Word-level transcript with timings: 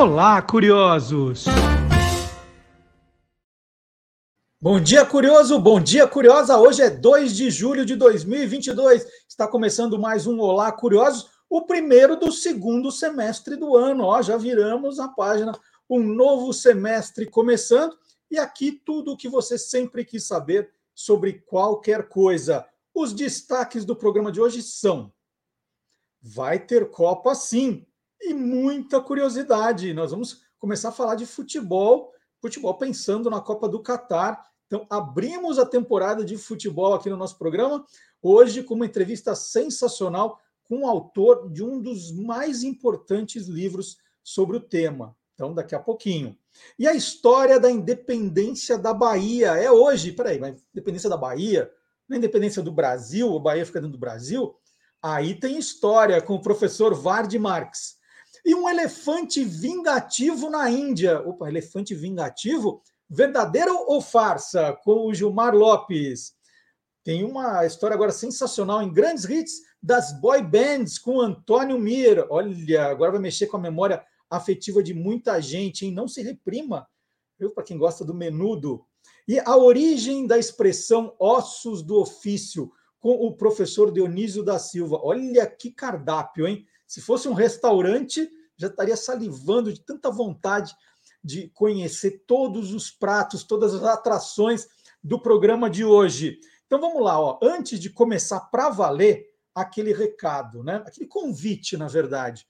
Olá, 0.00 0.40
curiosos! 0.40 1.46
Bom 4.60 4.78
dia, 4.80 5.04
curioso! 5.04 5.58
Bom 5.58 5.80
dia, 5.80 6.06
curiosa! 6.06 6.56
Hoje 6.56 6.82
é 6.82 6.88
2 6.88 7.34
de 7.34 7.50
julho 7.50 7.84
de 7.84 7.96
2022. 7.96 9.04
Está 9.28 9.48
começando 9.48 9.98
mais 9.98 10.24
um 10.24 10.38
Olá, 10.38 10.70
curiosos, 10.70 11.28
o 11.50 11.62
primeiro 11.62 12.14
do 12.14 12.30
segundo 12.30 12.92
semestre 12.92 13.56
do 13.56 13.76
ano. 13.76 14.04
Ó, 14.04 14.22
já 14.22 14.36
viramos 14.36 15.00
a 15.00 15.08
página, 15.08 15.50
um 15.90 15.98
novo 15.98 16.52
semestre 16.52 17.26
começando. 17.26 17.98
E 18.30 18.38
aqui 18.38 18.70
tudo 18.70 19.14
o 19.14 19.16
que 19.16 19.28
você 19.28 19.58
sempre 19.58 20.04
quis 20.04 20.28
saber 20.28 20.70
sobre 20.94 21.42
qualquer 21.44 22.08
coisa. 22.08 22.64
Os 22.94 23.12
destaques 23.12 23.84
do 23.84 23.96
programa 23.96 24.30
de 24.30 24.40
hoje 24.40 24.62
são: 24.62 25.12
vai 26.22 26.56
ter 26.56 26.88
Copa 26.88 27.34
sim, 27.34 27.84
e 28.20 28.34
muita 28.34 29.00
curiosidade. 29.00 29.92
Nós 29.94 30.10
vamos 30.10 30.42
começar 30.58 30.90
a 30.90 30.92
falar 30.92 31.14
de 31.14 31.26
futebol, 31.26 32.12
futebol 32.40 32.74
pensando 32.74 33.30
na 33.30 33.40
Copa 33.40 33.68
do 33.68 33.82
Catar. 33.82 34.44
Então, 34.66 34.86
abrimos 34.90 35.58
a 35.58 35.66
temporada 35.66 36.24
de 36.24 36.36
futebol 36.36 36.94
aqui 36.94 37.08
no 37.08 37.16
nosso 37.16 37.38
programa, 37.38 37.84
hoje 38.22 38.62
com 38.62 38.74
uma 38.74 38.86
entrevista 38.86 39.34
sensacional 39.34 40.38
com 40.64 40.82
o 40.82 40.86
autor 40.86 41.50
de 41.50 41.64
um 41.64 41.80
dos 41.80 42.12
mais 42.12 42.62
importantes 42.62 43.46
livros 43.46 43.96
sobre 44.22 44.56
o 44.56 44.60
tema. 44.60 45.16
Então, 45.34 45.54
daqui 45.54 45.74
a 45.74 45.78
pouquinho. 45.78 46.36
E 46.78 46.86
a 46.86 46.94
história 46.94 47.58
da 47.58 47.70
independência 47.70 48.76
da 48.76 48.92
Bahia 48.92 49.52
é 49.52 49.70
hoje. 49.70 50.12
Peraí, 50.12 50.38
mas 50.38 50.60
independência 50.74 51.08
da 51.08 51.16
Bahia? 51.16 51.70
Na 52.08 52.16
é 52.16 52.18
independência 52.18 52.62
do 52.62 52.72
Brasil, 52.72 53.36
a 53.36 53.40
Bahia 53.40 53.64
fica 53.64 53.80
dentro 53.80 53.92
do 53.92 54.00
Brasil? 54.00 54.54
Aí 55.00 55.34
tem 55.34 55.58
história 55.58 56.20
com 56.20 56.34
o 56.34 56.42
professor 56.42 56.94
Vard 56.94 57.32
Marx. 57.38 57.97
E 58.48 58.54
um 58.54 58.66
elefante 58.66 59.44
vingativo 59.44 60.48
na 60.48 60.70
Índia. 60.70 61.20
Opa, 61.20 61.50
elefante 61.50 61.94
vingativo? 61.94 62.82
Verdadeiro 63.06 63.74
ou 63.86 64.00
farsa? 64.00 64.72
Com 64.84 65.06
o 65.06 65.12
Gilmar 65.12 65.54
Lopes. 65.54 66.32
Tem 67.04 67.24
uma 67.24 67.66
história 67.66 67.92
agora 67.92 68.10
sensacional 68.10 68.80
em 68.80 68.90
grandes 68.90 69.24
hits 69.24 69.52
das 69.82 70.18
boy 70.18 70.40
bands 70.40 70.98
com 70.98 71.20
Antônio 71.20 71.78
Mir. 71.78 72.26
Olha, 72.30 72.86
agora 72.86 73.12
vai 73.12 73.20
mexer 73.20 73.48
com 73.48 73.58
a 73.58 73.60
memória 73.60 74.02
afetiva 74.30 74.82
de 74.82 74.94
muita 74.94 75.42
gente, 75.42 75.84
hein? 75.84 75.92
Não 75.92 76.08
se 76.08 76.22
reprima, 76.22 76.88
viu? 77.38 77.50
Para 77.50 77.64
quem 77.64 77.76
gosta 77.76 78.02
do 78.02 78.14
menudo. 78.14 78.82
E 79.28 79.38
a 79.40 79.58
origem 79.58 80.26
da 80.26 80.38
expressão 80.38 81.14
ossos 81.20 81.82
do 81.82 82.00
ofício, 82.00 82.72
com 82.98 83.10
o 83.10 83.36
professor 83.36 83.92
Dionísio 83.92 84.42
da 84.42 84.58
Silva. 84.58 84.98
Olha 85.02 85.46
que 85.46 85.70
cardápio, 85.70 86.48
hein? 86.48 86.64
Se 86.86 87.02
fosse 87.02 87.28
um 87.28 87.34
restaurante, 87.34 88.26
já 88.58 88.66
estaria 88.66 88.96
salivando 88.96 89.72
de 89.72 89.80
tanta 89.80 90.10
vontade 90.10 90.74
de 91.22 91.48
conhecer 91.50 92.24
todos 92.26 92.72
os 92.74 92.90
pratos, 92.90 93.44
todas 93.44 93.74
as 93.74 93.84
atrações 93.84 94.66
do 95.02 95.20
programa 95.20 95.70
de 95.70 95.84
hoje. 95.84 96.38
Então 96.66 96.80
vamos 96.80 97.02
lá, 97.02 97.18
ó. 97.20 97.38
antes 97.42 97.78
de 97.78 97.88
começar 97.88 98.40
para 98.40 98.68
valer 98.68 99.26
aquele 99.54 99.92
recado, 99.92 100.62
né? 100.62 100.82
aquele 100.86 101.06
convite, 101.06 101.76
na 101.76 101.88
verdade. 101.88 102.46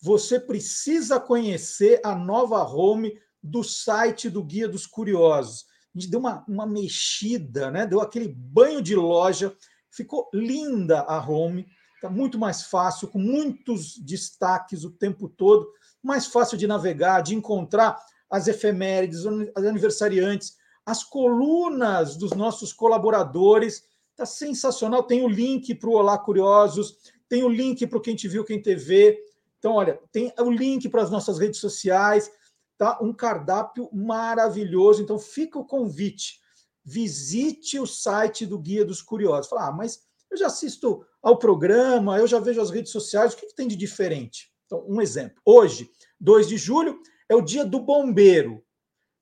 Você 0.00 0.38
precisa 0.38 1.18
conhecer 1.18 2.00
a 2.04 2.14
nova 2.14 2.62
home 2.62 3.18
do 3.42 3.62
site 3.62 4.28
do 4.28 4.44
Guia 4.44 4.68
dos 4.68 4.86
Curiosos. 4.86 5.64
A 5.94 5.98
gente 5.98 6.10
deu 6.10 6.20
uma, 6.20 6.44
uma 6.46 6.66
mexida, 6.66 7.70
né? 7.70 7.86
deu 7.86 8.00
aquele 8.00 8.28
banho 8.28 8.82
de 8.82 8.94
loja, 8.94 9.56
ficou 9.90 10.28
linda 10.34 11.00
a 11.00 11.18
home 11.18 11.66
Muito 12.08 12.38
mais 12.38 12.62
fácil, 12.64 13.08
com 13.08 13.18
muitos 13.18 13.98
destaques 13.98 14.84
o 14.84 14.90
tempo 14.90 15.28
todo, 15.28 15.68
mais 16.02 16.26
fácil 16.26 16.56
de 16.56 16.66
navegar, 16.66 17.20
de 17.20 17.34
encontrar 17.34 17.98
as 18.30 18.48
efemérides, 18.48 19.24
as 19.54 19.64
aniversariantes, 19.64 20.56
as 20.84 21.02
colunas 21.02 22.16
dos 22.16 22.32
nossos 22.32 22.72
colaboradores. 22.72 23.84
Está 24.10 24.24
sensacional. 24.24 25.02
Tem 25.02 25.24
o 25.24 25.28
link 25.28 25.74
para 25.74 25.90
o 25.90 25.94
Olá 25.94 26.16
Curiosos, 26.16 26.96
tem 27.28 27.42
o 27.42 27.48
link 27.48 27.86
para 27.86 27.98
o 27.98 28.00
Quem 28.00 28.14
Te 28.14 28.28
Viu, 28.28 28.44
Quem 28.44 28.62
TV. 28.62 29.18
Então, 29.58 29.72
olha, 29.72 30.00
tem 30.12 30.32
o 30.38 30.50
link 30.50 30.88
para 30.88 31.02
as 31.02 31.10
nossas 31.10 31.38
redes 31.38 31.60
sociais. 31.60 32.30
Tá? 32.78 32.98
Um 33.00 33.12
cardápio 33.12 33.88
maravilhoso. 33.92 35.02
Então, 35.02 35.18
fica 35.18 35.58
o 35.58 35.64
convite. 35.64 36.40
Visite 36.84 37.80
o 37.80 37.86
site 37.86 38.46
do 38.46 38.58
Guia 38.58 38.84
dos 38.84 39.02
Curiosos. 39.02 39.48
Fala, 39.48 39.68
ah, 39.68 39.72
mas 39.72 40.06
eu 40.30 40.36
já 40.36 40.46
assisto 40.46 41.04
ao 41.26 41.36
programa, 41.36 42.16
eu 42.18 42.26
já 42.28 42.38
vejo 42.38 42.60
as 42.60 42.70
redes 42.70 42.92
sociais, 42.92 43.34
o 43.34 43.36
que, 43.36 43.46
que 43.46 43.56
tem 43.56 43.66
de 43.66 43.74
diferente? 43.74 44.48
Então, 44.64 44.84
um 44.86 45.02
exemplo. 45.02 45.42
Hoje, 45.44 45.90
2 46.20 46.46
de 46.46 46.56
julho, 46.56 47.00
é 47.28 47.34
o 47.34 47.40
dia 47.40 47.64
do 47.64 47.80
bombeiro. 47.80 48.62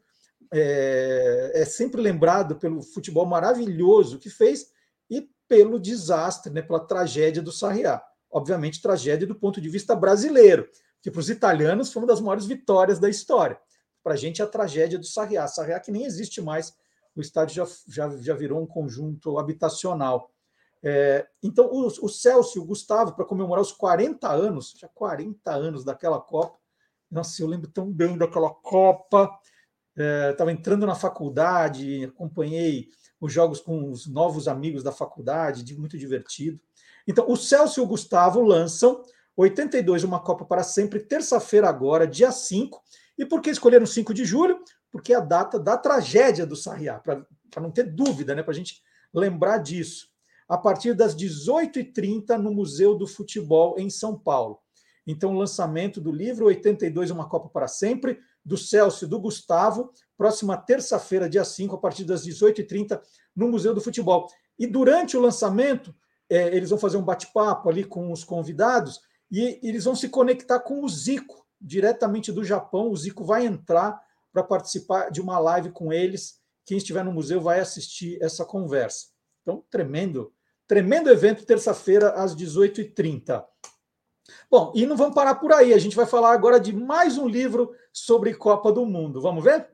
é, 0.52 1.52
é, 1.56 1.66
sempre 1.66 2.02
lembrado 2.02 2.58
pelo 2.58 2.82
futebol 2.82 3.26
maravilhoso 3.26 4.20
que 4.20 4.30
fez 4.30 4.68
e 5.10 5.30
pelo 5.48 5.80
desastre, 5.80 6.52
né, 6.52 6.62
pela 6.62 6.86
tragédia 6.86 7.42
do 7.42 7.52
Sarriá. 7.52 8.04
Obviamente, 8.30 8.82
tragédia 8.82 9.28
do 9.28 9.36
ponto 9.36 9.62
de 9.62 9.70
vista 9.70 9.96
brasileiro, 9.96 10.68
que 11.02 11.12
para 11.12 11.20
os 11.20 11.30
italianos 11.30 11.92
foi 11.92 12.02
uma 12.02 12.08
das 12.08 12.20
maiores 12.20 12.46
vitórias 12.46 13.00
da 13.00 13.10
história 13.10 13.58
para 14.04 14.14
a 14.14 14.18
gente 14.18 14.44
a 14.44 14.48
tragédia 14.48 15.00
do 15.00 15.06
Sarriá. 15.06 15.48
Sarriá 15.48 15.80
que 15.80 15.92
nem 15.92 16.04
existe 16.04 16.42
mais, 16.42 16.76
o 17.16 17.22
estádio 17.22 17.56
já, 17.56 17.74
já, 17.88 18.18
já 18.18 18.36
virou 18.36 18.62
um 18.62 18.68
conjunto 18.68 19.40
habitacional. 19.40 20.30
É, 20.84 21.26
então, 21.42 21.68
o, 21.72 21.88
o 21.88 22.10
Celso 22.10 22.58
e 22.58 22.62
o 22.62 22.66
Gustavo, 22.66 23.16
para 23.16 23.24
comemorar 23.24 23.62
os 23.62 23.72
40 23.72 24.30
anos, 24.30 24.74
já 24.78 24.90
40 24.90 25.50
anos 25.50 25.86
daquela 25.86 26.20
Copa, 26.20 26.60
nossa, 27.14 27.42
eu 27.42 27.48
lembro 27.48 27.70
tão 27.70 27.92
bem 27.92 28.18
daquela 28.18 28.50
Copa. 28.50 29.30
Estava 30.32 30.52
é, 30.52 30.54
entrando 30.54 30.86
na 30.86 30.96
faculdade, 30.96 32.06
acompanhei 32.06 32.90
os 33.22 33.32
jogos 33.32 33.62
com 33.62 33.90
os 33.90 34.08
novos 34.08 34.48
amigos 34.48 34.84
da 34.84 34.92
faculdade, 34.92 35.78
muito 35.78 35.98
divertido. 35.98 36.60
Então, 37.08 37.26
o 37.30 37.38
Celso 37.38 37.80
e 37.80 37.84
o 37.84 37.88
Gustavo 37.88 38.42
lançam 38.42 39.04
82, 39.38 40.04
uma 40.04 40.20
Copa 40.20 40.46
para 40.46 40.64
sempre, 40.64 41.00
terça-feira 41.00 41.70
agora, 41.70 42.08
dia 42.08 42.32
5, 42.32 42.82
e 43.18 43.26
por 43.26 43.42
que 43.42 43.50
escolheram 43.50 43.86
5 43.86 44.14
de 44.14 44.26
julho? 44.26 44.64
Porque 44.92 45.14
é 45.14 45.18
a 45.18 45.22
data 45.22 45.60
da 45.60 45.78
tragédia 45.78 46.46
do 46.46 46.56
Sarriá, 46.56 47.00
para 47.00 47.26
não 47.62 47.72
ter 47.72 47.84
dúvida, 47.84 48.36
né, 48.36 48.44
para 48.44 48.52
a 48.52 48.56
gente 48.56 48.82
lembrar 49.14 49.60
disso. 49.60 50.08
A 50.48 50.58
partir 50.58 50.94
das 50.94 51.16
18h30 51.16 52.38
no 52.38 52.54
Museu 52.54 52.96
do 52.96 53.08
Futebol 53.08 53.76
em 53.78 53.90
São 53.90 54.18
Paulo. 54.18 54.63
Então, 55.06 55.34
lançamento 55.34 56.00
do 56.00 56.12
livro 56.12 56.46
82 56.46 57.12
Uma 57.12 57.28
Copa 57.28 57.50
para 57.50 57.68
Sempre, 57.68 58.20
do 58.44 58.58
Celso 58.58 59.06
e 59.06 59.08
do 59.08 59.20
Gustavo, 59.20 59.92
próxima 60.18 60.58
terça-feira, 60.58 61.30
dia 61.30 61.44
5, 61.44 61.76
a 61.76 61.78
partir 61.78 62.04
das 62.04 62.26
18h30, 62.26 63.02
no 63.36 63.48
Museu 63.50 63.74
do 63.74 63.82
Futebol. 63.82 64.28
E 64.58 64.68
durante 64.68 65.18
o 65.18 65.22
lançamento, 65.22 65.94
é, 66.30 66.56
eles 66.56 66.70
vão 66.70 66.80
fazer 66.80 66.98
um 66.98 67.04
bate-papo 67.04 67.70
ali 67.70 67.84
com 67.84 68.12
os 68.12 68.24
convidados 68.24 69.00
e 69.32 69.60
eles 69.64 69.86
vão 69.86 69.96
se 69.96 70.10
conectar 70.10 70.60
com 70.60 70.84
o 70.84 70.90
Zico, 70.90 71.46
diretamente 71.60 72.32
do 72.32 72.44
Japão. 72.44 72.90
O 72.90 72.96
Zico 72.96 73.24
vai 73.24 73.46
entrar 73.46 74.00
para 74.32 74.44
participar 74.44 75.10
de 75.10 75.22
uma 75.22 75.40
live 75.40 75.72
com 75.72 75.92
eles. 75.92 76.40
Quem 76.66 76.78
estiver 76.78 77.04
no 77.04 77.12
museu 77.12 77.42
vai 77.42 77.60
assistir 77.60 78.18
essa 78.22 78.46
conversa. 78.46 79.08
Então, 79.42 79.64
tremendo, 79.70 80.34
tremendo 80.68 81.10
evento, 81.10 81.46
terça-feira, 81.46 82.12
às 82.12 82.36
18h30. 82.36 83.44
Bom, 84.50 84.72
e 84.76 84.86
não 84.86 84.96
vamos 84.96 85.16
parar 85.16 85.36
por 85.36 85.52
aí. 85.52 85.74
A 85.74 85.78
gente 85.78 85.96
vai 85.96 86.06
falar 86.06 86.32
agora 86.32 86.60
de 86.60 86.74
mais 86.74 87.18
um 87.18 87.28
livro 87.28 87.76
sobre 87.92 88.34
Copa 88.34 88.72
do 88.72 88.86
Mundo. 88.86 89.22
Vamos 89.22 89.44
ver? 89.44 89.68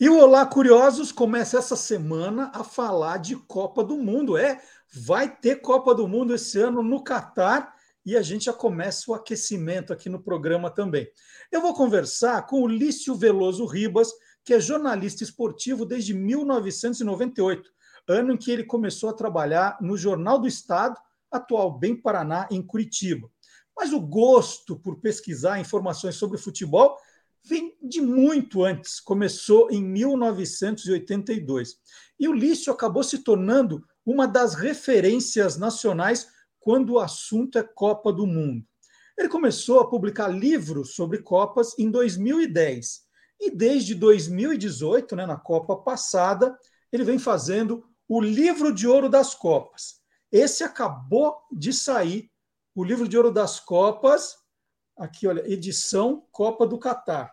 E 0.00 0.08
o 0.08 0.16
Olá 0.20 0.46
Curiosos 0.46 1.10
começa 1.10 1.58
essa 1.58 1.74
semana 1.74 2.52
a 2.54 2.62
falar 2.62 3.16
de 3.16 3.34
Copa 3.34 3.82
do 3.82 3.96
Mundo. 3.96 4.36
É, 4.36 4.62
vai 4.92 5.28
ter 5.28 5.56
Copa 5.56 5.92
do 5.92 6.06
Mundo 6.06 6.34
esse 6.34 6.60
ano 6.60 6.84
no 6.84 7.02
Catar 7.02 7.74
e 8.06 8.16
a 8.16 8.22
gente 8.22 8.44
já 8.44 8.52
começa 8.52 9.10
o 9.10 9.14
aquecimento 9.14 9.92
aqui 9.92 10.08
no 10.08 10.22
programa 10.22 10.70
também. 10.70 11.10
Eu 11.50 11.60
vou 11.60 11.74
conversar 11.74 12.46
com 12.46 12.62
o 12.62 12.68
Lício 12.68 13.14
Veloso 13.16 13.66
Ribas, 13.66 14.12
que 14.48 14.54
é 14.54 14.60
jornalista 14.60 15.22
esportivo 15.22 15.84
desde 15.84 16.14
1998, 16.14 17.70
ano 18.08 18.32
em 18.32 18.36
que 18.38 18.50
ele 18.50 18.64
começou 18.64 19.10
a 19.10 19.12
trabalhar 19.12 19.76
no 19.78 19.94
Jornal 19.94 20.38
do 20.38 20.48
Estado, 20.48 20.98
atual 21.30 21.78
Bem 21.78 21.94
Paraná, 21.94 22.48
em 22.50 22.62
Curitiba. 22.62 23.30
Mas 23.76 23.92
o 23.92 24.00
gosto 24.00 24.74
por 24.74 25.02
pesquisar 25.02 25.60
informações 25.60 26.14
sobre 26.14 26.38
futebol 26.38 26.96
vem 27.44 27.76
de 27.82 28.00
muito 28.00 28.64
antes, 28.64 29.00
começou 29.00 29.70
em 29.70 29.84
1982. 29.84 31.76
E 32.18 32.26
o 32.26 32.32
Lício 32.32 32.72
acabou 32.72 33.02
se 33.02 33.18
tornando 33.18 33.84
uma 34.02 34.26
das 34.26 34.54
referências 34.54 35.58
nacionais 35.58 36.26
quando 36.58 36.94
o 36.94 36.98
assunto 36.98 37.58
é 37.58 37.62
Copa 37.62 38.10
do 38.10 38.26
Mundo. 38.26 38.64
Ele 39.18 39.28
começou 39.28 39.80
a 39.80 39.90
publicar 39.90 40.28
livros 40.28 40.94
sobre 40.94 41.18
Copas 41.18 41.78
em 41.78 41.90
2010. 41.90 43.07
E 43.40 43.50
desde 43.50 43.94
2018, 43.94 45.14
né, 45.14 45.26
na 45.26 45.36
Copa 45.36 45.76
passada, 45.76 46.58
ele 46.92 47.04
vem 47.04 47.18
fazendo 47.18 47.84
o 48.08 48.20
Livro 48.20 48.72
de 48.72 48.86
Ouro 48.88 49.08
das 49.08 49.34
Copas. 49.34 50.00
Esse 50.32 50.64
acabou 50.64 51.36
de 51.52 51.72
sair, 51.72 52.30
o 52.74 52.82
Livro 52.82 53.08
de 53.08 53.16
Ouro 53.16 53.30
das 53.30 53.60
Copas, 53.60 54.36
aqui, 54.96 55.26
olha, 55.26 55.46
edição 55.50 56.26
Copa 56.32 56.66
do 56.66 56.78
Catar. 56.78 57.32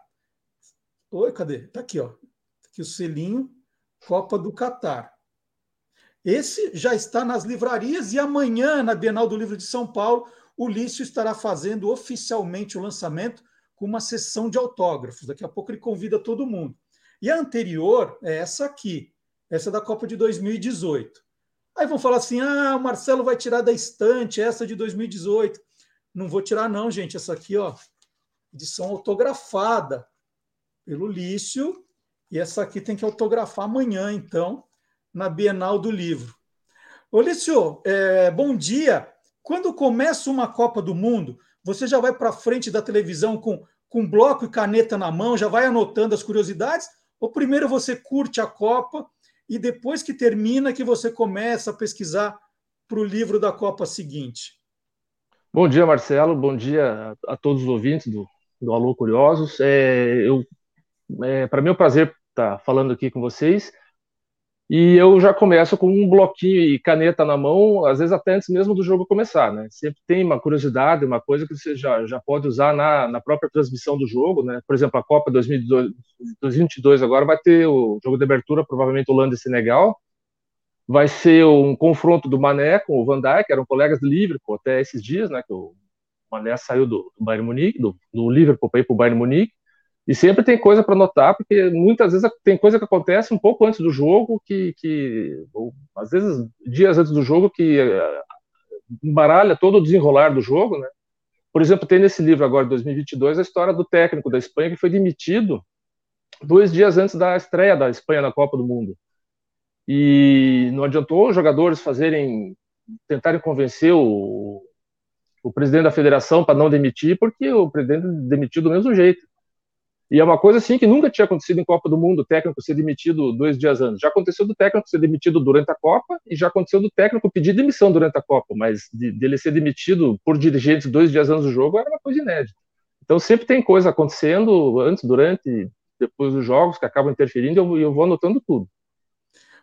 Oi, 1.12 1.32
cadê? 1.32 1.68
Tá 1.68 1.80
aqui, 1.80 2.00
ó. 2.00 2.10
Tá 2.10 2.70
aqui 2.70 2.82
o 2.82 2.86
selinho 2.86 3.50
Copa 4.06 4.38
do 4.38 4.52
Catar. 4.52 5.14
Esse 6.24 6.72
já 6.74 6.96
está 6.96 7.24
nas 7.24 7.44
livrarias 7.44 8.12
e 8.12 8.20
amanhã, 8.20 8.82
na 8.82 8.96
Bienal 8.96 9.28
do 9.28 9.38
Livro 9.38 9.56
de 9.56 9.64
São 9.64 9.86
Paulo, 9.92 10.28
o 10.58 10.68
Lício 10.68 11.04
estará 11.04 11.34
fazendo 11.36 11.90
oficialmente 11.90 12.78
o 12.78 12.82
lançamento 12.82 13.44
com 13.76 13.86
uma 13.86 14.00
sessão 14.00 14.50
de 14.50 14.58
autógrafos. 14.58 15.28
Daqui 15.28 15.44
a 15.44 15.50
pouco 15.50 15.72
ele 15.72 15.80
convida 15.80 16.18
todo 16.18 16.46
mundo. 16.46 16.78
E 17.22 17.30
a 17.30 17.38
anterior 17.38 18.18
é 18.24 18.38
essa 18.38 18.66
aqui, 18.66 19.14
essa 19.50 19.72
da 19.72 19.82
Copa 19.82 20.08
de 20.08 20.16
2018. 20.16 21.24
Aí 21.78 21.86
vão 21.86 22.00
falar 22.00 22.18
assim: 22.18 22.40
ah, 22.40 22.76
o 22.76 22.80
Marcelo 22.80 23.24
vai 23.24 23.36
tirar 23.36 23.62
da 23.62 23.72
estante 23.72 24.42
essa 24.42 24.66
de 24.66 24.76
2018. 24.76 25.60
Não 26.14 26.30
vou 26.30 26.42
tirar, 26.42 26.70
não, 26.70 26.90
gente. 26.90 27.18
Essa 27.18 27.34
aqui, 27.34 27.58
ó, 27.58 27.76
edição 28.54 28.88
autografada 28.88 30.08
pelo 30.86 31.08
Lício. 31.08 31.84
E 32.32 32.40
essa 32.40 32.64
aqui 32.64 32.82
tem 32.82 32.96
que 32.96 33.06
autografar 33.06 33.66
amanhã, 33.66 34.12
então, 34.12 34.64
na 35.14 35.30
Bienal 35.30 35.78
do 35.78 35.92
Livro. 35.92 36.34
Ô, 37.12 37.22
Lício, 37.22 37.82
é, 37.86 38.32
bom 38.32 38.56
dia. 38.56 39.12
Quando 39.44 39.74
começa 39.74 40.30
uma 40.30 40.52
Copa 40.52 40.82
do 40.82 40.96
Mundo, 40.96 41.38
você 41.66 41.88
já 41.88 42.00
vai 42.00 42.14
para 42.14 42.32
frente 42.32 42.70
da 42.70 42.80
televisão 42.80 43.38
com, 43.38 43.66
com 43.90 44.08
bloco 44.08 44.46
e 44.46 44.50
caneta 44.50 45.00
na 45.00 45.12
mão, 45.12 45.36
já 45.36 45.48
vai 45.48 45.66
anotando 45.66 46.14
as 46.14 46.22
curiosidades? 46.22 46.88
Ou 47.20 47.32
primeiro 47.32 47.68
você 47.68 47.96
curte 47.96 48.40
a 48.40 48.46
Copa 48.46 49.04
e 49.50 49.58
depois 49.58 50.04
que 50.04 50.14
termina 50.14 50.72
que 50.72 50.84
você 50.84 51.12
começa 51.12 51.72
a 51.72 51.74
pesquisar 51.74 52.38
para 52.88 53.00
o 53.00 53.04
livro 53.04 53.40
da 53.40 53.52
Copa 53.52 53.84
seguinte? 53.88 54.60
Bom 55.52 55.68
dia, 55.68 55.88
Marcelo. 55.88 56.36
Bom 56.36 56.56
dia 56.56 57.18
a, 57.28 57.36
todos 57.36 57.64
os 57.64 57.68
ouvintes 57.68 58.14
do, 58.14 58.28
do 58.62 58.72
Alô 58.72 58.94
Curiosos. 58.94 59.60
É, 59.60 60.28
eu, 60.28 60.46
é, 61.24 61.48
para 61.48 61.64
mim 61.64 61.70
é 61.70 61.72
um 61.72 61.76
prazer 61.76 62.16
estar 62.30 62.60
falando 62.60 62.94
aqui 62.94 63.10
com 63.10 63.20
vocês. 63.20 63.72
E 64.68 64.96
eu 64.96 65.20
já 65.20 65.32
começo 65.32 65.78
com 65.78 65.88
um 65.88 66.10
bloquinho 66.10 66.60
e 66.60 66.80
caneta 66.80 67.24
na 67.24 67.38
mão, 67.38 67.86
às 67.86 68.00
vezes 68.00 68.12
até 68.12 68.34
antes 68.34 68.50
mesmo 68.50 68.74
do 68.74 68.82
jogo 68.82 69.06
começar, 69.06 69.54
né? 69.54 69.68
Sempre 69.70 70.02
tem 70.08 70.24
uma 70.24 70.40
curiosidade, 70.40 71.06
uma 71.06 71.22
coisa 71.22 71.46
que 71.48 71.56
você 71.56 71.76
já, 71.76 72.04
já 72.08 72.20
pode 72.20 72.48
usar 72.48 72.74
na, 72.74 73.08
na 73.08 73.22
própria 73.22 73.48
transmissão 73.48 73.96
do 73.96 74.08
jogo, 74.08 74.44
né? 74.44 74.60
Por 74.66 74.74
exemplo, 74.76 75.00
a 75.00 75.04
Copa 75.04 75.30
2022 75.32 77.04
agora 77.04 77.26
vai 77.26 77.38
ter 77.38 77.68
o 77.68 78.00
jogo 78.04 78.18
de 78.18 78.24
abertura, 78.24 78.66
provavelmente 78.66 79.12
Holanda 79.12 79.36
e 79.36 79.38
Senegal. 79.38 79.96
Vai 80.88 81.08
ser 81.08 81.46
um 81.46 81.76
confronto 81.76 82.28
do 82.28 82.40
Mané 82.40 82.80
com 82.80 83.00
o 83.00 83.06
Van 83.06 83.22
Dijk, 83.22 83.52
eram 83.52 83.66
colegas 83.68 84.00
do 84.00 84.08
Liverpool 84.08 84.56
até 84.56 84.82
esses 84.82 85.04
dias, 85.04 85.30
né? 85.30 85.44
Que 85.46 85.54
o 85.54 85.76
Mané 86.32 86.58
saiu 86.58 86.88
do, 86.88 87.12
do 87.18 87.24
Bayern 87.24 87.46
Munique, 87.46 87.80
do, 87.80 87.96
do 88.12 88.30
Liverpool 88.32 88.70
para 88.70 88.80
ir 88.80 88.84
para 88.84 88.94
o 88.94 88.98
Bayern 88.98 89.18
Munique. 89.18 89.54
E 90.08 90.14
sempre 90.14 90.44
tem 90.44 90.58
coisa 90.58 90.84
para 90.84 90.96
notar, 90.96 91.36
porque 91.36 91.70
muitas 91.72 92.14
vezes 92.14 92.30
tem 92.44 92.58
coisa 92.58 92.78
que 92.78 92.86
acontece 92.86 93.34
um 93.34 93.40
pouco 93.40 93.66
antes 93.66 93.80
do 93.80 93.90
jogo, 93.90 94.42
que, 94.46 94.74
que 94.78 95.46
às 95.96 96.12
vezes 96.12 96.48
dias 96.66 96.98
antes 96.98 97.12
do 97.12 97.24
jogo, 97.24 97.50
que 97.50 97.82
uh, 97.82 98.24
embaralha 99.04 99.58
todo 99.58 99.78
o 99.78 99.84
desenrolar 99.84 100.30
do 100.30 100.42
jogo, 100.42 100.78
né? 100.78 100.88
Por 101.52 101.62
exemplo, 101.62 101.88
tem 101.88 102.00
nesse 102.00 102.22
livro 102.22 102.46
agora, 102.46 102.66
de 102.66 102.70
2022, 102.72 103.40
a 103.40 103.42
história 103.42 103.74
do 103.74 103.86
técnico 103.86 104.30
da 104.30 104.38
Espanha 104.38 104.72
que 104.72 104.76
foi 104.76 104.90
demitido 104.90 105.64
dois 106.44 106.72
dias 106.72 106.98
antes 106.98 107.16
da 107.16 107.36
estreia 107.36 107.76
da 107.76 107.90
Espanha 107.90 108.22
na 108.22 108.32
Copa 108.32 108.58
do 108.58 108.66
Mundo. 108.66 108.96
E 109.88 110.70
não 110.74 110.84
adiantou 110.84 111.30
os 111.30 111.36
jogadores 111.36 111.80
fazerem, 111.80 112.56
tentarem 113.08 113.40
convencer 113.40 113.94
o, 113.94 114.62
o 115.44 115.54
presidente 115.54 115.84
da 115.84 115.92
federação 115.92 116.44
para 116.44 116.58
não 116.58 116.70
demitir, 116.70 117.18
porque 117.18 117.52
o 117.52 117.70
presidente 117.70 118.06
demitiu 118.28 118.62
do 118.62 118.72
mesmo 118.72 118.94
jeito. 118.94 119.26
E 120.10 120.20
é 120.20 120.24
uma 120.24 120.38
coisa 120.38 120.60
assim 120.60 120.78
que 120.78 120.86
nunca 120.86 121.10
tinha 121.10 121.26
acontecido 121.26 121.60
em 121.60 121.66
Copa 121.66 121.90
do 121.90 121.98
Mundo, 121.98 122.22
o 122.22 122.26
técnico 122.26 122.62
ser 122.62 122.76
demitido 122.76 123.32
dois 123.32 123.58
dias 123.58 123.82
antes. 123.82 124.00
Já 124.00 124.10
aconteceu 124.10 124.46
do 124.46 124.54
técnico 124.54 124.88
ser 124.88 125.00
demitido 125.00 125.40
durante 125.40 125.72
a 125.72 125.76
Copa 125.76 126.20
e 126.28 126.36
já 126.36 126.48
aconteceu 126.48 126.80
do 126.80 126.92
técnico 126.92 127.32
pedir 127.32 127.54
demissão 127.54 127.92
durante 127.92 128.16
a 128.18 128.22
Copa, 128.22 128.54
mas 128.56 128.88
de, 128.94 129.12
de 129.12 129.26
ele 129.26 129.38
ser 129.38 129.52
demitido 129.52 130.20
por 130.24 130.38
dirigentes 130.38 130.92
dois 130.92 131.12
dias 131.12 131.30
antes 131.30 131.46
do 131.46 131.52
jogo 131.52 131.80
era 131.80 131.90
uma 131.90 132.00
coisa 132.00 132.22
inédita. 132.22 132.56
Então 133.04 133.18
sempre 133.20 133.48
tem 133.48 133.64
coisa 133.64 133.90
acontecendo 133.90 134.80
antes, 134.80 135.04
durante, 135.04 135.72
depois 136.00 136.34
dos 136.34 136.46
jogos 136.46 136.78
que 136.78 136.86
acabam 136.86 137.12
interferindo 137.12 137.60
e 137.60 137.62
eu, 137.62 137.78
eu 137.80 137.94
vou 137.94 138.04
anotando 138.04 138.42
tudo. 138.46 138.68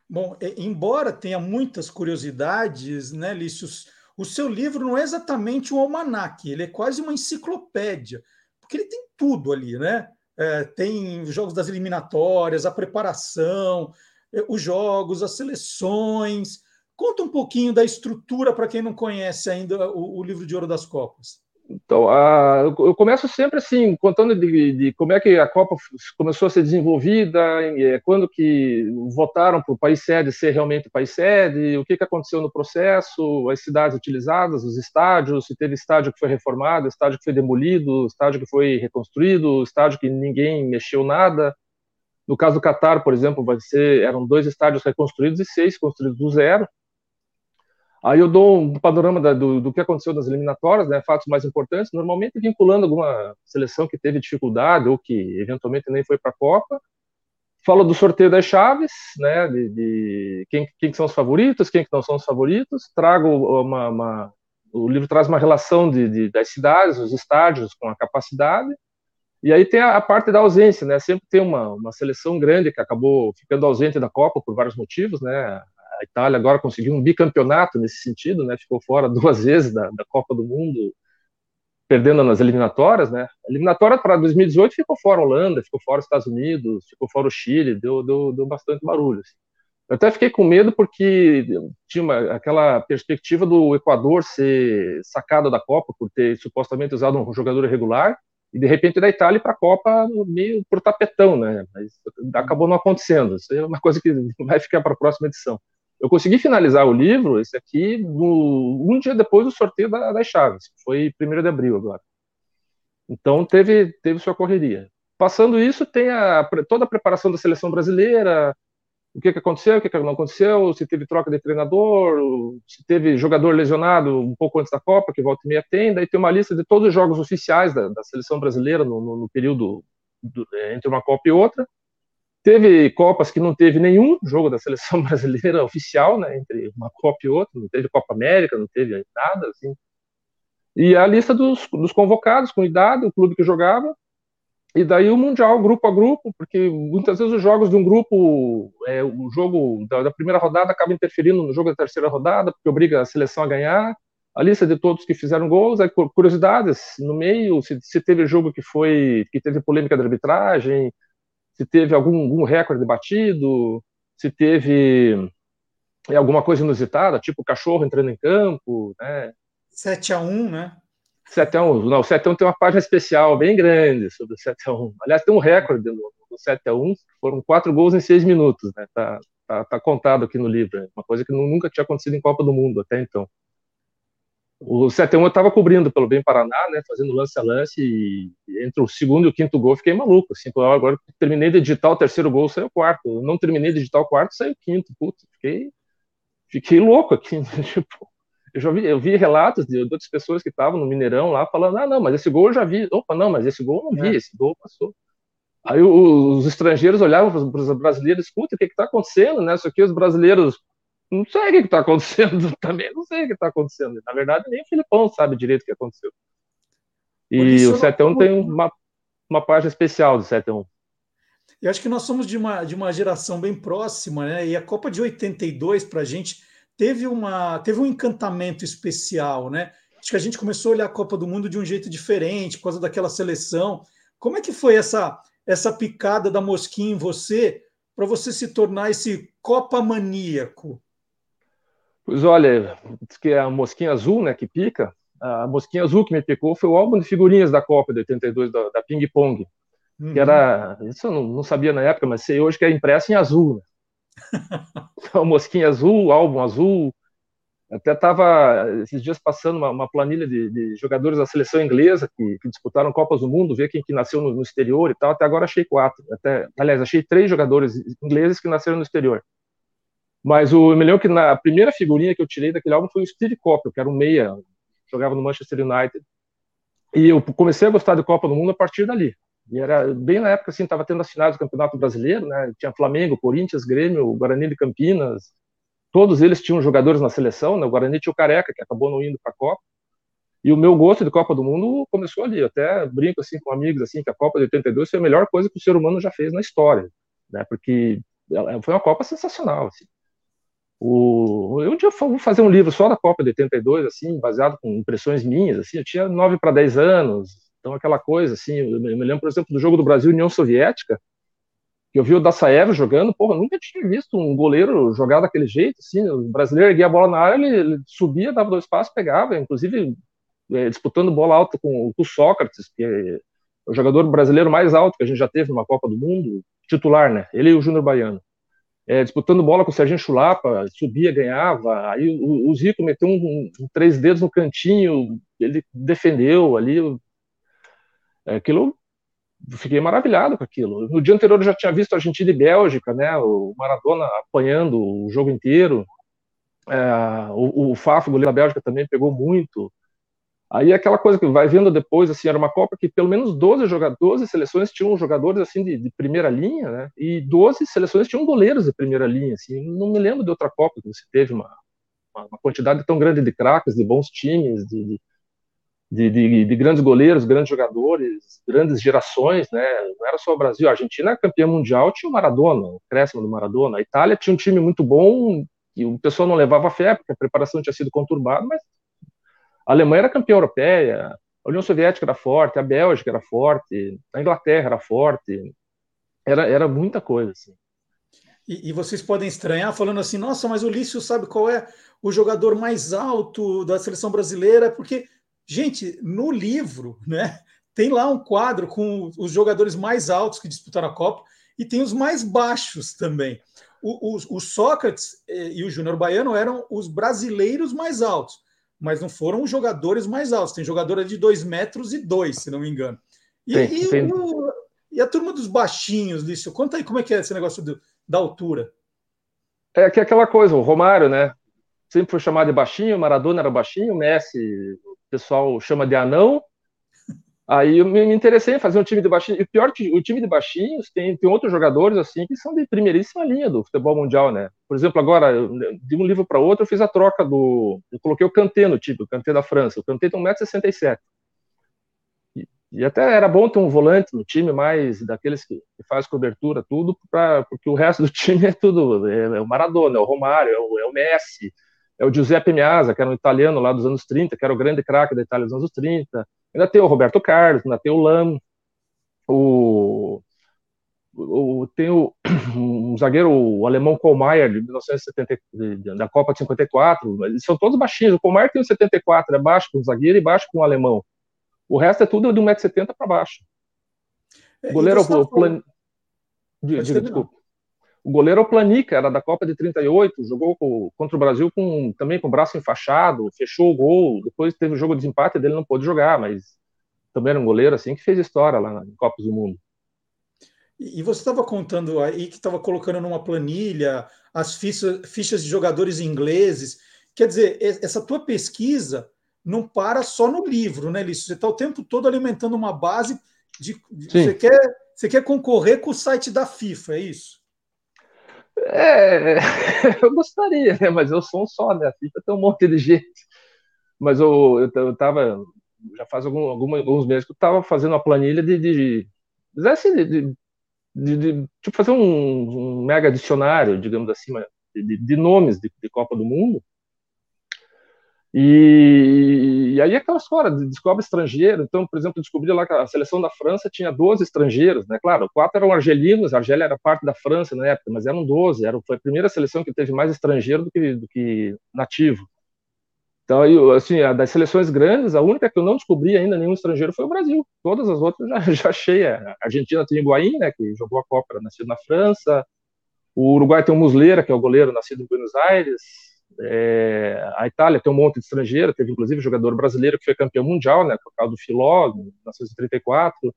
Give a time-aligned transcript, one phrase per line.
[0.08, 6.50] Bom, embora tenha muitas curiosidades, né, Lícius, o seu livro não é exatamente um almanaque,
[6.50, 8.22] ele é quase uma enciclopédia,
[8.60, 10.08] porque ele tem tudo ali, né?
[10.36, 13.92] É, tem os jogos das eliminatórias, a preparação,
[14.32, 16.60] é, os jogos, as seleções.
[16.96, 20.66] Conta um pouquinho da estrutura para quem não conhece ainda o, o, livro de Ouro
[20.66, 21.40] das Copas.
[21.74, 25.74] Então, a, eu começo sempre assim, contando de, de, como é que a Copa
[26.18, 30.90] começou a ser desenvolvida, é, quando que votaram para o país sede ser realmente o
[30.90, 35.74] país sede, o que, que aconteceu no processo, as cidades utilizadas, os estádios, se teve
[35.74, 40.68] estádio que foi reformado, estádio que foi demolido, estádio que foi reconstruído, estádio que ninguém
[40.68, 41.54] mexeu nada.
[42.28, 46.18] No caso do Catar, por exemplo, vai ser, eram dois estádios reconstruídos e seis construídos
[46.18, 46.68] do zero.
[48.04, 51.44] Aí eu dou um panorama da, do, do, que aconteceu nas eliminatórias, né, fatos mais
[51.44, 56.34] importantes, normalmente vinculando alguma seleção que teve dificuldade ou que eventualmente nem foi para a
[56.36, 56.80] Copa.
[57.64, 61.90] Falo do sorteio das chaves, né, de, de quem, quem são os favoritos, quem que
[61.92, 62.90] não são os favoritos.
[62.94, 63.28] Trago
[63.60, 64.32] uma, uma
[64.72, 68.74] o livro traz uma relação de, de, das cidades, os estádios com a capacidade.
[69.42, 70.98] E aí tem a, a, parte da ausência, né?
[70.98, 75.20] Sempre tem uma, uma seleção grande que acabou ficando ausente da Copa por vários motivos,
[75.20, 75.62] né?
[76.02, 78.56] A Itália agora conseguiu um bicampeonato nesse sentido, né?
[78.58, 80.92] Ficou fora duas vezes da, da Copa do Mundo,
[81.88, 83.24] perdendo nas eliminatórias, né?
[83.24, 87.28] A eliminatória para 2018 ficou fora a Holanda, ficou fora os Estados Unidos, ficou fora
[87.28, 89.20] o Chile, deu, deu, deu bastante barulho.
[89.20, 89.34] Assim.
[89.88, 91.46] Eu até fiquei com medo porque
[91.86, 97.32] tinha uma, aquela perspectiva do Equador ser sacado da Copa por ter supostamente usado um
[97.34, 98.18] jogador irregular
[98.52, 101.64] e de repente da Itália para a Copa meio por tapetão, né?
[101.74, 101.92] Mas
[102.34, 103.36] acabou não acontecendo.
[103.36, 104.12] Isso é uma coisa que
[104.46, 105.60] vai ficar para a próxima edição.
[106.02, 110.26] Eu consegui finalizar o livro, esse aqui, no, um dia depois do sorteio da, das
[110.26, 112.00] chaves, foi 1 de abril agora.
[113.08, 114.90] Então teve, teve sua correria.
[115.16, 118.52] Passando isso, tem a, toda a preparação da seleção brasileira,
[119.14, 122.18] o que, que aconteceu, o que, que não aconteceu, se teve troca de treinador,
[122.66, 126.06] se teve jogador lesionado um pouco antes da Copa, que volta e meia tem, daí
[126.06, 129.28] tem uma lista de todos os jogos oficiais da, da seleção brasileira no, no, no
[129.28, 129.84] período
[130.22, 131.64] do, entre uma Copa e outra.
[132.42, 137.18] Teve Copas que não teve nenhum jogo da seleção brasileira oficial, né, entre uma Copa
[137.24, 139.74] e outra, não teve Copa América, não teve nada, assim.
[140.74, 143.94] E a lista dos, dos convocados, com idade, o clube que jogava,
[144.74, 148.72] e daí o Mundial, grupo a grupo, porque muitas vezes os jogos de um grupo,
[148.86, 152.68] é, o jogo da, da, primeira rodada acaba interferindo no jogo da terceira rodada, porque
[152.68, 153.94] obriga a seleção a ganhar.
[154.34, 158.50] A lista de todos que fizeram gols, aí, curiosidades no meio, se, se teve jogo
[158.50, 160.90] que foi que teve polêmica de arbitragem,
[161.54, 163.82] se teve algum, algum recorde batido,
[164.16, 165.30] se teve
[166.08, 169.32] alguma coisa inusitada, tipo cachorro entrando em campo, né?
[169.70, 170.76] 7 a 1 né?
[171.32, 171.88] 7x1.
[171.88, 174.94] Não, o 7x1 tem uma página especial bem grande sobre o 7x1.
[175.02, 178.86] Aliás, tem um recorde no, no 7x1, foram quatro gols em seis minutos, né?
[178.94, 180.78] Tá, tá, tá contado aqui no livro.
[180.78, 183.28] É uma coisa que nunca tinha acontecido em Copa do Mundo até então.
[184.64, 188.80] O 7x1 eu estava cobrindo pelo Bem Paraná, né, fazendo lance a lance, e entre
[188.80, 190.32] o segundo e o quinto gol fiquei maluco.
[190.32, 193.08] Assim, agora terminei de editar o terceiro gol, saiu o quarto.
[193.08, 194.92] Eu não terminei de editar o quarto, saiu o quinto.
[194.98, 195.70] Putz, fiquei,
[196.48, 197.40] fiquei louco aqui.
[197.74, 198.08] tipo,
[198.54, 201.78] eu já vi, eu vi relatos de, outras pessoas que estavam no Mineirão lá falando:
[201.78, 202.86] ah, não, mas esse gol eu já vi.
[202.92, 204.16] Opa, não, mas esse gol eu não vi, é.
[204.16, 204.94] esse gol passou.
[205.64, 209.54] Aí os estrangeiros olhavam para os brasileiros, escuta, o que está acontecendo, né?
[209.54, 210.60] Isso aqui os brasileiros
[211.12, 214.02] não sei o que está acontecendo também, não sei o que está acontecendo.
[214.06, 216.10] Na verdade, nem o Filipão sabe direito o que aconteceu.
[217.30, 218.72] E o 7 tem uma,
[219.28, 223.40] uma página especial do 7 Eu acho que nós somos de uma, de uma geração
[223.40, 224.46] bem próxima, né?
[224.46, 226.42] E a Copa de 82, para a gente,
[226.76, 229.72] teve, uma, teve um encantamento especial, né?
[229.98, 232.56] Acho que a gente começou a olhar a Copa do Mundo de um jeito diferente,
[232.56, 233.82] por causa daquela seleção.
[234.18, 237.62] Como é que foi essa, essa picada da mosquinha em você
[237.94, 240.82] para você se tornar esse Copa maníaco?
[242.04, 242.76] Pois olha,
[243.20, 244.92] que é a mosquinha azul, né, que pica.
[245.20, 248.50] A mosquinha azul que me picou foi o álbum de figurinhas da Copa de 82
[248.50, 249.46] da, da Ping Pong,
[250.00, 250.12] uhum.
[250.12, 253.12] que era, isso eu não, não, sabia na época, mas sei hoje que é impresso
[253.12, 253.56] em azul.
[253.56, 253.62] Né?
[254.98, 256.92] então, mosquinha azul, álbum azul.
[257.70, 262.38] Até estava esses dias passando uma, uma planilha de, de, jogadores da seleção inglesa que,
[262.42, 265.12] que, disputaram Copas do Mundo, ver quem que nasceu no, no, exterior e tal.
[265.12, 266.04] Até agora achei quatro.
[266.12, 269.22] Até, aliás, achei três jogadores ingleses que nasceram no exterior.
[270.22, 273.02] Mas o, eu me lembro que na primeira figurinha que eu tirei daquele álbum foi
[273.02, 274.34] o Steve Coppel, que era um meia,
[274.90, 276.04] jogava no Manchester United.
[276.94, 279.14] E eu comecei a gostar de Copa do Mundo a partir dali.
[279.50, 282.52] E era bem na época assim, estava tendo as finais do Campeonato Brasileiro, né?
[282.58, 285.32] Tinha Flamengo, Corinthians, Grêmio, Guarani de Campinas.
[285.90, 287.66] Todos eles tinham jogadores na seleção, né?
[287.66, 289.62] O Guarani tinha o Careca, que acabou não indo para a Copa.
[290.44, 292.40] E o meu gosto de Copa do Mundo começou ali.
[292.40, 295.26] Eu até brinco assim com amigos assim que a Copa de 82 foi a melhor
[295.28, 296.88] coisa que o ser humano já fez na história,
[297.30, 297.44] né?
[297.48, 298.00] Porque
[298.62, 299.84] foi uma Copa sensacional, assim.
[300.84, 304.58] O, eu um dia vou fazer um livro só da Copa de 82, assim, baseado
[304.60, 308.80] com impressões minhas, assim, eu tinha 9 para 10 anos, então aquela coisa, assim, eu
[308.80, 311.00] me lembro, por exemplo, do jogo do Brasil União Soviética,
[311.92, 315.76] que eu vi o Dassaev jogando, porra, nunca tinha visto um goleiro jogar daquele jeito,
[315.78, 319.38] assim, o brasileiro erguia a bola na área, ele, ele subia, dava dois passos, pegava,
[319.38, 319.94] inclusive
[320.52, 323.20] é, disputando bola alta com, com o Sócrates, que é
[323.66, 327.12] o jogador brasileiro mais alto que a gente já teve numa Copa do Mundo, titular,
[327.12, 328.20] né, ele e o Júnior Baiano
[328.86, 331.90] é, disputando bola com o Serginho Chulapa, subia, ganhava.
[331.90, 336.78] Aí o, o Zico meteu um, um, três dedos no cantinho, ele defendeu ali.
[338.26, 338.76] É, aquilo,
[339.56, 340.88] fiquei maravilhado com aquilo.
[340.88, 343.16] No dia anterior eu já tinha visto Argentina e Bélgica, né?
[343.18, 345.86] O Maradona apanhando o jogo inteiro.
[346.68, 346.76] É,
[347.30, 349.72] o, o Fafo, goleiro da Bélgica, também pegou muito.
[350.52, 353.66] Aí aquela coisa que vai vendo depois, assim, era uma Copa que pelo menos 12
[353.66, 356.90] jogadores, 12 seleções tinham jogadores assim de, de, primeira linha, né?
[356.94, 359.64] E 12 seleções tinham goleiros de primeira linha, assim.
[359.78, 361.48] Não me lembro de outra Copa que você teve uma,
[362.14, 365.00] uma, quantidade tão grande de craques, de bons times, de,
[365.90, 369.64] de, de, de, grandes goleiros, grandes jogadores, grandes gerações, né?
[369.98, 370.68] Não era só o Brasil.
[370.68, 373.78] A Argentina, campeã mundial, tinha o Maradona, o crescimento do Maradona.
[373.78, 377.16] A Itália tinha um time muito bom e o pessoal não levava fé porque a
[377.16, 378.60] preparação tinha sido conturbada, mas
[379.66, 384.20] a Alemanha era campeã europeia, a União Soviética era forte, a Bélgica era forte, a
[384.20, 385.54] Inglaterra era forte,
[386.24, 387.32] era, era muita coisa.
[387.32, 387.54] Assim.
[388.46, 391.66] E, e, vocês podem estranhar falando assim, nossa, mas o Lício sabe qual é
[392.00, 395.06] o jogador mais alto da seleção brasileira, porque,
[395.46, 397.40] gente, no livro, né,
[397.74, 401.24] tem lá um quadro com os jogadores mais altos que disputaram a Copa
[401.58, 403.40] e tem os mais baixos também.
[403.82, 408.40] O, o, o Sócrates eh, e o Júnior Baiano eram os brasileiros mais altos
[408.82, 410.52] mas não foram os jogadores mais altos.
[410.52, 412.98] Tem jogadora de 2 metros e dois, se não me engano.
[413.46, 414.12] E, tem, e, tem.
[414.12, 414.52] O,
[414.90, 417.80] e, a turma dos baixinhos, Lício, conta aí como é que é esse negócio do,
[418.08, 418.72] da altura.
[419.72, 421.32] É que é aquela coisa, o Romário, né?
[421.88, 426.42] Sempre foi chamado de baixinho, Maradona era baixinho, Messi, o pessoal chama de anão,
[427.54, 429.40] Aí eu me interessei em fazer um time de baixinhos.
[429.42, 432.66] E pior que o time de baixinhos tem, tem outros jogadores assim que são de
[432.66, 434.48] primeiríssima linha do futebol mundial, né?
[434.66, 435.34] Por exemplo, agora,
[435.82, 437.78] de um livro para outro, eu fiz a troca do.
[437.92, 439.80] Eu coloquei o Kanté no time, o Kanté da França.
[439.80, 440.98] O Kanté tem 1,67m.
[442.36, 446.06] E, e até era bom ter um volante no time, mais daqueles que, que faz
[446.06, 449.06] cobertura, tudo, pra, porque o resto do time é tudo.
[449.08, 451.52] É, é o Maradona, é o Romário, é o, é o Messi,
[451.98, 454.56] é o Giuseppe Meazza, que era um italiano lá dos anos 30, que era o
[454.56, 458.00] grande craque da Itália dos anos 30 Ainda tem o Roberto Carlos, ainda tem o
[458.00, 458.38] Lam,
[459.26, 460.22] o,
[461.14, 462.14] o, tem o,
[462.54, 465.40] um zagueiro, o alemão Kohlmeier, de 1970,
[465.96, 468.14] da Copa de 54, eles são todos baixinhos.
[468.14, 471.04] O Kohlmeier tem o 74, é baixo com o zagueiro e baixo com o alemão.
[471.68, 473.42] O resto é tudo de 1,70m para baixo.
[474.62, 475.62] É, o goleiro é o plan...
[476.62, 477.41] diga, diga, desculpa.
[478.04, 480.56] O goleiro é o Planica, era da Copa de 38, jogou
[480.96, 484.76] contra o Brasil com, também com o braço enfaixado, fechou o gol, depois teve o
[484.76, 486.56] jogo de empate dele não pôde jogar, mas
[487.12, 489.56] também era um goleiro assim que fez história lá na Copas do Mundo.
[490.78, 496.00] E você estava contando aí que estava colocando numa planilha as fichas, fichas de jogadores
[496.00, 496.78] ingleses.
[497.14, 499.08] Quer dizer, essa tua pesquisa
[499.44, 501.26] não para só no livro, né, Lício?
[501.26, 503.20] Você está o tempo todo alimentando uma base
[503.60, 503.80] de.
[504.10, 504.60] Você quer,
[504.94, 507.41] você quer concorrer com o site da FIFA, é isso?
[508.58, 509.36] É,
[510.02, 510.90] eu gostaria, né?
[510.90, 511.88] Mas eu sou um só, né?
[511.88, 513.26] A FIFA tem um monte de gente.
[513.98, 515.42] Mas eu, eu, eu tava,
[515.96, 519.08] já faz algum, alguns meses que eu estava fazendo uma planilha de, de,
[519.54, 520.34] de, assim, de,
[520.94, 524.32] de, de tipo, fazer um, um, mega dicionário, digamos assim,
[524.74, 526.62] de, de nomes de, de, Copa do Mundo.
[528.34, 531.62] E, e aí é aquela história, descobre estrangeiro.
[531.64, 534.98] Então, por exemplo, descobri lá que a seleção da França tinha 12 estrangeiros, né?
[535.02, 538.64] Claro, quatro eram argelinos, a Argélia era parte da França na época, mas eram 12.
[538.64, 542.26] Era, foi a primeira seleção que teve mais estrangeiro do que, do que nativo.
[543.24, 546.92] Então, aí, assim, das seleções grandes, a única que eu não descobri ainda nenhum estrangeiro
[546.92, 547.46] foi o Brasil.
[547.62, 549.06] Todas as outras já, já achei.
[549.06, 552.44] A Argentina tem Higuaín, né, que jogou a Copa, nascido na França.
[553.14, 555.82] O Uruguai tem o Muslera, que é o goleiro nascido em Buenos Aires.
[556.44, 560.14] É, a Itália tem um monte de estrangeiro, teve inclusive um jogador brasileiro que foi
[560.14, 563.34] campeão mundial, né, por causa do Filó, em 1934.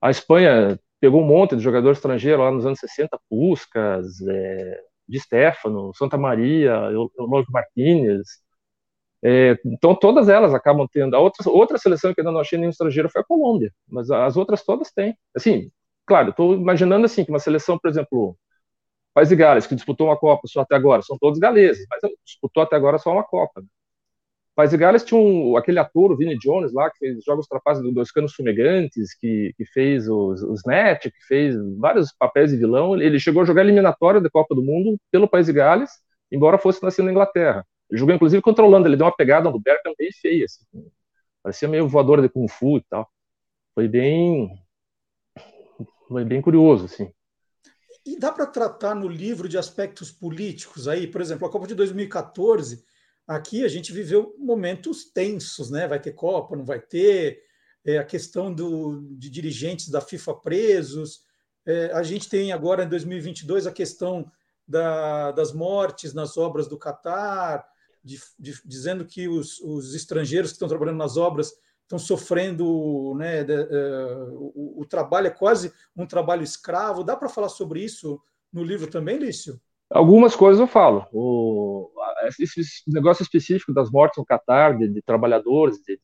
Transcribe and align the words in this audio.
A 0.00 0.10
Espanha 0.10 0.78
pegou 1.00 1.22
um 1.22 1.26
monte 1.26 1.56
de 1.56 1.62
jogador 1.62 1.92
estrangeiro 1.92 2.42
lá 2.42 2.50
nos 2.50 2.66
anos 2.66 2.78
60, 2.80 3.18
Puscas, 3.28 4.20
é, 4.28 4.80
Di 5.08 5.18
Stefano, 5.20 5.92
Santa 5.94 6.18
Maria, 6.18 6.72
Eulogio 7.18 7.52
Martínez. 7.52 8.26
É, 9.22 9.58
então, 9.64 9.94
todas 9.94 10.28
elas 10.28 10.54
acabam 10.54 10.86
tendo. 10.90 11.16
A 11.16 11.18
outra, 11.20 11.50
outra 11.50 11.78
seleção 11.78 12.14
que 12.14 12.20
ainda 12.20 12.32
não 12.32 12.40
achei 12.40 12.58
nenhum 12.58 12.70
estrangeiro 12.70 13.08
foi 13.10 13.22
a 13.22 13.24
Colômbia, 13.24 13.72
mas 13.88 14.10
as 14.10 14.36
outras 14.36 14.64
todas 14.64 14.92
têm. 14.92 15.16
Assim, 15.34 15.70
claro, 16.06 16.30
estou 16.30 16.54
imaginando 16.54 17.06
assim 17.06 17.24
que 17.24 17.30
uma 17.30 17.38
seleção, 17.38 17.78
por 17.78 17.88
exemplo, 17.90 18.36
País 19.18 19.30
de 19.30 19.34
Gales, 19.34 19.66
que 19.66 19.74
disputou 19.74 20.06
uma 20.06 20.16
Copa 20.16 20.46
só 20.46 20.60
até 20.60 20.76
agora, 20.76 21.02
são 21.02 21.18
todos 21.18 21.40
galeses, 21.40 21.84
mas 21.90 22.12
disputou 22.24 22.62
até 22.62 22.76
agora 22.76 22.98
só 22.98 23.10
uma 23.10 23.24
Copa. 23.24 23.64
País 24.54 24.70
de 24.70 24.76
Gales 24.76 25.02
tinha 25.02 25.20
um, 25.20 25.56
aquele 25.56 25.80
ator, 25.80 26.12
o 26.12 26.16
Vinnie 26.16 26.38
Jones, 26.38 26.72
lá, 26.72 26.88
que 26.88 26.98
fez 26.98 27.24
Jogos 27.24 27.48
Trapazes 27.48 27.82
dos 27.92 28.12
Canos 28.12 28.32
Fumegantes, 28.32 29.16
que, 29.18 29.52
que 29.56 29.64
fez 29.64 30.08
os, 30.08 30.40
os 30.44 30.62
Net, 30.64 31.10
que 31.10 31.26
fez 31.26 31.56
vários 31.78 32.12
papéis 32.16 32.52
de 32.52 32.58
vilão. 32.58 32.94
Ele 32.96 33.18
chegou 33.18 33.42
a 33.42 33.44
jogar 33.44 33.62
eliminatória 33.62 34.20
da 34.20 34.30
Copa 34.30 34.54
do 34.54 34.62
Mundo 34.62 34.96
pelo 35.10 35.26
País 35.26 35.46
de 35.46 35.52
Gales, 35.52 35.90
embora 36.30 36.56
fosse 36.56 36.80
nascido 36.80 37.06
na 37.06 37.10
Inglaterra. 37.10 37.66
Ele 37.90 37.98
jogou, 37.98 38.14
inclusive, 38.14 38.40
controlando. 38.40 38.86
Ele 38.86 38.96
deu 38.96 39.06
uma 39.06 39.16
pegada 39.16 39.50
no 39.50 39.58
Berkham 39.58 39.94
bem 39.98 40.12
feia. 40.12 40.44
Assim. 40.44 40.64
Parecia 41.42 41.66
meio 41.66 41.88
voadora 41.88 42.22
de 42.22 42.28
Kung 42.28 42.46
Fu 42.46 42.78
e 42.78 42.84
tal. 42.88 43.10
Foi 43.74 43.88
bem... 43.88 44.48
Foi 46.06 46.24
bem 46.24 46.40
curioso, 46.40 46.84
assim. 46.84 47.12
E 48.08 48.18
dá 48.18 48.32
para 48.32 48.46
tratar 48.46 48.94
no 48.94 49.06
livro 49.06 49.48
de 49.48 49.58
aspectos 49.58 50.10
políticos 50.10 50.88
aí? 50.88 51.06
Por 51.06 51.20
exemplo, 51.20 51.46
a 51.46 51.50
Copa 51.50 51.66
de 51.66 51.74
2014, 51.74 52.82
aqui 53.26 53.64
a 53.64 53.68
gente 53.68 53.92
viveu 53.92 54.34
momentos 54.38 55.04
tensos, 55.04 55.70
né? 55.70 55.86
Vai 55.86 56.00
ter 56.00 56.12
Copa, 56.12 56.56
não 56.56 56.64
vai 56.64 56.80
ter... 56.80 57.46
É, 57.84 57.96
a 57.96 58.04
questão 58.04 58.52
do, 58.52 59.00
de 59.16 59.30
dirigentes 59.30 59.88
da 59.88 60.00
FIFA 60.00 60.34
presos. 60.34 61.22
É, 61.64 61.90
a 61.92 62.02
gente 62.02 62.28
tem 62.28 62.52
agora, 62.52 62.84
em 62.84 62.88
2022, 62.88 63.66
a 63.66 63.72
questão 63.72 64.30
da, 64.66 65.32
das 65.32 65.52
mortes 65.52 66.12
nas 66.12 66.36
obras 66.36 66.68
do 66.68 66.76
Catar, 66.76 67.66
dizendo 68.38 69.06
que 69.06 69.26
os, 69.26 69.58
os, 69.60 69.94
estrangeiros 69.94 70.50
que 70.50 70.56
estão 70.56 70.68
trabalhando 70.68 70.98
nas 70.98 71.16
obras 71.16 71.52
estão 71.88 71.98
sofrendo, 71.98 73.14
né, 73.16 73.42
de, 73.42 73.54
uh, 73.54 74.52
o, 74.54 74.82
o, 74.82 74.84
trabalho 74.84 75.28
é 75.28 75.30
quase 75.30 75.72
um 75.96 76.06
trabalho 76.06 76.42
escravo. 76.42 77.02
Dá 77.02 77.16
para 77.16 77.30
falar 77.30 77.48
sobre 77.48 77.82
isso 77.82 78.20
no 78.52 78.62
livro 78.62 78.88
também, 78.88 79.16
Lício? 79.16 79.58
Algumas 79.90 80.36
coisas 80.36 80.60
eu 80.60 80.66
falo. 80.66 81.06
O, 81.10 81.90
esse 82.38 82.82
negócio 82.86 83.22
específico 83.22 83.72
das 83.72 83.90
mortes 83.90 84.18
no 84.18 84.26
Catar, 84.26 84.76
de, 84.76 84.86
de 84.86 85.00
trabalhadores, 85.00 85.78
de, 85.78 85.98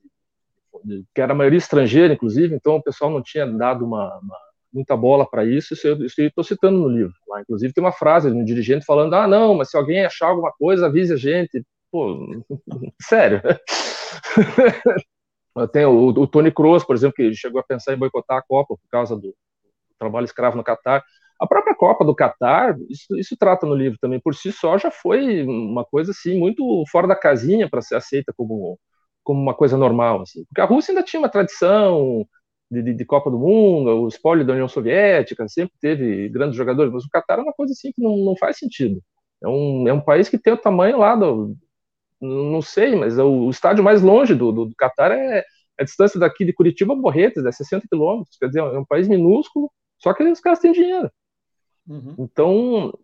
que 1.15 1.21
era 1.21 1.33
a 1.33 1.37
maioria 1.37 1.59
estrangeira, 1.59 2.15
inclusive, 2.15 2.55
então 2.55 2.77
o 2.77 2.83
pessoal 2.83 3.11
não 3.11 3.23
tinha 3.23 3.47
dado 3.47 3.85
uma, 3.85 4.19
uma 4.21 4.39
muita 4.73 4.97
bola 4.97 5.29
para 5.29 5.45
isso, 5.45 5.75
isso 5.75 5.87
eu 5.87 6.27
estou 6.27 6.43
citando 6.43 6.79
no 6.79 6.89
livro. 6.89 7.15
Lá, 7.29 7.43
inclusive 7.43 7.75
tem 7.75 7.85
uma 7.85 7.93
frase 7.93 8.31
de 8.31 8.37
um 8.37 8.45
dirigente 8.45 8.87
falando, 8.87 9.15
ah, 9.15 9.29
não, 9.29 9.55
mas 9.55 9.71
se 9.71 9.77
alguém 9.77 10.03
achar 10.03 10.29
alguma 10.29 10.51
coisa, 10.51 10.87
avise 10.87 11.13
a 11.13 11.17
gente. 11.17 11.63
Pô, 11.93 12.43
sério. 13.03 13.43
Tem 15.73 15.85
o, 15.87 16.09
o 16.09 16.27
Tony 16.27 16.51
Kroos, 16.51 16.85
por 16.85 16.97
exemplo, 16.97 17.15
que 17.15 17.33
chegou 17.35 17.61
a 17.61 17.65
pensar 17.65 17.95
em 17.95 17.99
boicotar 17.99 18.39
a 18.39 18.43
Copa 18.43 18.75
por 18.77 18.89
causa 18.91 19.17
do, 19.17 19.35
trabalho 19.99 20.25
escravo 20.25 20.57
no 20.57 20.65
Catar. 20.65 21.03
A 21.41 21.47
própria 21.47 21.75
Copa 21.75 22.05
do 22.05 22.15
Catar, 22.15 22.77
isso, 22.89 23.17
isso, 23.17 23.37
trata 23.37 23.67
no 23.67 23.75
livro 23.75 23.99
também, 24.01 24.21
por 24.21 24.35
si 24.35 24.53
só 24.53 24.79
já 24.79 24.91
foi 24.91 25.45
uma 25.45 25.85
coisa 25.85 26.13
assim 26.13 26.39
muito 26.39 26.85
fora 26.91 27.09
da 27.09 27.17
casinha 27.17 27.69
para 27.69 27.83
ser 27.83 27.97
aceita 27.97 28.33
como, 28.37 28.79
como 29.23 29.41
uma 29.41 29.55
coisa 29.55 29.77
normal. 29.77 30.23
Assim. 30.23 30.45
Porque 30.45 30.61
a 30.61 30.65
Rússia 30.65 30.93
ainda 30.93 31.03
tinha 31.03 31.21
uma 31.21 31.29
tradição 31.29 32.27
de, 32.71 32.83
de, 32.83 32.95
de, 32.95 33.05
Copa 33.05 33.31
do 33.31 33.39
Mundo, 33.39 34.03
o 34.03 34.09
espólio 34.09 34.47
da 34.47 34.53
União 34.53 34.69
Soviética, 34.69 35.49
sempre 35.49 35.75
teve 35.81 36.29
grandes 36.29 36.57
jogadores, 36.57 36.93
mas 36.93 37.05
o 37.05 37.11
Catar 37.11 37.39
é 37.39 37.43
uma 37.43 37.53
coisa 37.53 37.73
assim 37.73 37.93
que 37.93 38.03
não, 38.03 38.17
não 38.19 38.37
faz 38.37 38.59
sentido. 38.59 39.03
É 39.43 39.49
um, 39.49 39.89
é 39.89 39.93
um 39.93 40.01
país 40.01 40.29
que 40.29 40.39
tem 40.39 40.53
o 40.53 40.59
tamanho 40.59 40.99
lá 40.99 41.17
do, 41.17 41.57
não 42.25 42.63
sei, 42.63 42.97
mas 42.97 43.19
o, 43.19 43.47
o 43.47 43.51
estádio 43.51 43.85
mais 43.85 44.03
longe 44.03 44.35
do, 44.35 44.53
do, 44.53 44.65
do 44.67 44.75
Catar 44.77 45.11
é, 45.13 45.39
é, 45.39 45.45
a 45.79 45.85
distância 45.85 46.19
daqui 46.19 46.45
de 46.45 46.53
Curitiba 46.53 46.93
a 46.93 46.97
Borretas, 46.97 47.45
é 47.45 47.53
60 47.53 47.87
quilômetros, 47.89 48.37
quer 48.39 48.47
dizer, 48.47 48.61
é 48.61 48.79
um 48.79 48.85
país 48.85 49.09
minúsculo, 49.09 49.71
só 49.99 50.13
que 50.13 50.23
os 50.23 50.41
caras 50.41 50.59
têm 50.59 50.73
dinheiro. 50.73 51.11
Uhum. 51.87 52.15
Então, 52.19 52.99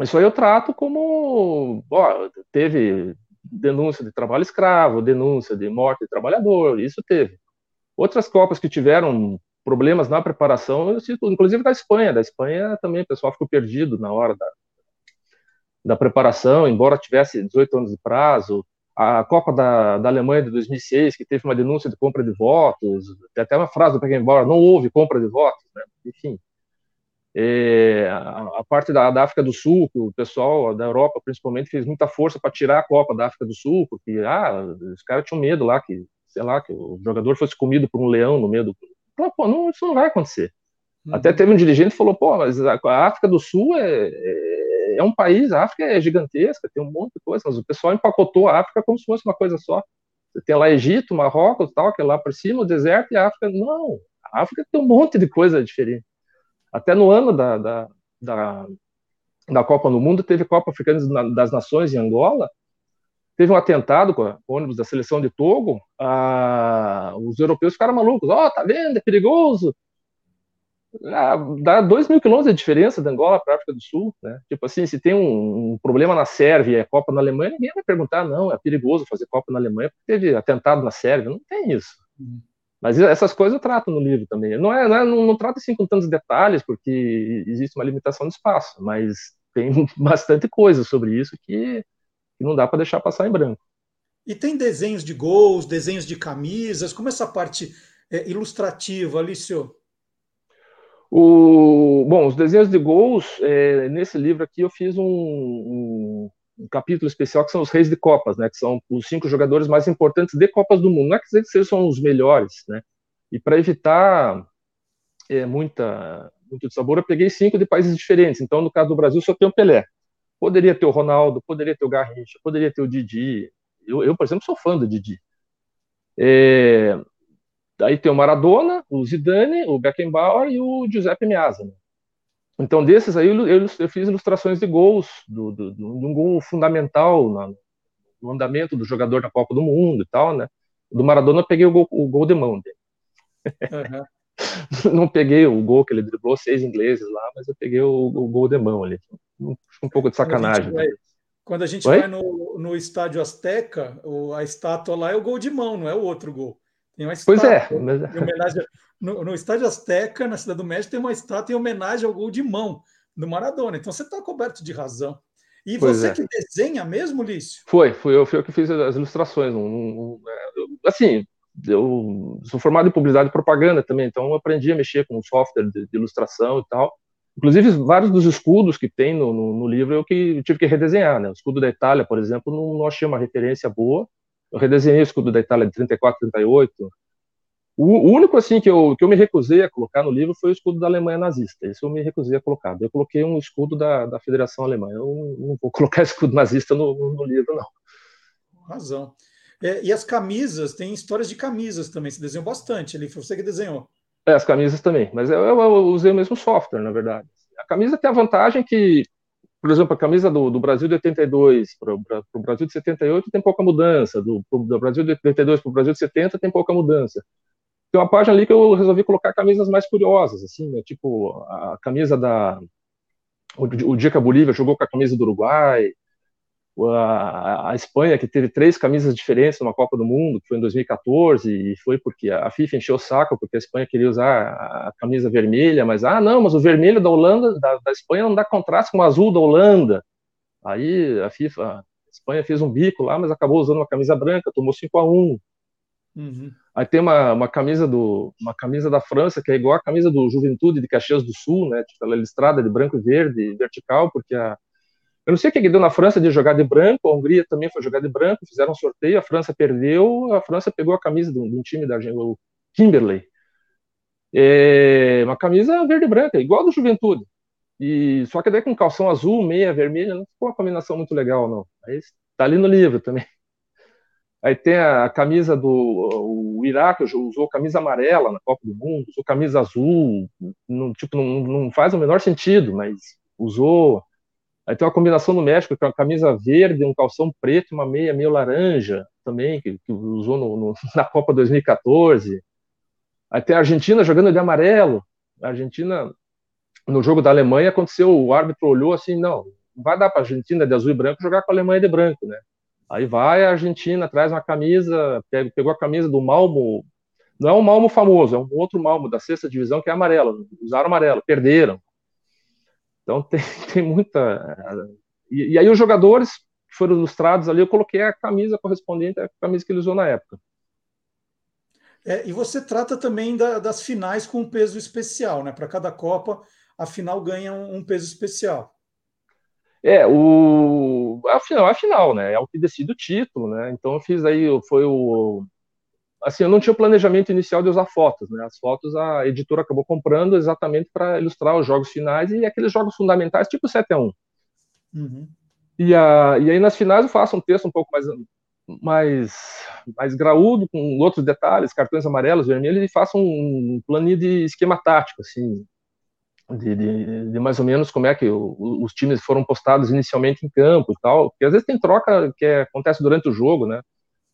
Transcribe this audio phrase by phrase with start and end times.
[0.00, 6.08] isso aí eu trato como, ó, teve denúncia de trabalho escravo, denúncia de morte de
[6.08, 7.38] trabalhador, isso teve.
[7.96, 13.32] Outras Copas que tiveram problemas na preparação, inclusive da Espanha, da Espanha também o pessoal
[13.32, 14.46] ficou perdido na hora da,
[15.84, 18.64] da preparação, embora tivesse 18 anos de prazo.
[18.96, 23.06] A Copa da, da Alemanha de 2006, que teve uma denúncia de compra de votos,
[23.34, 25.82] tem até uma frase do Beckenbauer, não houve compra de votos, né?
[26.06, 26.38] enfim.
[27.36, 31.84] É, a, a, parte da, da, África do Sul, o pessoal da Europa principalmente fez
[31.84, 35.40] muita força para tirar a Copa da África do Sul, porque ah, os caras tinham
[35.40, 38.64] medo lá que, sei lá, que o jogador fosse comido por um leão no meio
[38.64, 38.76] do.
[39.36, 40.52] Pô, não, isso não vai acontecer.
[41.04, 41.16] Uhum.
[41.16, 44.53] Até teve um dirigente que falou, pô, mas a, a África do Sul é, é
[44.96, 47.92] é um país, a África é gigantesca, tem um monte de coisa, mas o pessoal
[47.92, 49.82] empacotou a África como se fosse uma coisa só.
[50.44, 53.48] Tem lá Egito, Marrocos, tal, que é lá por cima, o deserto e a África.
[53.50, 53.98] Não,
[54.32, 56.04] a África tem um monte de coisa diferente.
[56.72, 57.88] Até no ano da, da,
[58.20, 58.66] da,
[59.48, 62.50] da Copa no Mundo, teve Copa Africana das Nações em Angola,
[63.36, 65.80] teve um atentado com, o ônibus da seleção de Togo,
[67.20, 68.28] os europeus ficaram malucos.
[68.28, 68.96] Ó, oh, tá vendo?
[68.96, 69.74] É perigoso.
[71.06, 74.38] Ah, dá dois mil quilômetros de diferença da Angola para a África do Sul, né?
[74.48, 77.72] Tipo assim, se tem um, um, problema na Sérvia e é Copa na Alemanha, ninguém
[77.74, 81.30] vai perguntar, não, é perigoso fazer Copa na Alemanha porque teve atentado na Sérvia.
[81.30, 81.96] Não tem isso.
[82.18, 82.40] Uhum.
[82.80, 84.58] Mas essas coisas eu trato no livro também.
[84.58, 88.28] Não é, não, é, não, não trato assim com tantos detalhes, porque existe uma limitação
[88.28, 91.82] de espaço, mas tem bastante coisa sobre isso que,
[92.38, 93.64] que não dá para deixar passar em branco.
[94.26, 97.74] E tem desenhos de gols, desenhos de camisas, como essa parte
[98.10, 99.74] é, ilustrativa, Alicio?
[101.16, 106.66] O, bom, os desenhos de gols, é, nesse livro aqui eu fiz um, um, um,
[106.68, 109.86] capítulo especial que são os reis de Copas, né, que são os cinco jogadores mais
[109.86, 111.10] importantes de Copas do Mundo.
[111.10, 112.82] Não é que eles são os melhores, né?
[113.30, 114.44] E para evitar
[115.30, 118.40] é, muita, muito sabor, eu peguei cinco de países diferentes.
[118.40, 119.84] Então, no caso do Brasil, só tem o Pelé.
[120.40, 123.52] Poderia ter o Ronaldo, poderia ter o Garrincha, poderia ter o Didi.
[123.86, 125.20] Eu, eu por exemplo, sou fã do Didi.
[126.18, 126.98] É,
[127.84, 131.64] Aí tem o Maradona, o Zidane, o Beckenbauer e o Giuseppe Meazza.
[131.64, 131.72] Né?
[132.58, 137.28] Então, desses aí, eu, eu, fiz ilustrações de gols, do, do, de um gol fundamental
[137.30, 137.52] na,
[138.22, 140.48] no andamento do jogador na Copa do Mundo e tal, né?
[140.90, 142.76] Do Maradona, eu peguei o gol, o gol de mão dele.
[143.72, 144.04] Uhum.
[144.94, 148.28] Não peguei o gol que ele driblou, seis ingleses lá, mas eu peguei o, o
[148.28, 149.00] gol de mão ali.
[149.38, 150.70] Um, um pouco de sacanagem.
[150.72, 150.98] Quando a gente vai,
[151.44, 154.00] quando a gente vai no, no estádio Azteca,
[154.36, 156.60] a estátua lá é o gol de mão, não é o outro gol.
[156.96, 158.14] Tem uma estátua pois é, mas...
[158.14, 158.64] em homenagem
[159.00, 162.30] no, no, Estádio Azteca, na Cidade do México, tem uma estátua em homenagem ao gol
[162.30, 162.80] de mão
[163.16, 163.76] do Maradona.
[163.76, 165.18] Então você está coberto de razão.
[165.66, 166.12] E pois você é.
[166.12, 167.62] que desenha mesmo, Lício?
[167.66, 169.54] Foi, fui eu, fui eu que fiz as ilustrações.
[169.54, 171.26] Um, um, é, assim,
[171.66, 175.70] eu sou formado em publicidade e propaganda também, então eu aprendi a mexer com software
[175.70, 176.92] de, de ilustração e tal.
[177.36, 180.66] Inclusive, vários dos escudos que tem no, no, no livro eu que eu tive que
[180.66, 181.20] redesenhar.
[181.20, 181.28] Né?
[181.28, 184.08] O escudo da Itália, por exemplo, não, não achei uma referência boa
[184.54, 186.72] eu redesenhei o escudo da Itália de 34, 38.
[187.76, 190.52] O, único assim que eu, que eu me recusei a colocar no livro foi o
[190.52, 191.66] escudo da Alemanha nazista.
[191.66, 192.76] Isso eu me recusei a colocar.
[192.80, 194.88] Eu coloquei um escudo da, da Federação Alemã.
[194.92, 197.66] Eu não vou colocar escudo nazista no, no livro, não.
[198.68, 199.12] Razão.
[199.60, 202.12] É, e as camisas, tem histórias de camisas também.
[202.12, 203.88] Você desenhou bastante ali, foi você que desenhou.
[204.24, 205.10] É, as camisas também.
[205.12, 207.26] Mas eu, eu, eu usei o mesmo software, na verdade.
[207.58, 209.02] A camisa tem a vantagem que
[209.64, 213.40] por exemplo, a camisa do, do Brasil de 82 para o Brasil de 78 tem
[213.40, 217.24] pouca mudança, do, do Brasil de 82 para o Brasil de 70 tem pouca mudança.
[217.90, 220.82] Tem uma página ali que eu resolvi colocar camisas mais curiosas, assim, né?
[220.84, 222.60] tipo a camisa da.
[223.56, 225.92] O, o dia que a Bolívia jogou com a camisa do Uruguai,
[226.82, 230.60] a, a, Espanha, que teve três camisas diferentes numa Copa do Mundo, que foi em
[230.60, 234.92] 2014, e foi porque a FIFA encheu o saco, porque a Espanha queria usar a,
[234.98, 238.44] camisa vermelha, mas, ah, não, mas o vermelho da Holanda, da, da Espanha não dá
[238.44, 240.04] contraste com o azul da Holanda.
[240.64, 244.50] Aí a FIFA, a Espanha fez um bico lá, mas acabou usando uma camisa branca,
[244.52, 245.38] tomou 5 a 1
[246.16, 246.50] uhum.
[246.74, 250.10] Aí tem uma, uma, camisa do, uma camisa da França, que é igual a camisa
[250.10, 253.54] do Juventude de Caxias do Sul, né, tipo, ela é listrada de branco e verde,
[253.56, 254.58] vertical, porque a
[255.26, 257.70] eu não sei o que deu na França de jogar de branco, a Hungria também
[257.70, 261.32] foi jogar de branco, fizeram um sorteio, a França perdeu, a França pegou a camisa
[261.32, 262.38] de um, time da o
[262.74, 263.24] Kimberley.
[264.34, 267.24] É uma camisa verde e branca, igual do Juventude.
[267.80, 271.48] E, só que daí com calção azul, meia vermelha, não ficou uma combinação muito legal,
[271.48, 271.66] não.
[271.86, 272.00] Aí
[272.36, 273.24] tá ali no livro também.
[274.42, 279.06] Aí tem a, a camisa do o Iraque, usou camisa amarela na Copa do Mundo,
[279.08, 280.28] usou camisa azul,
[280.68, 282.94] não, tipo, não, não faz o menor sentido, mas
[283.38, 284.02] usou
[284.66, 287.84] Aí tem uma combinação no México, com é uma camisa verde, um calção preto, uma
[287.84, 292.42] meia meio laranja também, que, que usou no, no, na Copa 2014.
[293.30, 295.04] Aí tem a Argentina jogando de amarelo.
[295.42, 296.10] A Argentina,
[296.86, 299.44] no jogo da Alemanha, aconteceu, o árbitro olhou assim, não,
[299.76, 301.88] não vai dar para a Argentina de azul e branco jogar com a Alemanha de
[301.88, 302.38] branco, né?
[302.88, 305.22] Aí vai a Argentina, traz uma camisa,
[305.54, 306.84] pegou a camisa do Malmo,
[307.40, 310.46] não é um Malmo famoso, é um outro Malmo da sexta divisão que é amarelo,
[310.62, 311.80] usaram amarelo, perderam.
[313.04, 313.40] Então tem,
[313.72, 314.90] tem muita.
[315.30, 316.30] E, e, aí os jogadores
[316.68, 320.08] que foram ilustrados ali, eu coloquei a camisa correspondente à camisa que ele usou na
[320.08, 320.38] época.
[322.04, 325.52] É, e você trata também da, das finais com um peso especial, né?
[325.52, 326.42] Para cada Copa,
[326.76, 328.74] a final ganha um, um, peso especial.
[329.82, 332.32] É, o a final, a final, né?
[332.32, 333.70] É o que decide o título, né?
[333.70, 335.46] Então eu fiz aí, foi o
[336.24, 338.44] assim, eu não tinha o planejamento inicial de usar fotos, né?
[338.44, 342.94] As fotos a editora acabou comprando exatamente para ilustrar os jogos finais e aqueles jogos
[342.96, 344.12] fundamentais, tipo 7 a 1
[344.94, 345.28] uhum.
[345.78, 348.06] e, a, e aí nas finais eu faço um texto um pouco mais
[348.80, 349.64] mais
[349.96, 355.20] mais graúdo, com outros detalhes, cartões amarelos, vermelhos, e faço um planinho de esquema tático,
[355.20, 355.66] assim.
[356.50, 360.48] de, de, de, mais ou menos como é que os times foram postados inicialmente em
[360.48, 363.82] campo e tal, porque às vezes tem troca que é, acontece durante o jogo, né?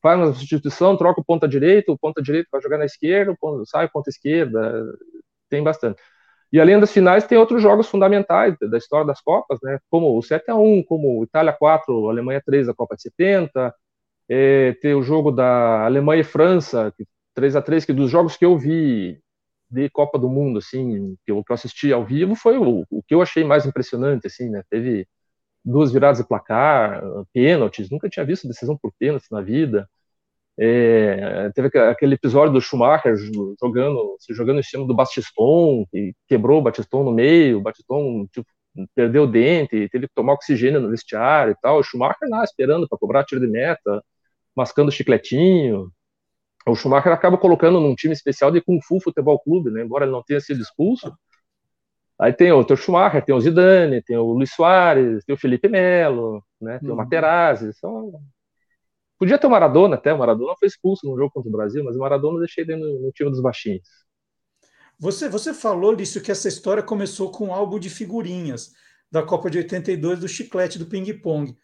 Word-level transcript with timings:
Faz 0.02 0.18
uma 0.18 0.32
substituição, 0.32 0.96
troca 0.96 1.20
o 1.20 1.24
ponta 1.24 1.46
direito, 1.46 1.92
o 1.92 1.98
ponta 1.98 2.22
direito 2.22 2.48
vai 2.50 2.60
jogar 2.62 2.78
na 2.78 2.86
esquerda, 2.86 3.36
ponta, 3.40 3.64
sai 3.66 3.88
ponta 3.88 4.08
esquerda, 4.10 4.84
tem 5.48 5.62
bastante. 5.62 6.00
E 6.52 6.60
além 6.60 6.80
das 6.80 6.92
finais, 6.92 7.26
tem 7.26 7.38
outros 7.38 7.62
jogos 7.62 7.88
fundamentais 7.88 8.56
da 8.60 8.78
história 8.78 9.06
das 9.06 9.20
Copas, 9.20 9.58
né? 9.62 9.78
Como 9.88 10.18
o 10.18 10.22
7 10.22 10.50
a 10.50 10.56
1 10.56 10.82
como 10.84 11.22
Itália 11.22 11.52
4, 11.52 12.08
Alemanha 12.10 12.42
3 12.44 12.66
da 12.66 12.74
Copa 12.74 12.96
de 12.96 13.02
70, 13.02 13.74
é, 14.28 14.72
tem 14.74 14.94
o 14.94 15.02
jogo 15.02 15.30
da 15.30 15.84
Alemanha 15.84 16.22
e 16.22 16.24
França, 16.24 16.92
3 17.34 17.56
a 17.56 17.62
3 17.62 17.84
que 17.84 17.92
dos 17.92 18.10
jogos 18.10 18.36
que 18.36 18.44
eu 18.44 18.58
vi 18.58 19.20
de 19.70 19.88
Copa 19.90 20.18
do 20.18 20.28
Mundo, 20.28 20.58
assim, 20.58 21.16
que 21.24 21.32
eu, 21.32 21.44
que 21.44 21.52
eu 21.52 21.54
assisti 21.54 21.92
ao 21.92 22.04
vivo, 22.04 22.34
foi 22.34 22.58
o, 22.58 22.84
o 22.90 23.02
que 23.04 23.14
eu 23.14 23.22
achei 23.22 23.44
mais 23.44 23.66
impressionante, 23.66 24.26
assim, 24.26 24.50
né? 24.50 24.62
Teve 24.70 25.06
duas 25.64 25.92
viradas 25.92 26.18
de 26.18 26.24
placar, 26.26 27.02
pênaltis, 27.32 27.90
nunca 27.90 28.08
tinha 28.08 28.24
visto 28.24 28.48
decisão 28.48 28.76
por 28.76 28.92
pênaltis 28.98 29.28
na 29.30 29.40
vida. 29.40 29.88
É, 30.58 31.50
teve 31.54 31.78
aquele 31.78 32.14
episódio 32.14 32.52
do 32.52 32.60
Schumacher 32.60 33.16
jogando, 33.60 34.16
se 34.18 34.34
jogando 34.34 34.60
em 34.60 34.62
cima 34.62 34.86
do 34.86 34.94
Bastiston, 34.94 35.86
que 35.90 36.14
quebrou 36.28 36.60
o 36.60 36.62
Bastiston 36.62 37.04
no 37.04 37.12
meio, 37.12 37.58
o 37.58 37.62
Bastiston 37.62 38.26
tipo, 38.32 38.46
perdeu 38.94 39.24
o 39.24 39.26
dente, 39.26 39.88
teve 39.88 40.06
que 40.08 40.14
tomar 40.14 40.34
oxigênio 40.34 40.80
no 40.80 40.90
vestiário 40.90 41.52
e 41.52 41.56
tal. 41.62 41.78
O 41.78 41.82
Schumacher 41.82 42.28
lá 42.28 42.44
esperando 42.44 42.88
para 42.88 42.98
cobrar 42.98 43.24
tiro 43.24 43.40
de 43.40 43.46
meta, 43.48 44.02
mascando 44.54 44.92
chicletinho 44.92 45.90
o 46.66 46.74
Schumacher 46.74 47.12
acaba 47.12 47.38
colocando 47.38 47.80
num 47.80 47.94
time 47.94 48.12
especial 48.12 48.50
de 48.50 48.60
Kung 48.60 48.80
Fu 48.82 49.00
Futebol 49.00 49.38
Clube, 49.40 49.70
né? 49.70 49.82
embora 49.82 50.04
ele 50.04 50.12
não 50.12 50.22
tenha 50.22 50.40
sido 50.40 50.60
expulso. 50.60 51.12
Aí 52.20 52.32
tem 52.32 52.52
o 52.52 52.76
Schumacher, 52.76 53.24
tem 53.24 53.34
o 53.34 53.40
Zidane, 53.40 54.02
tem 54.02 54.16
o 54.16 54.32
Luiz 54.32 54.52
Soares, 54.52 55.24
tem 55.24 55.34
o 55.34 55.38
Felipe 55.38 55.68
Melo, 55.68 56.44
né? 56.60 56.78
tem 56.78 56.88
uhum. 56.88 56.94
o 56.94 56.98
Materazzi. 56.98 57.72
São... 57.74 58.12
Podia 59.18 59.38
ter 59.38 59.46
o 59.46 59.50
Maradona 59.50 59.94
até, 59.94 60.12
o 60.12 60.18
Maradona 60.18 60.54
foi 60.58 60.68
expulso 60.68 61.06
no 61.06 61.16
jogo 61.16 61.30
contra 61.32 61.48
o 61.48 61.52
Brasil, 61.52 61.82
mas 61.82 61.96
o 61.96 61.98
Maradona 61.98 62.36
eu 62.36 62.40
deixei 62.40 62.64
ele 62.64 62.76
no, 62.76 63.00
no 63.00 63.12
time 63.12 63.30
dos 63.30 63.40
baixinhos. 63.40 63.88
Você, 64.98 65.30
você 65.30 65.54
falou, 65.54 65.92
Lício, 65.92 66.20
que 66.20 66.30
essa 66.30 66.46
história 66.46 66.82
começou 66.82 67.30
com 67.30 67.46
um 67.46 67.54
álbum 67.54 67.78
de 67.78 67.88
figurinhas 67.88 68.72
da 69.10 69.22
Copa 69.22 69.48
de 69.48 69.58
82 69.58 70.20
do 70.20 70.28
Chiclete 70.28 70.78
do 70.78 70.86
Ping 70.86 71.10
Pong. 71.20 71.56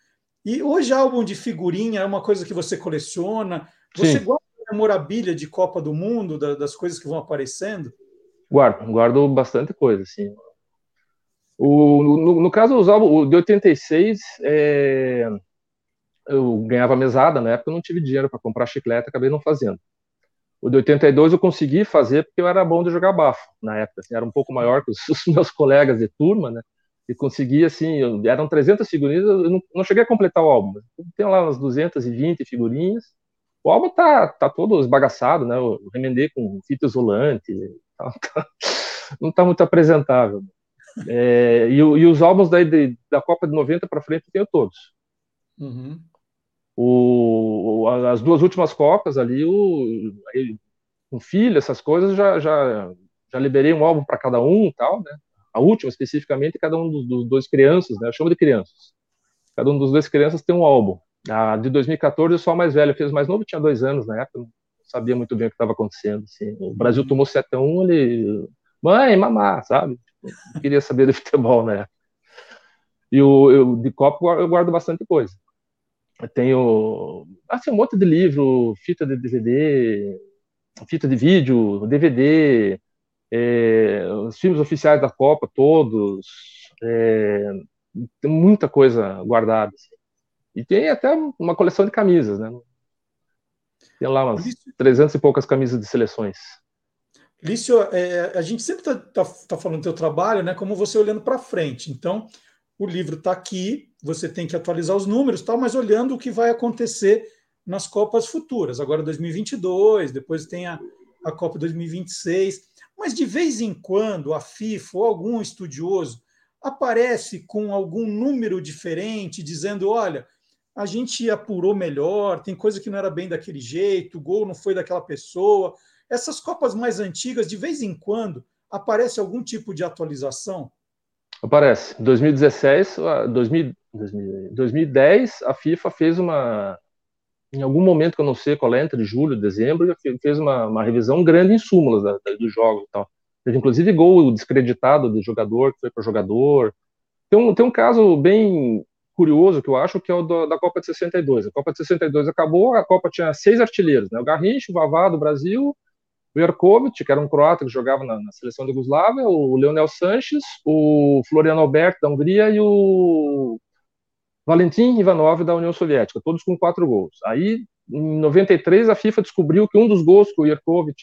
E 0.42 0.62
hoje 0.62 0.92
álbum 0.92 1.22
de 1.22 1.34
figurinha 1.34 2.00
é 2.00 2.04
uma 2.04 2.22
coisa 2.22 2.46
que 2.46 2.54
você 2.54 2.78
coleciona. 2.78 3.68
Você 3.94 4.18
Sim. 4.18 4.24
gosta 4.24 4.46
memorabilia 4.70 5.34
de 5.34 5.46
Copa 5.46 5.80
do 5.80 5.94
Mundo, 5.94 6.38
da, 6.38 6.54
das 6.54 6.74
coisas 6.74 6.98
que 6.98 7.06
vão 7.06 7.18
aparecendo? 7.18 7.92
Guardo, 8.50 8.90
guardo 8.90 9.28
bastante 9.28 9.72
coisa, 9.72 10.02
assim. 10.02 10.34
O, 11.58 12.02
no, 12.02 12.40
no 12.42 12.50
caso, 12.50 12.76
os 12.78 12.88
álbuns, 12.88 13.10
o 13.10 13.26
de 13.26 13.36
86, 13.36 14.18
é, 14.42 15.26
eu 16.28 16.58
ganhava 16.66 16.96
mesada, 16.96 17.40
na 17.40 17.50
época 17.52 17.70
eu 17.70 17.74
não 17.74 17.80
tive 17.82 18.00
dinheiro 18.02 18.28
para 18.28 18.38
comprar 18.40 18.66
chiclete, 18.66 19.08
acabei 19.08 19.30
não 19.30 19.40
fazendo. 19.40 19.78
O 20.62 20.70
de 20.70 20.76
82 20.78 21.32
eu 21.32 21.38
consegui 21.38 21.84
fazer 21.84 22.24
porque 22.24 22.40
eu 22.40 22.48
era 22.48 22.64
bom 22.64 22.82
de 22.84 22.90
jogar 22.90 23.12
bafo 23.12 23.40
na 23.62 23.78
época, 23.78 24.00
assim, 24.00 24.16
era 24.16 24.24
um 24.24 24.32
pouco 24.32 24.52
maior 24.52 24.84
que 24.84 24.90
os, 24.90 24.98
meus 25.28 25.50
colegas 25.50 25.98
de 25.98 26.08
turma, 26.18 26.50
né? 26.50 26.62
E 27.08 27.14
consegui, 27.14 27.64
assim, 27.64 27.98
eu, 27.98 28.22
eram 28.26 28.48
300 28.48 28.88
figurinhas, 28.88 29.24
eu 29.24 29.50
não, 29.50 29.60
não 29.74 29.84
cheguei 29.84 30.02
a 30.04 30.06
completar 30.06 30.42
o 30.44 30.50
álbum, 30.50 30.80
tem 31.16 31.26
lá 31.26 31.42
umas 31.44 31.58
220 31.58 32.44
figurinhas, 32.44 33.04
o 33.64 33.70
álbum 33.70 33.90
tá, 33.90 34.28
tá 34.28 34.50
todo 34.50 34.80
esbagaçado, 34.80 35.46
né? 35.46 35.56
Eu 35.56 35.80
remendei 35.94 36.30
com 36.30 36.60
fita 36.66 36.86
isolante, 36.86 37.52
tá, 37.98 38.12
tá, 38.34 38.46
não 39.20 39.32
tá 39.32 39.44
muito 39.44 39.62
apresentável. 39.62 40.42
É, 41.06 41.68
e, 41.68 41.76
e, 41.76 42.06
os 42.06 42.22
álbuns 42.22 42.48
de, 42.48 42.98
da 43.10 43.20
Copa 43.20 43.46
de 43.46 43.54
90 43.54 43.86
para 43.86 44.00
frente 44.00 44.24
eu 44.26 44.32
tenho 44.32 44.46
todos. 44.50 44.94
Uhum. 45.58 46.00
O, 46.74 47.88
as 48.10 48.20
duas 48.20 48.42
últimas 48.42 48.72
Copas 48.72 49.18
ali, 49.18 49.44
o, 49.44 50.12
com 51.10 51.20
filho, 51.20 51.58
essas 51.58 51.80
coisas, 51.80 52.16
já, 52.16 52.38
já, 52.38 52.92
já 53.32 53.38
liberei 53.38 53.72
um 53.72 53.84
álbum 53.84 54.04
para 54.04 54.18
cada 54.18 54.40
um 54.40 54.72
tal, 54.76 55.02
né? 55.02 55.16
A 55.52 55.60
última, 55.60 55.88
especificamente, 55.88 56.58
cada 56.58 56.76
um 56.76 56.90
dos, 56.90 57.08
dos 57.08 57.28
dois 57.28 57.48
crianças, 57.48 57.98
né? 57.98 58.08
Eu 58.08 58.12
chamo 58.12 58.28
de 58.28 58.36
crianças. 58.36 58.92
Cada 59.54 59.70
um 59.70 59.78
dos 59.78 59.90
dois 59.90 60.06
crianças 60.06 60.42
tem 60.42 60.54
um 60.54 60.64
álbum. 60.64 60.98
A 61.28 61.56
de 61.56 61.70
2014 61.70 62.34
eu 62.34 62.38
sou 62.38 62.52
a 62.52 62.56
mais 62.56 62.74
velha, 62.74 62.94
fez 62.94 63.10
mais 63.10 63.26
novo, 63.26 63.44
tinha 63.44 63.60
dois 63.60 63.82
anos 63.82 64.06
na 64.06 64.20
época, 64.20 64.40
não 64.40 64.48
sabia 64.84 65.16
muito 65.16 65.34
bem 65.34 65.48
o 65.48 65.50
que 65.50 65.54
estava 65.54 65.72
acontecendo. 65.72 66.24
Assim. 66.24 66.56
O 66.60 66.74
Brasil 66.74 67.06
tomou 67.06 67.24
7 67.26 67.48
a 67.52 67.60
1 67.60 67.82
ele. 67.90 68.48
Mãe, 68.82 69.16
mamá, 69.16 69.62
sabe? 69.62 69.98
Queria 70.60 70.80
saber 70.80 71.06
de 71.06 71.12
futebol 71.12 71.64
na 71.64 71.74
época. 71.74 71.90
E 73.10 73.22
o, 73.22 73.50
eu, 73.50 73.76
de 73.76 73.90
copo 73.92 74.30
eu 74.32 74.48
guardo 74.48 74.72
bastante 74.72 75.04
coisa. 75.06 75.34
Eu 76.20 76.28
tenho 76.28 77.26
assim, 77.48 77.70
um 77.70 77.74
monte 77.76 77.96
de 77.96 78.04
livro, 78.04 78.74
fita 78.78 79.06
de 79.06 79.16
DVD, 79.16 80.18
fita 80.88 81.06
de 81.06 81.16
vídeo, 81.16 81.86
DVD, 81.86 82.80
é, 83.30 84.06
os 84.26 84.38
filmes 84.38 84.60
oficiais 84.60 85.00
da 85.00 85.10
Copa 85.10 85.48
todos, 85.54 86.26
é, 86.82 87.50
tem 88.20 88.30
muita 88.30 88.68
coisa 88.68 89.22
guardada. 89.24 89.72
Assim. 89.74 89.94
E 90.54 90.64
tem 90.64 90.88
até 90.88 91.12
uma 91.38 91.54
coleção 91.54 91.84
de 91.84 91.90
camisas, 91.90 92.38
né? 92.38 92.50
Tem 93.98 94.08
lá 94.08 94.24
umas 94.24 94.44
Lício, 94.44 94.72
300 94.76 95.14
e 95.14 95.18
poucas 95.18 95.46
camisas 95.46 95.78
de 95.78 95.86
seleções. 95.86 96.38
Lício, 97.46 97.80
é, 97.92 98.36
a 98.36 98.42
gente 98.42 98.62
sempre 98.62 98.80
está 98.80 98.94
tá, 98.96 99.24
tá 99.24 99.56
falando 99.56 99.80
do 99.80 99.84
teu 99.84 99.92
trabalho, 99.92 100.42
né? 100.42 100.52
Como 100.52 100.74
você 100.74 100.98
olhando 100.98 101.20
para 101.20 101.38
frente. 101.38 101.92
Então, 101.92 102.26
o 102.76 102.86
livro 102.86 103.16
está 103.16 103.30
aqui, 103.30 103.88
você 104.02 104.28
tem 104.28 104.48
que 104.48 104.56
atualizar 104.56 104.96
os 104.96 105.06
números, 105.06 105.42
tal, 105.42 105.56
mas 105.56 105.76
olhando 105.76 106.14
o 106.14 106.18
que 106.18 106.30
vai 106.30 106.50
acontecer 106.50 107.24
nas 107.64 107.86
Copas 107.86 108.26
futuras. 108.26 108.80
Agora 108.80 109.02
2022, 109.02 110.10
depois 110.10 110.46
tem 110.46 110.66
a, 110.66 110.80
a 111.24 111.30
Copa 111.30 111.56
2026. 111.56 112.62
Mas 112.98 113.14
de 113.14 113.24
vez 113.24 113.60
em 113.60 113.72
quando 113.72 114.34
a 114.34 114.40
FIFA 114.40 114.98
ou 114.98 115.04
algum 115.04 115.40
estudioso 115.40 116.20
aparece 116.60 117.44
com 117.46 117.72
algum 117.72 118.06
número 118.08 118.60
diferente, 118.60 119.40
dizendo: 119.40 119.88
olha, 119.88 120.26
a 120.74 120.84
gente 120.84 121.30
apurou 121.30 121.76
melhor, 121.76 122.42
tem 122.42 122.56
coisa 122.56 122.80
que 122.80 122.90
não 122.90 122.98
era 122.98 123.10
bem 123.10 123.28
daquele 123.28 123.60
jeito, 123.60 124.18
o 124.18 124.20
gol 124.20 124.44
não 124.44 124.54
foi 124.54 124.74
daquela 124.74 125.00
pessoa. 125.00 125.74
Essas 126.10 126.40
Copas 126.40 126.74
mais 126.74 127.00
antigas, 127.00 127.48
de 127.48 127.56
vez 127.56 127.82
em 127.82 127.94
quando, 127.94 128.44
aparece 128.70 129.18
algum 129.18 129.42
tipo 129.42 129.74
de 129.74 129.84
atualização? 129.84 130.70
Aparece. 131.42 132.00
2016, 132.02 132.96
2000, 133.32 133.72
2010, 134.52 135.42
a 135.42 135.54
FIFA 135.54 135.90
fez 135.90 136.18
uma. 136.18 136.78
Em 137.52 137.62
algum 137.62 137.80
momento 137.80 138.16
que 138.16 138.20
eu 138.20 138.26
não 138.26 138.34
sei 138.34 138.56
qual 138.56 138.74
é, 138.74 138.82
entre 138.82 139.04
julho 139.04 139.34
e 139.34 139.40
dezembro, 139.40 139.94
fez 140.20 140.38
uma, 140.38 140.66
uma 140.66 140.82
revisão 140.82 141.22
grande 141.22 141.54
em 141.54 141.58
súmulas 141.58 142.02
dos 142.38 142.52
jogos 142.52 142.84
e 142.84 142.88
tal. 142.90 143.08
Teve 143.44 143.58
inclusive 143.58 143.92
gol 143.92 144.32
descreditado 144.32 145.12
de 145.12 145.22
jogador 145.22 145.72
que 145.72 145.80
foi 145.80 145.90
para 145.90 146.02
jogador. 146.02 146.74
Tem 147.30 147.38
um, 147.38 147.54
tem 147.54 147.64
um 147.64 147.70
caso 147.70 148.16
bem 148.16 148.84
curioso 149.14 149.62
que 149.62 149.68
eu 149.68 149.76
acho 149.76 150.00
que 150.00 150.10
é 150.10 150.14
o 150.14 150.22
da 150.22 150.58
Copa 150.58 150.80
de 150.80 150.86
62. 150.86 151.46
A 151.46 151.52
Copa 151.52 151.70
de 151.70 151.78
62 151.78 152.28
acabou, 152.28 152.74
a 152.74 152.84
Copa 152.84 153.08
tinha 153.10 153.32
seis 153.32 153.60
artilheiros, 153.60 154.10
né? 154.10 154.18
O 154.20 154.24
Garrincha, 154.24 154.70
o 154.70 154.74
Vavá 154.74 155.08
do 155.08 155.18
Brasil, 155.18 155.74
o 156.36 156.40
Jerkovic, 156.40 157.04
que 157.04 157.10
era 157.10 157.20
um 157.20 157.28
croata 157.28 157.64
que 157.64 157.70
jogava 157.70 158.04
na, 158.04 158.20
na 158.20 158.32
seleção 158.32 158.66
da 158.66 158.70
Yugoslávia, 158.70 159.24
o 159.26 159.56
Leonel 159.56 159.88
Sanches, 159.88 160.42
o 160.64 161.22
Floriano 161.28 161.60
Alberto 161.60 161.98
da 162.02 162.08
Hungria 162.08 162.50
e 162.50 162.60
o 162.60 163.58
Valentim 164.46 164.98
Ivanov 164.98 165.42
da 165.44 165.54
União 165.54 165.72
Soviética, 165.72 166.20
todos 166.22 166.42
com 166.42 166.56
quatro 166.56 166.86
gols. 166.86 167.16
Aí, 167.24 167.64
em 167.90 168.20
93, 168.20 168.88
a 168.88 168.94
FIFA 168.94 169.22
descobriu 169.22 169.66
que 169.66 169.78
um 169.78 169.88
dos 169.88 170.02
gols 170.02 170.28
que 170.30 170.40
o 170.40 170.46
Jerkovic, 170.46 171.02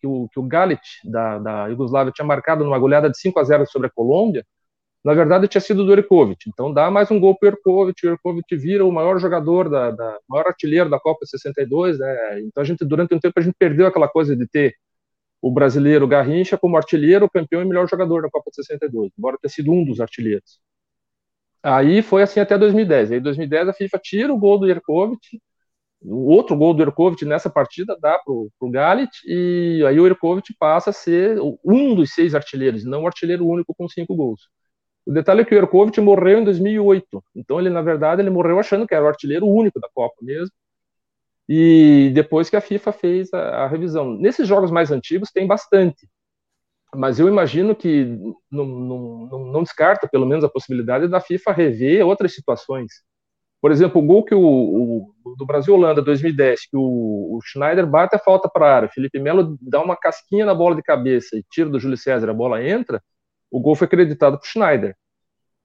que 0.00 0.06
o, 0.06 0.28
que 0.28 0.40
o 0.40 0.42
Galit 0.42 0.80
da, 1.04 1.38
da 1.38 1.66
Yugoslávia 1.66 2.12
tinha 2.12 2.26
marcado 2.26 2.64
numa 2.64 2.78
goleada 2.78 3.10
de 3.10 3.18
5 3.18 3.38
a 3.38 3.44
0 3.44 3.66
sobre 3.66 3.88
a 3.88 3.90
Colômbia, 3.90 4.44
na 5.04 5.14
verdade 5.14 5.48
tinha 5.48 5.60
sido 5.60 5.84
do 5.84 5.92
Erkovic. 5.92 6.48
Então 6.48 6.72
dá 6.72 6.90
mais 6.90 7.10
um 7.10 7.18
gol 7.18 7.36
para 7.38 7.48
o 7.48 7.52
Erkovic, 7.52 8.06
o 8.06 8.10
Erkovic 8.10 8.56
vira 8.56 8.84
o 8.84 8.92
maior 8.92 9.18
jogador, 9.18 9.68
da, 9.68 9.90
da 9.90 10.18
maior 10.28 10.46
artilheiro 10.46 10.88
da 10.88 11.00
Copa 11.00 11.26
62, 11.26 11.98
né? 11.98 12.40
Então 12.42 12.62
a 12.62 12.64
gente, 12.64 12.84
durante 12.84 13.14
um 13.14 13.20
tempo, 13.20 13.38
a 13.38 13.42
gente 13.42 13.54
perdeu 13.58 13.86
aquela 13.86 14.08
coisa 14.08 14.36
de 14.36 14.46
ter 14.46 14.76
o 15.40 15.50
brasileiro 15.50 16.06
Garrincha 16.06 16.56
como 16.56 16.76
artilheiro, 16.76 17.28
campeão 17.30 17.62
e 17.62 17.64
melhor 17.64 17.88
jogador 17.88 18.22
da 18.22 18.30
Copa 18.30 18.50
62, 18.52 19.10
embora 19.18 19.38
tenha 19.40 19.50
sido 19.50 19.72
um 19.72 19.84
dos 19.84 20.00
artilheiros. 20.00 20.60
Aí 21.62 22.02
foi 22.02 22.22
assim 22.22 22.40
até 22.40 22.56
2010. 22.58 23.12
Aí 23.12 23.20
2010 23.20 23.68
a 23.68 23.72
FIFA 23.72 23.98
tira 23.98 24.32
o 24.32 24.38
gol 24.38 24.58
do 24.58 24.70
Erkovic, 24.70 25.40
outro 26.04 26.56
gol 26.56 26.74
do 26.74 26.82
Erkovic 26.82 27.24
nessa 27.24 27.50
partida 27.50 27.96
dá 28.00 28.18
para 28.18 28.32
o 28.32 28.70
Galit, 28.70 29.10
e 29.26 29.84
aí 29.86 29.98
o 30.00 30.06
Erkovic 30.06 30.54
passa 30.58 30.90
a 30.90 30.92
ser 30.92 31.38
um 31.64 31.94
dos 31.94 32.12
seis 32.14 32.34
artilheiros, 32.34 32.84
não 32.84 33.02
o 33.02 33.06
artilheiro 33.06 33.46
único 33.46 33.74
com 33.74 33.88
cinco 33.88 34.14
gols. 34.14 34.48
O 35.06 35.12
detalhe 35.12 35.42
é 35.42 35.44
que 35.44 35.54
o 35.54 35.58
Erkovic 35.58 36.00
morreu 36.00 36.40
em 36.40 36.44
2008. 36.44 37.24
Então, 37.34 37.58
ele, 37.58 37.70
na 37.70 37.82
verdade, 37.82 38.22
ele 38.22 38.30
morreu 38.30 38.58
achando 38.58 38.86
que 38.86 38.94
era 38.94 39.04
o 39.04 39.08
artilheiro 39.08 39.46
único 39.46 39.80
da 39.80 39.88
Copa 39.92 40.16
mesmo. 40.22 40.54
E 41.48 42.10
depois 42.14 42.48
que 42.48 42.56
a 42.56 42.60
FIFA 42.60 42.92
fez 42.92 43.34
a, 43.34 43.64
a 43.64 43.68
revisão. 43.68 44.14
Nesses 44.16 44.46
jogos 44.46 44.70
mais 44.70 44.90
antigos 44.90 45.30
tem 45.30 45.46
bastante. 45.46 46.08
mas 46.94 47.18
eu 47.18 47.28
imagino 47.28 47.74
que 47.74 48.04
não, 48.50 48.66
não, 48.66 49.44
não 49.46 49.62
descarta, 49.62 50.08
pelo 50.08 50.26
menos, 50.26 50.44
a 50.44 50.48
possibilidade 50.48 51.08
da 51.08 51.20
FIFA 51.20 51.52
rever 51.52 52.06
outras 52.06 52.34
situações. 52.34 52.92
Por 53.62 53.70
exemplo, 53.70 54.02
o 54.02 54.04
gol 54.04 54.24
que 54.24 54.34
o, 54.34 54.40
o 55.24 55.36
do 55.36 55.46
Brasil-Holanda 55.46 56.02
2010, 56.02 56.66
que 56.68 56.76
o, 56.76 57.36
o, 57.36 57.40
Schneider 57.44 57.86
bate 57.86 58.16
a 58.16 58.18
falta 58.18 58.48
para 58.48 58.66
a 58.66 58.74
área, 58.76 58.88
Felipe 58.88 59.20
Melo 59.20 59.56
dá 59.60 59.80
uma 59.80 59.96
casquinha 59.96 60.44
na 60.44 60.52
bola 60.52 60.74
de 60.74 60.82
cabeça 60.82 61.36
e 61.36 61.44
tira 61.48 61.70
do 61.70 61.78
Júlio 61.78 61.96
César, 61.96 62.28
a 62.28 62.34
bola 62.34 62.62
entra, 62.62 63.00
o 63.52 63.60
gol 63.60 63.76
foi 63.76 63.84
acreditado 63.86 64.38
para 64.38 64.48
Schneider. 64.48 64.96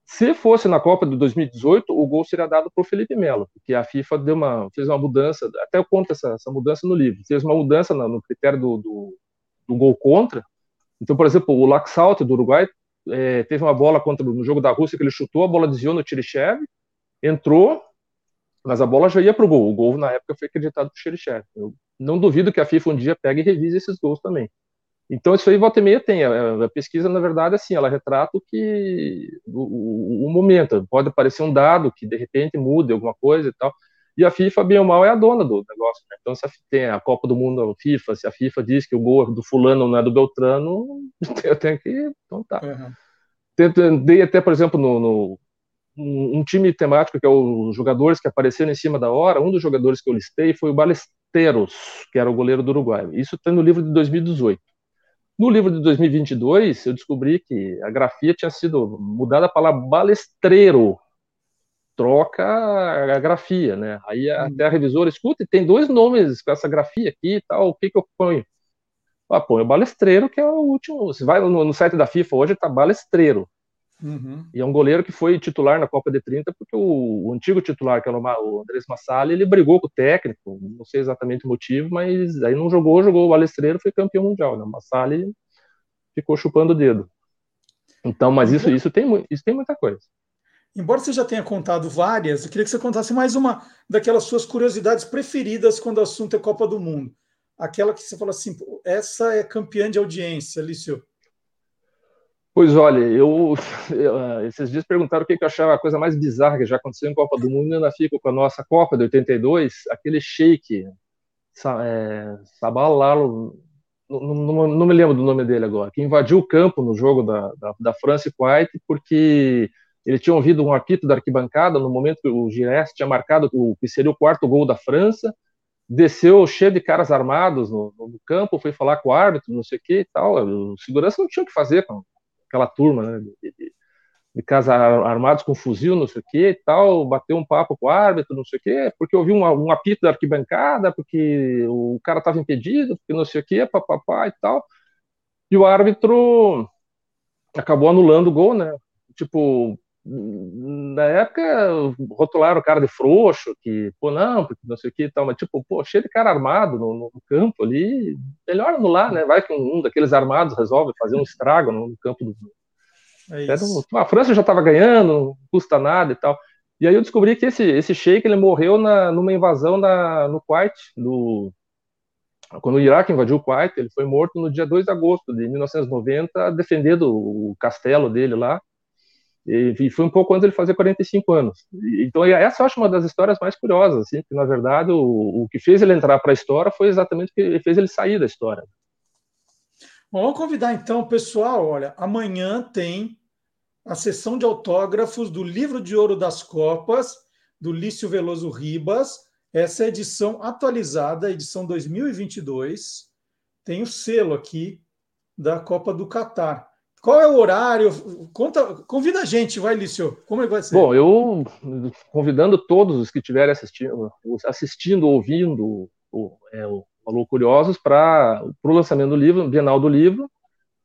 Se 0.06 0.32
fosse 0.34 0.68
na 0.68 0.78
Copa 0.78 1.06
de 1.06 1.16
2018, 1.16 1.90
o 1.90 2.06
gol 2.06 2.24
seria 2.24 2.46
dado 2.46 2.70
para 2.74 2.82
o 2.82 2.84
Felipe 2.84 3.16
Melo, 3.16 3.48
porque 3.52 3.74
a 3.74 3.84
FIFA 3.84 4.18
deu 4.18 4.34
uma, 4.34 4.68
fez 4.74 4.88
uma 4.88 4.98
mudança, 4.98 5.50
até 5.62 5.78
eu 5.78 5.84
conto 5.84 6.12
essa, 6.12 6.30
essa 6.30 6.50
mudança 6.50 6.86
no 6.86 6.94
livro, 6.94 7.22
fez 7.26 7.44
uma 7.44 7.54
mudança 7.54 7.94
no, 7.94 8.08
no 8.08 8.22
critério 8.22 8.58
do, 8.58 8.78
do, 8.78 9.18
do, 9.68 9.76
gol 9.76 9.94
contra. 9.96 10.42
Então, 11.00 11.16
por 11.16 11.26
exemplo, 11.26 11.54
o 11.54 11.66
Laxalt 11.66 12.20
do 12.20 12.32
Uruguai 12.32 12.66
é, 13.10 13.42
teve 13.44 13.62
uma 13.62 13.74
bola 13.74 14.00
contra 14.00 14.24
no 14.24 14.44
jogo 14.44 14.60
da 14.60 14.70
Rússia 14.70 14.96
que 14.96 15.04
ele 15.04 15.10
chutou, 15.10 15.44
a 15.44 15.48
bola 15.48 15.68
desviou 15.68 15.94
no 15.94 16.02
Tirichev, 16.02 16.60
entrou, 17.22 17.82
mas 18.64 18.80
a 18.80 18.86
bola 18.86 19.08
já 19.08 19.20
ia 19.20 19.34
para 19.34 19.44
o 19.44 19.48
gol. 19.48 19.70
O 19.70 19.74
gol, 19.74 19.98
na 19.98 20.12
época, 20.12 20.34
foi 20.38 20.46
acreditado 20.46 20.88
para 20.88 20.94
o 20.94 20.98
Xerichev. 20.98 21.44
Eu 21.54 21.74
não 21.98 22.18
duvido 22.18 22.52
que 22.52 22.60
a 22.60 22.66
FIFA 22.66 22.90
um 22.90 22.96
dia 22.96 23.16
pegue 23.20 23.40
e 23.40 23.44
revise 23.44 23.76
esses 23.76 23.98
gols 23.98 24.20
também. 24.20 24.50
Então, 25.10 25.34
isso 25.34 25.48
aí, 25.48 25.56
volta 25.56 25.80
e 25.80 25.82
meia, 25.82 26.00
tem. 26.00 26.24
A, 26.24 26.64
a 26.64 26.68
pesquisa, 26.68 27.08
na 27.08 27.20
verdade, 27.20 27.54
assim, 27.54 27.74
ela 27.74 27.88
retrata 27.88 28.36
o 28.36 28.40
que. 28.40 29.28
O, 29.46 30.24
o, 30.24 30.26
o, 30.26 30.30
momento. 30.30 30.86
Pode 30.90 31.08
aparecer 31.08 31.42
um 31.42 31.52
dado 31.52 31.92
que, 31.94 32.06
de 32.06 32.16
repente, 32.16 32.58
mude 32.58 32.92
alguma 32.92 33.14
coisa 33.14 33.48
e 33.48 33.52
tal. 33.52 33.72
E 34.16 34.24
a 34.24 34.30
FIFA, 34.30 34.64
bem 34.64 34.78
ou 34.78 34.84
mal, 34.84 35.04
é 35.04 35.10
a 35.10 35.14
dona 35.14 35.44
do 35.44 35.64
negócio. 35.68 36.04
Né? 36.10 36.16
Então, 36.20 36.34
se 36.34 36.44
a, 36.44 36.50
tem 36.68 36.86
a 36.86 37.00
Copa 37.00 37.26
do 37.26 37.36
Mundo, 37.36 37.62
a 37.62 37.74
FIFA, 37.80 38.16
se 38.16 38.26
a 38.26 38.32
FIFA 38.32 38.62
diz 38.62 38.86
que 38.86 38.96
o 38.96 39.00
gol 39.00 39.32
do 39.32 39.42
fulano 39.42 39.88
não 39.88 39.96
é 39.96 40.02
do 40.02 40.12
Beltrano, 40.12 41.00
eu 41.44 41.56
tenho 41.56 41.78
que. 41.78 42.12
Então 42.26 42.44
tá. 42.44 42.60
Uhum. 42.62 44.04
Dei 44.04 44.22
até, 44.22 44.40
por 44.40 44.52
exemplo, 44.52 44.78
no, 44.78 45.00
no 45.00 45.40
um, 45.96 46.38
um, 46.38 46.44
time 46.44 46.72
temático 46.72 47.18
que 47.18 47.26
é 47.26 47.28
os 47.28 47.74
jogadores 47.74 48.20
que 48.20 48.28
apareceram 48.28 48.70
em 48.70 48.74
cima 48.74 48.98
da 48.98 49.10
hora. 49.10 49.40
Um 49.40 49.50
dos 49.50 49.62
jogadores 49.62 50.00
que 50.00 50.10
eu 50.10 50.14
listei 50.14 50.54
foi 50.54 50.70
o 50.70 50.74
Balesteros, 50.74 51.74
que 52.12 52.18
era 52.18 52.30
o 52.30 52.34
goleiro 52.34 52.62
do 52.62 52.70
Uruguai. 52.70 53.08
Isso 53.12 53.36
está 53.36 53.50
no 53.50 53.62
livro 53.62 53.82
de 53.82 53.92
2018. 53.92 54.60
No 55.38 55.48
livro 55.50 55.70
de 55.70 55.80
2022, 55.80 56.84
eu 56.86 56.92
descobri 56.92 57.38
que 57.38 57.80
a 57.84 57.90
grafia 57.90 58.34
tinha 58.34 58.50
sido 58.50 58.98
mudada 59.00 59.48
para 59.48 59.70
balestreiro, 59.72 60.98
troca 61.96 62.44
a 62.44 63.18
grafia, 63.20 63.76
né? 63.76 64.00
Aí 64.06 64.30
hum. 64.30 64.46
até 64.46 64.66
a 64.66 64.68
revisora 64.70 65.08
escuta, 65.08 65.44
e 65.44 65.46
tem 65.46 65.66
dois 65.66 65.88
nomes 65.88 66.42
com 66.42 66.50
essa 66.52 66.68
grafia 66.68 67.10
aqui 67.10 67.36
e 67.36 67.42
tal, 67.48 67.68
o 67.68 67.74
que 67.74 67.90
que 67.90 67.98
eu 67.98 68.08
ponho? 68.16 68.44
Ah, 69.30 69.40
põe 69.40 69.62
o 69.62 69.66
balestreiro, 69.66 70.28
que 70.30 70.40
é 70.40 70.44
o 70.44 70.54
último. 70.60 71.06
Você 71.06 71.24
vai 71.24 71.40
no, 71.40 71.64
no 71.64 71.74
site 71.74 71.96
da 71.96 72.06
FIFA 72.06 72.36
hoje, 72.36 72.56
tá 72.56 72.68
balestreiro. 72.68 73.48
Uhum. 74.02 74.46
E 74.54 74.60
é 74.60 74.64
um 74.64 74.72
goleiro 74.72 75.02
que 75.02 75.10
foi 75.10 75.38
titular 75.40 75.80
na 75.80 75.88
Copa 75.88 76.10
de 76.10 76.20
30, 76.20 76.54
porque 76.56 76.76
o, 76.76 77.28
o 77.28 77.32
antigo 77.32 77.60
titular, 77.60 78.02
que 78.02 78.08
era 78.08 78.18
o 78.18 78.60
Andrés 78.60 78.84
Massali, 78.88 79.32
ele 79.32 79.44
brigou 79.44 79.80
com 79.80 79.88
o 79.88 79.90
técnico, 79.90 80.58
não 80.62 80.84
sei 80.84 81.00
exatamente 81.00 81.44
o 81.44 81.48
motivo, 81.48 81.88
mas 81.90 82.40
aí 82.42 82.54
não 82.54 82.70
jogou, 82.70 83.02
jogou 83.02 83.26
o 83.26 83.30
Balestreiro, 83.30 83.80
foi 83.80 83.90
campeão 83.90 84.24
mundial. 84.24 84.56
Né? 84.56 84.64
O 84.64 84.70
Massali 84.70 85.32
ficou 86.14 86.36
chupando 86.36 86.72
o 86.72 86.76
dedo. 86.76 87.10
Então, 88.04 88.30
mas 88.30 88.52
isso, 88.52 88.70
isso, 88.70 88.90
tem, 88.90 89.26
isso 89.30 89.42
tem 89.44 89.54
muita 89.54 89.74
coisa. 89.74 89.98
Embora 90.76 91.00
você 91.00 91.12
já 91.12 91.24
tenha 91.24 91.42
contado 91.42 91.90
várias, 91.90 92.44
eu 92.44 92.50
queria 92.50 92.64
que 92.64 92.70
você 92.70 92.78
contasse 92.78 93.12
mais 93.12 93.34
uma 93.34 93.66
daquelas 93.90 94.24
suas 94.24 94.46
curiosidades 94.46 95.04
preferidas 95.04 95.80
quando 95.80 95.98
o 95.98 96.02
assunto 96.02 96.36
é 96.36 96.38
Copa 96.38 96.68
do 96.68 96.78
Mundo. 96.78 97.12
Aquela 97.58 97.92
que 97.92 98.00
você 98.00 98.16
fala 98.16 98.30
assim, 98.30 98.56
essa 98.84 99.34
é 99.34 99.42
campeã 99.42 99.90
de 99.90 99.98
audiência, 99.98 100.62
Lício. 100.62 101.02
Pois 102.58 102.74
olha, 102.74 102.98
eu, 102.98 103.54
eu, 103.94 104.18
ah, 104.18 104.44
esses 104.44 104.68
dias 104.68 104.82
perguntaram 104.82 105.22
o 105.22 105.26
que, 105.26 105.38
eu 105.40 105.46
achava 105.46 105.74
a 105.74 105.78
coisa 105.78 105.96
mais 105.96 106.18
bizarra 106.18 106.58
que 106.58 106.66
já 106.66 106.74
aconteceu 106.74 107.08
em 107.08 107.14
Copa 107.14 107.38
do 107.38 107.48
Mundo, 107.48 107.70
e 107.70 107.74
ainda 107.76 107.92
fico 107.92 108.18
com 108.18 108.30
a 108.30 108.32
nossa 108.32 108.64
Copa 108.68 108.96
de 108.96 109.04
82, 109.04 109.74
aquele 109.92 110.20
shake, 110.20 110.84
é, 110.84 112.36
Sabalalo, 112.58 113.56
não, 114.10 114.20
não, 114.34 114.66
não, 114.66 114.86
me 114.86 114.92
lembro 114.92 115.14
do 115.14 115.22
nome 115.22 115.44
dele 115.44 115.66
agora, 115.66 115.92
que 115.92 116.02
invadiu 116.02 116.38
o 116.38 116.44
campo 116.44 116.82
no 116.82 116.96
jogo 116.96 117.22
da, 117.22 117.52
da, 117.60 117.74
da 117.78 117.94
França 117.94 118.28
e 118.28 118.32
Kuwait, 118.32 118.68
porque 118.88 119.70
ele 120.04 120.18
tinha 120.18 120.34
ouvido 120.34 120.64
um 120.64 120.72
apito 120.72 121.06
da 121.06 121.14
arquibancada 121.14 121.78
no 121.78 121.88
momento 121.88 122.18
que 122.20 122.28
o 122.28 122.50
Gires 122.50 122.90
tinha 122.92 123.06
marcado 123.06 123.48
o 123.52 123.76
que 123.80 123.86
seria 123.86 124.10
o 124.10 124.16
quarto 124.16 124.48
gol 124.48 124.66
da 124.66 124.74
França, 124.74 125.32
desceu 125.88 126.44
cheio 126.44 126.72
de 126.72 126.80
caras 126.80 127.12
armados 127.12 127.70
no, 127.70 127.94
no 127.96 128.20
campo, 128.26 128.58
foi 128.58 128.72
falar 128.72 128.96
com 128.96 129.10
o 129.10 129.12
árbitro, 129.12 129.54
não 129.54 129.62
sei 129.62 129.78
o 129.78 129.80
que 129.80 130.00
e 130.00 130.04
tal, 130.12 130.44
o 130.44 130.76
segurança 130.76 131.22
não 131.22 131.28
tinha 131.28 131.44
o 131.44 131.46
que 131.46 131.52
fazer 131.52 131.86
com, 131.86 132.02
aquela 132.48 132.66
turma, 132.66 133.02
né, 133.04 133.20
de, 133.20 133.52
de, 133.58 133.72
de 134.36 134.42
casa 134.42 134.74
armados 134.74 135.42
com 135.44 135.54
fuzil, 135.54 135.96
não 135.96 136.06
sei 136.06 136.20
o 136.22 136.24
que 136.28 136.48
e 136.50 136.54
tal, 136.54 137.06
bateu 137.08 137.36
um 137.36 137.46
papo 137.46 137.76
com 137.76 137.86
o 137.86 137.90
árbitro, 137.90 138.36
não 138.36 138.44
sei 138.44 138.58
o 138.58 138.62
que, 138.62 138.94
porque 138.98 139.16
ouviu 139.16 139.34
um, 139.36 139.42
um 139.66 139.72
apito 139.72 140.02
da 140.02 140.10
arquibancada, 140.10 140.92
porque 140.92 141.66
o 141.68 142.00
cara 142.04 142.20
estava 142.20 142.38
impedido, 142.40 142.96
porque 142.98 143.14
não 143.14 143.24
sei 143.24 143.40
o 143.42 143.44
que, 143.44 143.66
papapá 143.66 144.28
e 144.28 144.32
tal, 144.40 144.64
e 145.50 145.56
o 145.56 145.66
árbitro 145.66 146.68
acabou 147.56 147.88
anulando 147.90 148.28
o 148.28 148.32
gol, 148.32 148.54
né, 148.54 148.72
tipo, 149.16 149.78
na 150.10 151.04
época 151.04 151.42
rotularam 152.10 152.60
o 152.60 152.62
cara 152.62 152.80
de 152.80 152.88
frouxo, 152.88 153.54
que, 153.60 153.92
pô, 154.00 154.10
não, 154.10 154.46
porque 154.46 154.60
não 154.64 154.76
sei 154.76 154.90
o 154.90 154.92
que 154.92 155.04
e 155.04 155.10
tal, 155.10 155.26
mas 155.26 155.36
tipo, 155.36 155.62
pô, 155.68 155.84
cheio 155.84 156.02
de 156.02 156.08
cara 156.08 156.30
armado 156.30 156.78
no, 156.78 157.10
no 157.12 157.22
campo 157.26 157.64
ali, 157.64 158.16
melhor 158.46 158.74
anular, 158.74 159.12
né? 159.12 159.24
Vai 159.24 159.42
que 159.42 159.52
um, 159.52 159.78
um 159.78 159.82
daqueles 159.82 160.12
armados 160.12 160.56
resolve 160.56 160.92
fazer 160.98 161.16
um 161.16 161.22
estrago 161.22 161.70
no, 161.70 161.88
no 161.88 161.96
campo 161.98 162.24
do. 162.24 162.34
É 163.30 163.46
a 163.98 164.04
França 164.06 164.34
já 164.34 164.40
estava 164.40 164.62
ganhando, 164.62 165.12
não 165.12 165.36
custa 165.52 165.78
nada 165.78 166.12
e 166.12 166.16
tal. 166.16 166.38
E 166.80 166.86
aí 166.86 166.94
eu 166.94 167.02
descobri 167.02 167.36
que 167.36 167.46
esse, 167.46 167.62
esse 167.64 167.94
sheik 167.94 168.26
ele 168.26 168.36
morreu 168.36 168.78
na, 168.78 169.12
numa 169.12 169.32
invasão 169.32 169.76
na, 169.76 170.28
no 170.28 170.40
Kuwait, 170.40 170.72
do, 170.96 171.52
quando 172.62 172.76
o 172.76 172.80
Iraque 172.80 173.12
invadiu 173.12 173.36
o 173.36 173.42
Kuwait, 173.42 173.74
ele 173.76 173.90
foi 173.90 174.04
morto 174.04 174.40
no 174.40 174.50
dia 174.50 174.64
2 174.64 174.86
de 174.86 174.90
agosto 174.90 175.34
de 175.34 175.46
1990, 175.48 176.52
defendendo 176.52 177.14
o 177.14 177.54
castelo 177.60 178.08
dele 178.08 178.34
lá. 178.34 178.60
E, 179.48 179.90
foi 179.90 180.04
um 180.04 180.10
pouco 180.10 180.34
antes 180.34 180.42
de 180.42 180.46
ele 180.48 180.54
fazer 180.54 180.74
45 180.74 181.32
anos. 181.32 181.66
Então, 182.00 182.22
essa 182.22 182.62
eu 182.62 182.66
acho 182.66 182.78
uma 182.78 182.88
das 182.88 183.04
histórias 183.04 183.38
mais 183.40 183.56
curiosas, 183.56 184.02
assim, 184.02 184.22
que 184.28 184.34
na 184.34 184.44
verdade 184.44 184.92
o, 184.92 184.98
o 185.42 185.48
que 185.50 185.58
fez 185.58 185.80
ele 185.80 185.94
entrar 185.94 186.18
para 186.18 186.32
a 186.32 186.34
história 186.34 186.70
foi 186.70 186.88
exatamente 186.88 187.30
o 187.30 187.34
que 187.34 187.58
fez 187.60 187.78
ele 187.78 187.88
sair 187.88 188.18
da 188.18 188.26
história. 188.26 188.62
Bom, 190.12 190.22
vamos 190.22 190.38
convidar 190.38 190.74
então 190.74 191.00
o 191.00 191.08
pessoal. 191.08 191.66
Olha, 191.66 191.94
amanhã 191.96 192.62
tem 192.62 193.18
a 193.86 193.94
sessão 193.94 194.36
de 194.36 194.44
autógrafos 194.44 195.30
do 195.30 195.42
Livro 195.42 195.80
de 195.80 195.96
Ouro 195.96 196.14
das 196.14 196.42
Copas, 196.42 197.16
do 197.58 197.72
Lício 197.72 198.06
Veloso 198.06 198.50
Ribas. 198.50 199.18
Essa 199.50 199.84
é 199.84 199.86
a 199.86 199.88
edição 199.88 200.42
atualizada, 200.42 201.30
edição 201.30 201.64
2022. 201.64 203.08
Tem 203.64 203.80
o 203.80 203.86
selo 203.86 204.34
aqui 204.34 204.82
da 205.36 205.58
Copa 205.58 205.94
do 205.94 206.06
Catar. 206.06 206.67
Qual 207.02 207.20
é 207.20 207.26
o 207.26 207.36
horário? 207.36 207.90
Conta, 208.32 208.74
convida 208.86 209.20
a 209.20 209.24
gente, 209.24 209.60
vai, 209.60 209.74
Lício. 209.74 210.18
Como 210.26 210.42
é 210.42 210.46
que 210.46 210.52
vai 210.52 210.62
ser? 210.62 210.74
Bom, 210.74 210.94
eu 210.94 211.44
convidando 212.10 212.58
todos 212.58 212.96
os 212.96 213.10
que 213.10 213.18
estiverem 213.18 213.52
assistindo, 213.52 214.12
assistindo, 214.44 215.06
ouvindo 215.06 215.88
o, 216.10 216.36
é, 216.52 216.66
o 216.66 216.84
Alô 217.06 217.26
Curiosos 217.26 217.78
para 217.78 218.44
o 218.62 218.72
lançamento 218.72 219.10
do 219.10 219.16
livro, 219.16 219.48
Bienal 219.48 219.80
do 219.80 219.88
Livro, 219.88 220.30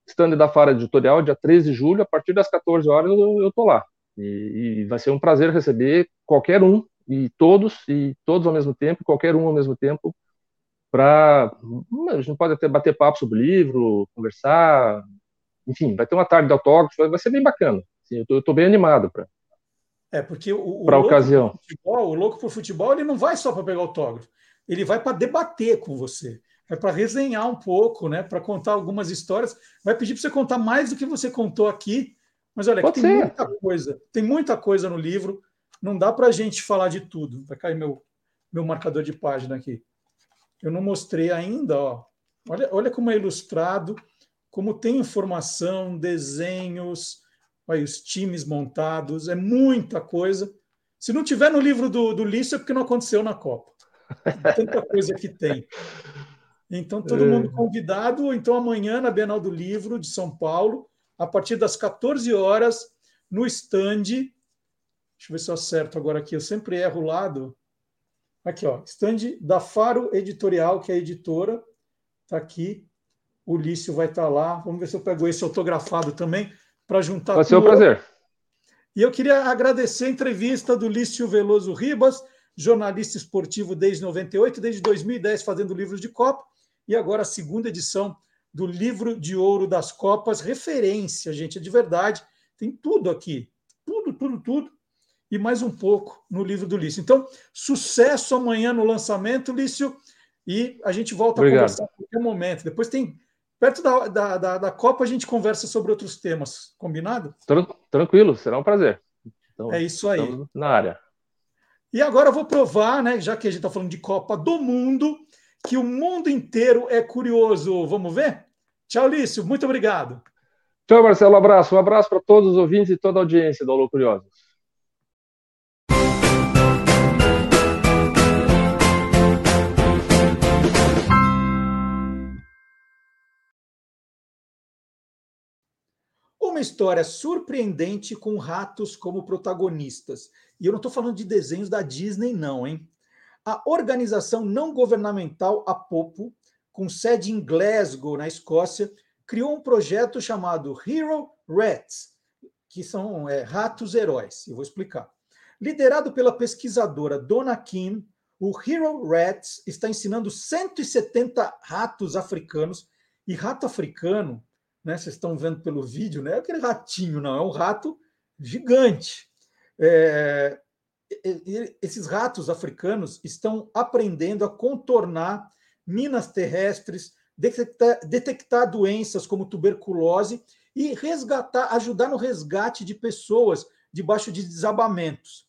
stand 0.08 0.38
da 0.38 0.48
Fara 0.48 0.72
Editorial, 0.72 1.22
dia 1.22 1.36
13 1.36 1.72
de 1.72 1.76
julho, 1.76 2.04
a 2.04 2.06
partir 2.06 2.34
das 2.34 2.50
14 2.50 2.88
horas 2.90 3.12
eu 3.12 3.48
estou 3.48 3.66
lá. 3.66 3.84
E, 4.18 4.82
e, 4.82 4.86
vai 4.86 5.00
ser 5.00 5.10
um 5.12 5.20
prazer 5.20 5.52
receber 5.52 6.08
qualquer 6.26 6.62
um, 6.62 6.84
e 7.08 7.30
todos, 7.38 7.80
e 7.88 8.16
todos 8.26 8.46
ao 8.46 8.54
mesmo 8.54 8.74
tempo, 8.74 9.04
qualquer 9.04 9.36
um 9.36 9.48
ao 9.48 9.54
mesmo 9.54 9.76
tempo, 9.76 10.16
para. 10.92 11.52
A 12.12 12.22
gente 12.22 12.38
pode 12.38 12.54
até 12.54 12.68
bater 12.68 12.96
papo 12.96 13.18
sobre 13.18 13.40
o 13.40 13.42
livro, 13.42 14.08
conversar, 14.16 15.04
enfim, 15.68 15.96
vai 15.96 16.06
ter 16.06 16.16
uma 16.16 16.26
tarde 16.26 16.48
de 16.48 16.54
autógrafo, 16.54 17.10
vai 17.10 17.20
ser 17.20 17.30
bem 17.30 17.44
bacana. 17.44 17.82
Assim, 18.04 18.24
eu 18.30 18.40
estou 18.40 18.54
bem 18.54 18.66
animado 18.66 19.10
para 19.12 19.28
é, 20.14 20.22
porque 20.22 20.54
o, 20.54 20.60
o, 20.60 21.00
ocasião. 21.00 21.56
Futebol, 21.60 22.10
o 22.10 22.14
louco 22.14 22.38
por 22.38 22.52
futebol, 22.52 22.94
ele 22.94 23.04
não 23.04 23.18
vai 23.18 23.36
só 23.36 23.52
para 23.52 23.64
pegar 23.64 23.80
autógrafo, 23.80 24.30
ele 24.68 24.86
vai 24.86 25.02
para 25.02 25.18
debater 25.18 25.80
com 25.80 25.98
você, 25.98 26.40
vai 26.70 26.78
para 26.78 26.92
resenhar 26.92 27.50
um 27.50 27.56
pouco, 27.56 28.08
né, 28.08 28.22
para 28.22 28.40
contar 28.40 28.74
algumas 28.74 29.10
histórias, 29.10 29.58
vai 29.84 29.98
pedir 29.98 30.14
para 30.14 30.22
você 30.22 30.30
contar 30.30 30.60
mais 30.60 30.92
do 30.92 30.96
que 30.96 31.06
você 31.08 31.32
contou 31.32 31.68
aqui. 31.68 32.16
Mas 32.54 32.68
olha, 32.68 32.84
tem 32.92 33.02
ser. 33.02 33.16
muita 33.16 33.48
coisa, 33.60 34.02
tem 34.12 34.22
muita 34.22 34.56
coisa 34.56 34.88
no 34.88 34.98
livro, 34.98 35.42
não 35.82 35.98
dá 35.98 36.14
para 36.14 36.28
a 36.28 36.32
gente 36.32 36.62
falar 36.62 36.90
de 36.90 37.02
tudo. 37.02 37.44
Vai 37.46 37.58
cair 37.58 37.76
meu, 37.76 38.06
meu 38.52 38.64
marcador 38.64 39.02
de 39.02 39.14
página 39.14 39.56
aqui. 39.56 39.82
Eu 40.62 40.70
não 40.70 40.80
mostrei 40.80 41.32
ainda, 41.32 41.76
ó. 41.80 42.06
Olha, 42.48 42.70
olha 42.72 42.92
como 42.92 43.10
é 43.10 43.16
ilustrado 43.16 43.96
como 44.54 44.76
tem 44.76 45.00
informação, 45.00 45.98
desenhos, 45.98 47.24
aí, 47.68 47.82
os 47.82 48.04
times 48.04 48.46
montados, 48.46 49.28
é 49.28 49.34
muita 49.34 50.00
coisa. 50.00 50.54
Se 51.00 51.12
não 51.12 51.24
tiver 51.24 51.50
no 51.50 51.60
livro 51.60 51.90
do, 51.90 52.14
do 52.14 52.24
Lício, 52.24 52.56
é 52.56 52.60
porque 52.60 52.72
não 52.72 52.84
aconteceu 52.84 53.24
na 53.24 53.34
Copa. 53.34 53.72
Tanta 54.56 54.86
coisa 54.86 55.16
que 55.16 55.28
tem. 55.28 55.68
Então, 56.70 57.02
todo 57.02 57.24
é. 57.24 57.28
mundo 57.28 57.52
convidado. 57.52 58.32
Então, 58.32 58.56
amanhã, 58.56 59.02
na 59.02 59.10
Bienal 59.10 59.40
do 59.40 59.50
Livro 59.50 59.98
de 59.98 60.06
São 60.06 60.38
Paulo, 60.38 60.88
a 61.18 61.26
partir 61.26 61.56
das 61.56 61.76
14 61.76 62.32
horas, 62.32 62.92
no 63.32 63.48
stand. 63.48 64.04
Deixa 64.04 64.30
eu 65.30 65.32
ver 65.32 65.40
se 65.40 65.50
eu 65.50 65.56
acerto 65.56 65.98
agora 65.98 66.20
aqui. 66.20 66.36
Eu 66.36 66.42
sempre 66.42 66.78
erro 66.78 67.02
o 67.02 67.06
lado. 67.06 67.58
Aqui, 68.46 68.68
ó. 68.68 68.84
Stand 68.84 69.40
da 69.42 69.60
Faro 69.60 70.16
Editorial, 70.16 70.80
que 70.80 70.92
é 70.92 70.96
a 70.96 71.00
editora. 71.00 71.60
Está 72.24 72.38
aqui. 72.38 72.88
O 73.46 73.58
Lício 73.58 73.94
vai 73.94 74.08
estar 74.08 74.28
lá. 74.30 74.56
Vamos 74.56 74.80
ver 74.80 74.88
se 74.88 74.96
eu 74.96 75.02
pego 75.02 75.28
esse 75.28 75.44
autografado 75.44 76.12
também, 76.12 76.52
para 76.88 77.02
juntar 77.02 77.36
Vai 77.36 77.44
ser 77.44 77.56
um 77.56 77.62
prazer. 77.62 78.04
E 78.96 79.02
eu 79.02 79.12
queria 79.12 79.46
agradecer 79.46 80.06
a 80.06 80.10
entrevista 80.10 80.78
do 80.78 80.88
Lício 80.88 81.28
Veloso 81.28 81.74
Ribas, 81.74 82.24
jornalista 82.56 83.18
esportivo 83.18 83.76
desde 83.76 84.04
98, 84.04 84.62
desde 84.62 84.82
2010 84.82 85.42
fazendo 85.42 85.74
livros 85.74 86.00
de 86.00 86.10
Copa, 86.10 86.44
e 86.88 86.96
agora 86.96 87.24
a 87.24 87.26
segunda 87.26 87.70
edição 87.70 88.16
do 88.54 88.68
Livro 88.68 89.20
de 89.20 89.36
Ouro 89.36 89.66
das 89.66 89.92
Copas, 89.92 90.42
referência, 90.42 91.34
gente, 91.34 91.58
é 91.58 91.62
de 91.62 91.70
verdade. 91.70 92.24
Tem 92.56 92.72
tudo 92.72 93.10
aqui, 93.10 93.50
tudo, 93.84 94.14
tudo, 94.14 94.40
tudo, 94.40 94.72
e 95.32 95.40
mais 95.40 95.64
um 95.64 95.72
pouco 95.72 96.24
no 96.30 96.44
livro 96.44 96.68
do 96.68 96.78
Lício. 96.78 97.02
Então, 97.02 97.28
sucesso 97.52 98.36
amanhã 98.36 98.72
no 98.72 98.86
lançamento, 98.86 99.52
Lício, 99.52 99.98
e 100.46 100.80
a 100.84 100.92
gente 100.92 101.16
volta 101.16 101.42
Obrigado. 101.42 101.58
a 101.58 101.62
conversar 101.62 101.84
em 101.86 101.98
qualquer 101.98 102.20
momento. 102.20 102.64
Depois 102.64 102.88
tem 102.88 103.20
Perto 103.64 103.82
da, 103.82 104.08
da, 104.10 104.38
da, 104.38 104.58
da, 104.58 104.72
Copa, 104.72 105.06
a 105.06 105.08
gente 105.08 105.26
conversa 105.26 105.68
sobre 105.68 105.90
outros 105.90 106.20
temas. 106.20 106.76
Combinado? 106.78 107.34
Tranquilo, 107.90 108.36
será 108.36 108.58
um 108.58 108.64
prazer. 108.64 109.02
Então, 109.54 109.72
é 109.72 109.82
isso 109.82 110.10
aí. 110.10 110.20
Na 110.54 110.68
área. 110.68 111.00
E 111.94 112.02
agora 112.02 112.28
eu 112.28 112.34
vou 112.34 112.44
provar, 112.44 113.02
né, 113.02 113.22
já 113.22 113.38
que 113.38 113.48
a 113.48 113.50
gente 113.50 113.60
está 113.60 113.70
falando 113.70 113.90
de 113.90 114.00
Copa 114.00 114.36
do 114.36 114.62
Mundo, 114.62 115.18
que 115.66 115.78
o 115.78 115.84
mundo 115.84 116.30
inteiro 116.30 116.88
é 116.90 117.02
curioso. 117.02 117.88
Vamos 117.88 118.14
ver? 118.14 118.44
Tchau, 118.86 119.08
Lício. 119.08 119.46
Muito 119.46 119.64
obrigado. 119.66 120.22
Tchau, 120.86 121.02
Marcelo. 121.02 121.36
Um 121.36 121.38
abraço. 121.38 121.74
Um 121.74 121.80
abraço 121.80 122.10
para 122.10 122.20
todos 122.20 122.52
os 122.52 122.58
ouvintes 122.58 122.90
e 122.90 122.98
toda 122.98 123.20
a 123.20 123.22
audiência 123.22 123.66
do 123.66 123.72
Alô 123.72 123.90
Curiosos. 123.90 124.28
Uma 136.54 136.62
história 136.62 137.04
surpreendente 137.04 138.16
com 138.16 138.38
ratos 138.38 138.96
como 138.96 139.26
protagonistas. 139.26 140.30
E 140.62 140.68
eu 140.68 140.72
não 140.72 140.78
estou 140.78 140.92
falando 140.92 141.16
de 141.16 141.24
desenhos 141.24 141.68
da 141.68 141.82
Disney, 141.82 142.32
não, 142.32 142.68
hein? 142.68 142.88
A 143.44 143.64
organização 143.66 144.46
não 144.46 144.72
governamental 144.72 145.66
Apopo, 145.68 146.32
com 146.72 146.88
sede 146.88 147.32
em 147.32 147.44
Glasgow, 147.44 148.20
na 148.20 148.28
Escócia, 148.28 148.94
criou 149.26 149.56
um 149.56 149.62
projeto 149.62 150.22
chamado 150.22 150.80
Hero 150.86 151.32
Rats, 151.50 152.14
que 152.70 152.84
são 152.84 153.28
é, 153.28 153.42
ratos 153.42 153.96
heróis. 153.96 154.46
Eu 154.48 154.54
vou 154.54 154.64
explicar. 154.64 155.10
Liderado 155.60 156.14
pela 156.14 156.38
pesquisadora 156.38 157.18
Donna 157.18 157.58
Kim, 157.58 158.08
o 158.40 158.52
Hero 158.62 159.04
Rats 159.08 159.64
está 159.66 159.90
ensinando 159.90 160.30
170 160.30 161.52
ratos 161.64 162.16
africanos. 162.16 162.88
E 163.26 163.34
rato 163.34 163.66
africano 163.66 164.46
né? 164.84 164.98
Vocês 164.98 165.16
estão 165.16 165.38
vendo 165.38 165.62
pelo 165.62 165.84
vídeo, 165.84 166.22
não 166.22 166.32
é 166.32 166.38
aquele 166.38 166.60
ratinho, 166.60 167.22
não, 167.22 167.36
é 167.36 167.42
um 167.42 167.50
rato 167.50 167.98
gigante. 168.40 169.28
É, 169.80 170.60
esses 171.82 172.08
ratos 172.08 172.50
africanos 172.50 173.20
estão 173.24 173.70
aprendendo 173.74 174.44
a 174.44 174.50
contornar 174.50 175.48
minas 175.86 176.32
terrestres, 176.32 177.14
detectar, 177.38 178.00
detectar 178.08 178.70
doenças 178.70 179.28
como 179.28 179.46
tuberculose 179.46 180.44
e 180.76 180.94
resgatar, 180.94 181.68
ajudar 181.74 182.10
no 182.10 182.18
resgate 182.18 182.84
de 182.84 182.96
pessoas 182.96 183.66
debaixo 183.92 184.32
de 184.32 184.44
desabamentos. 184.44 185.48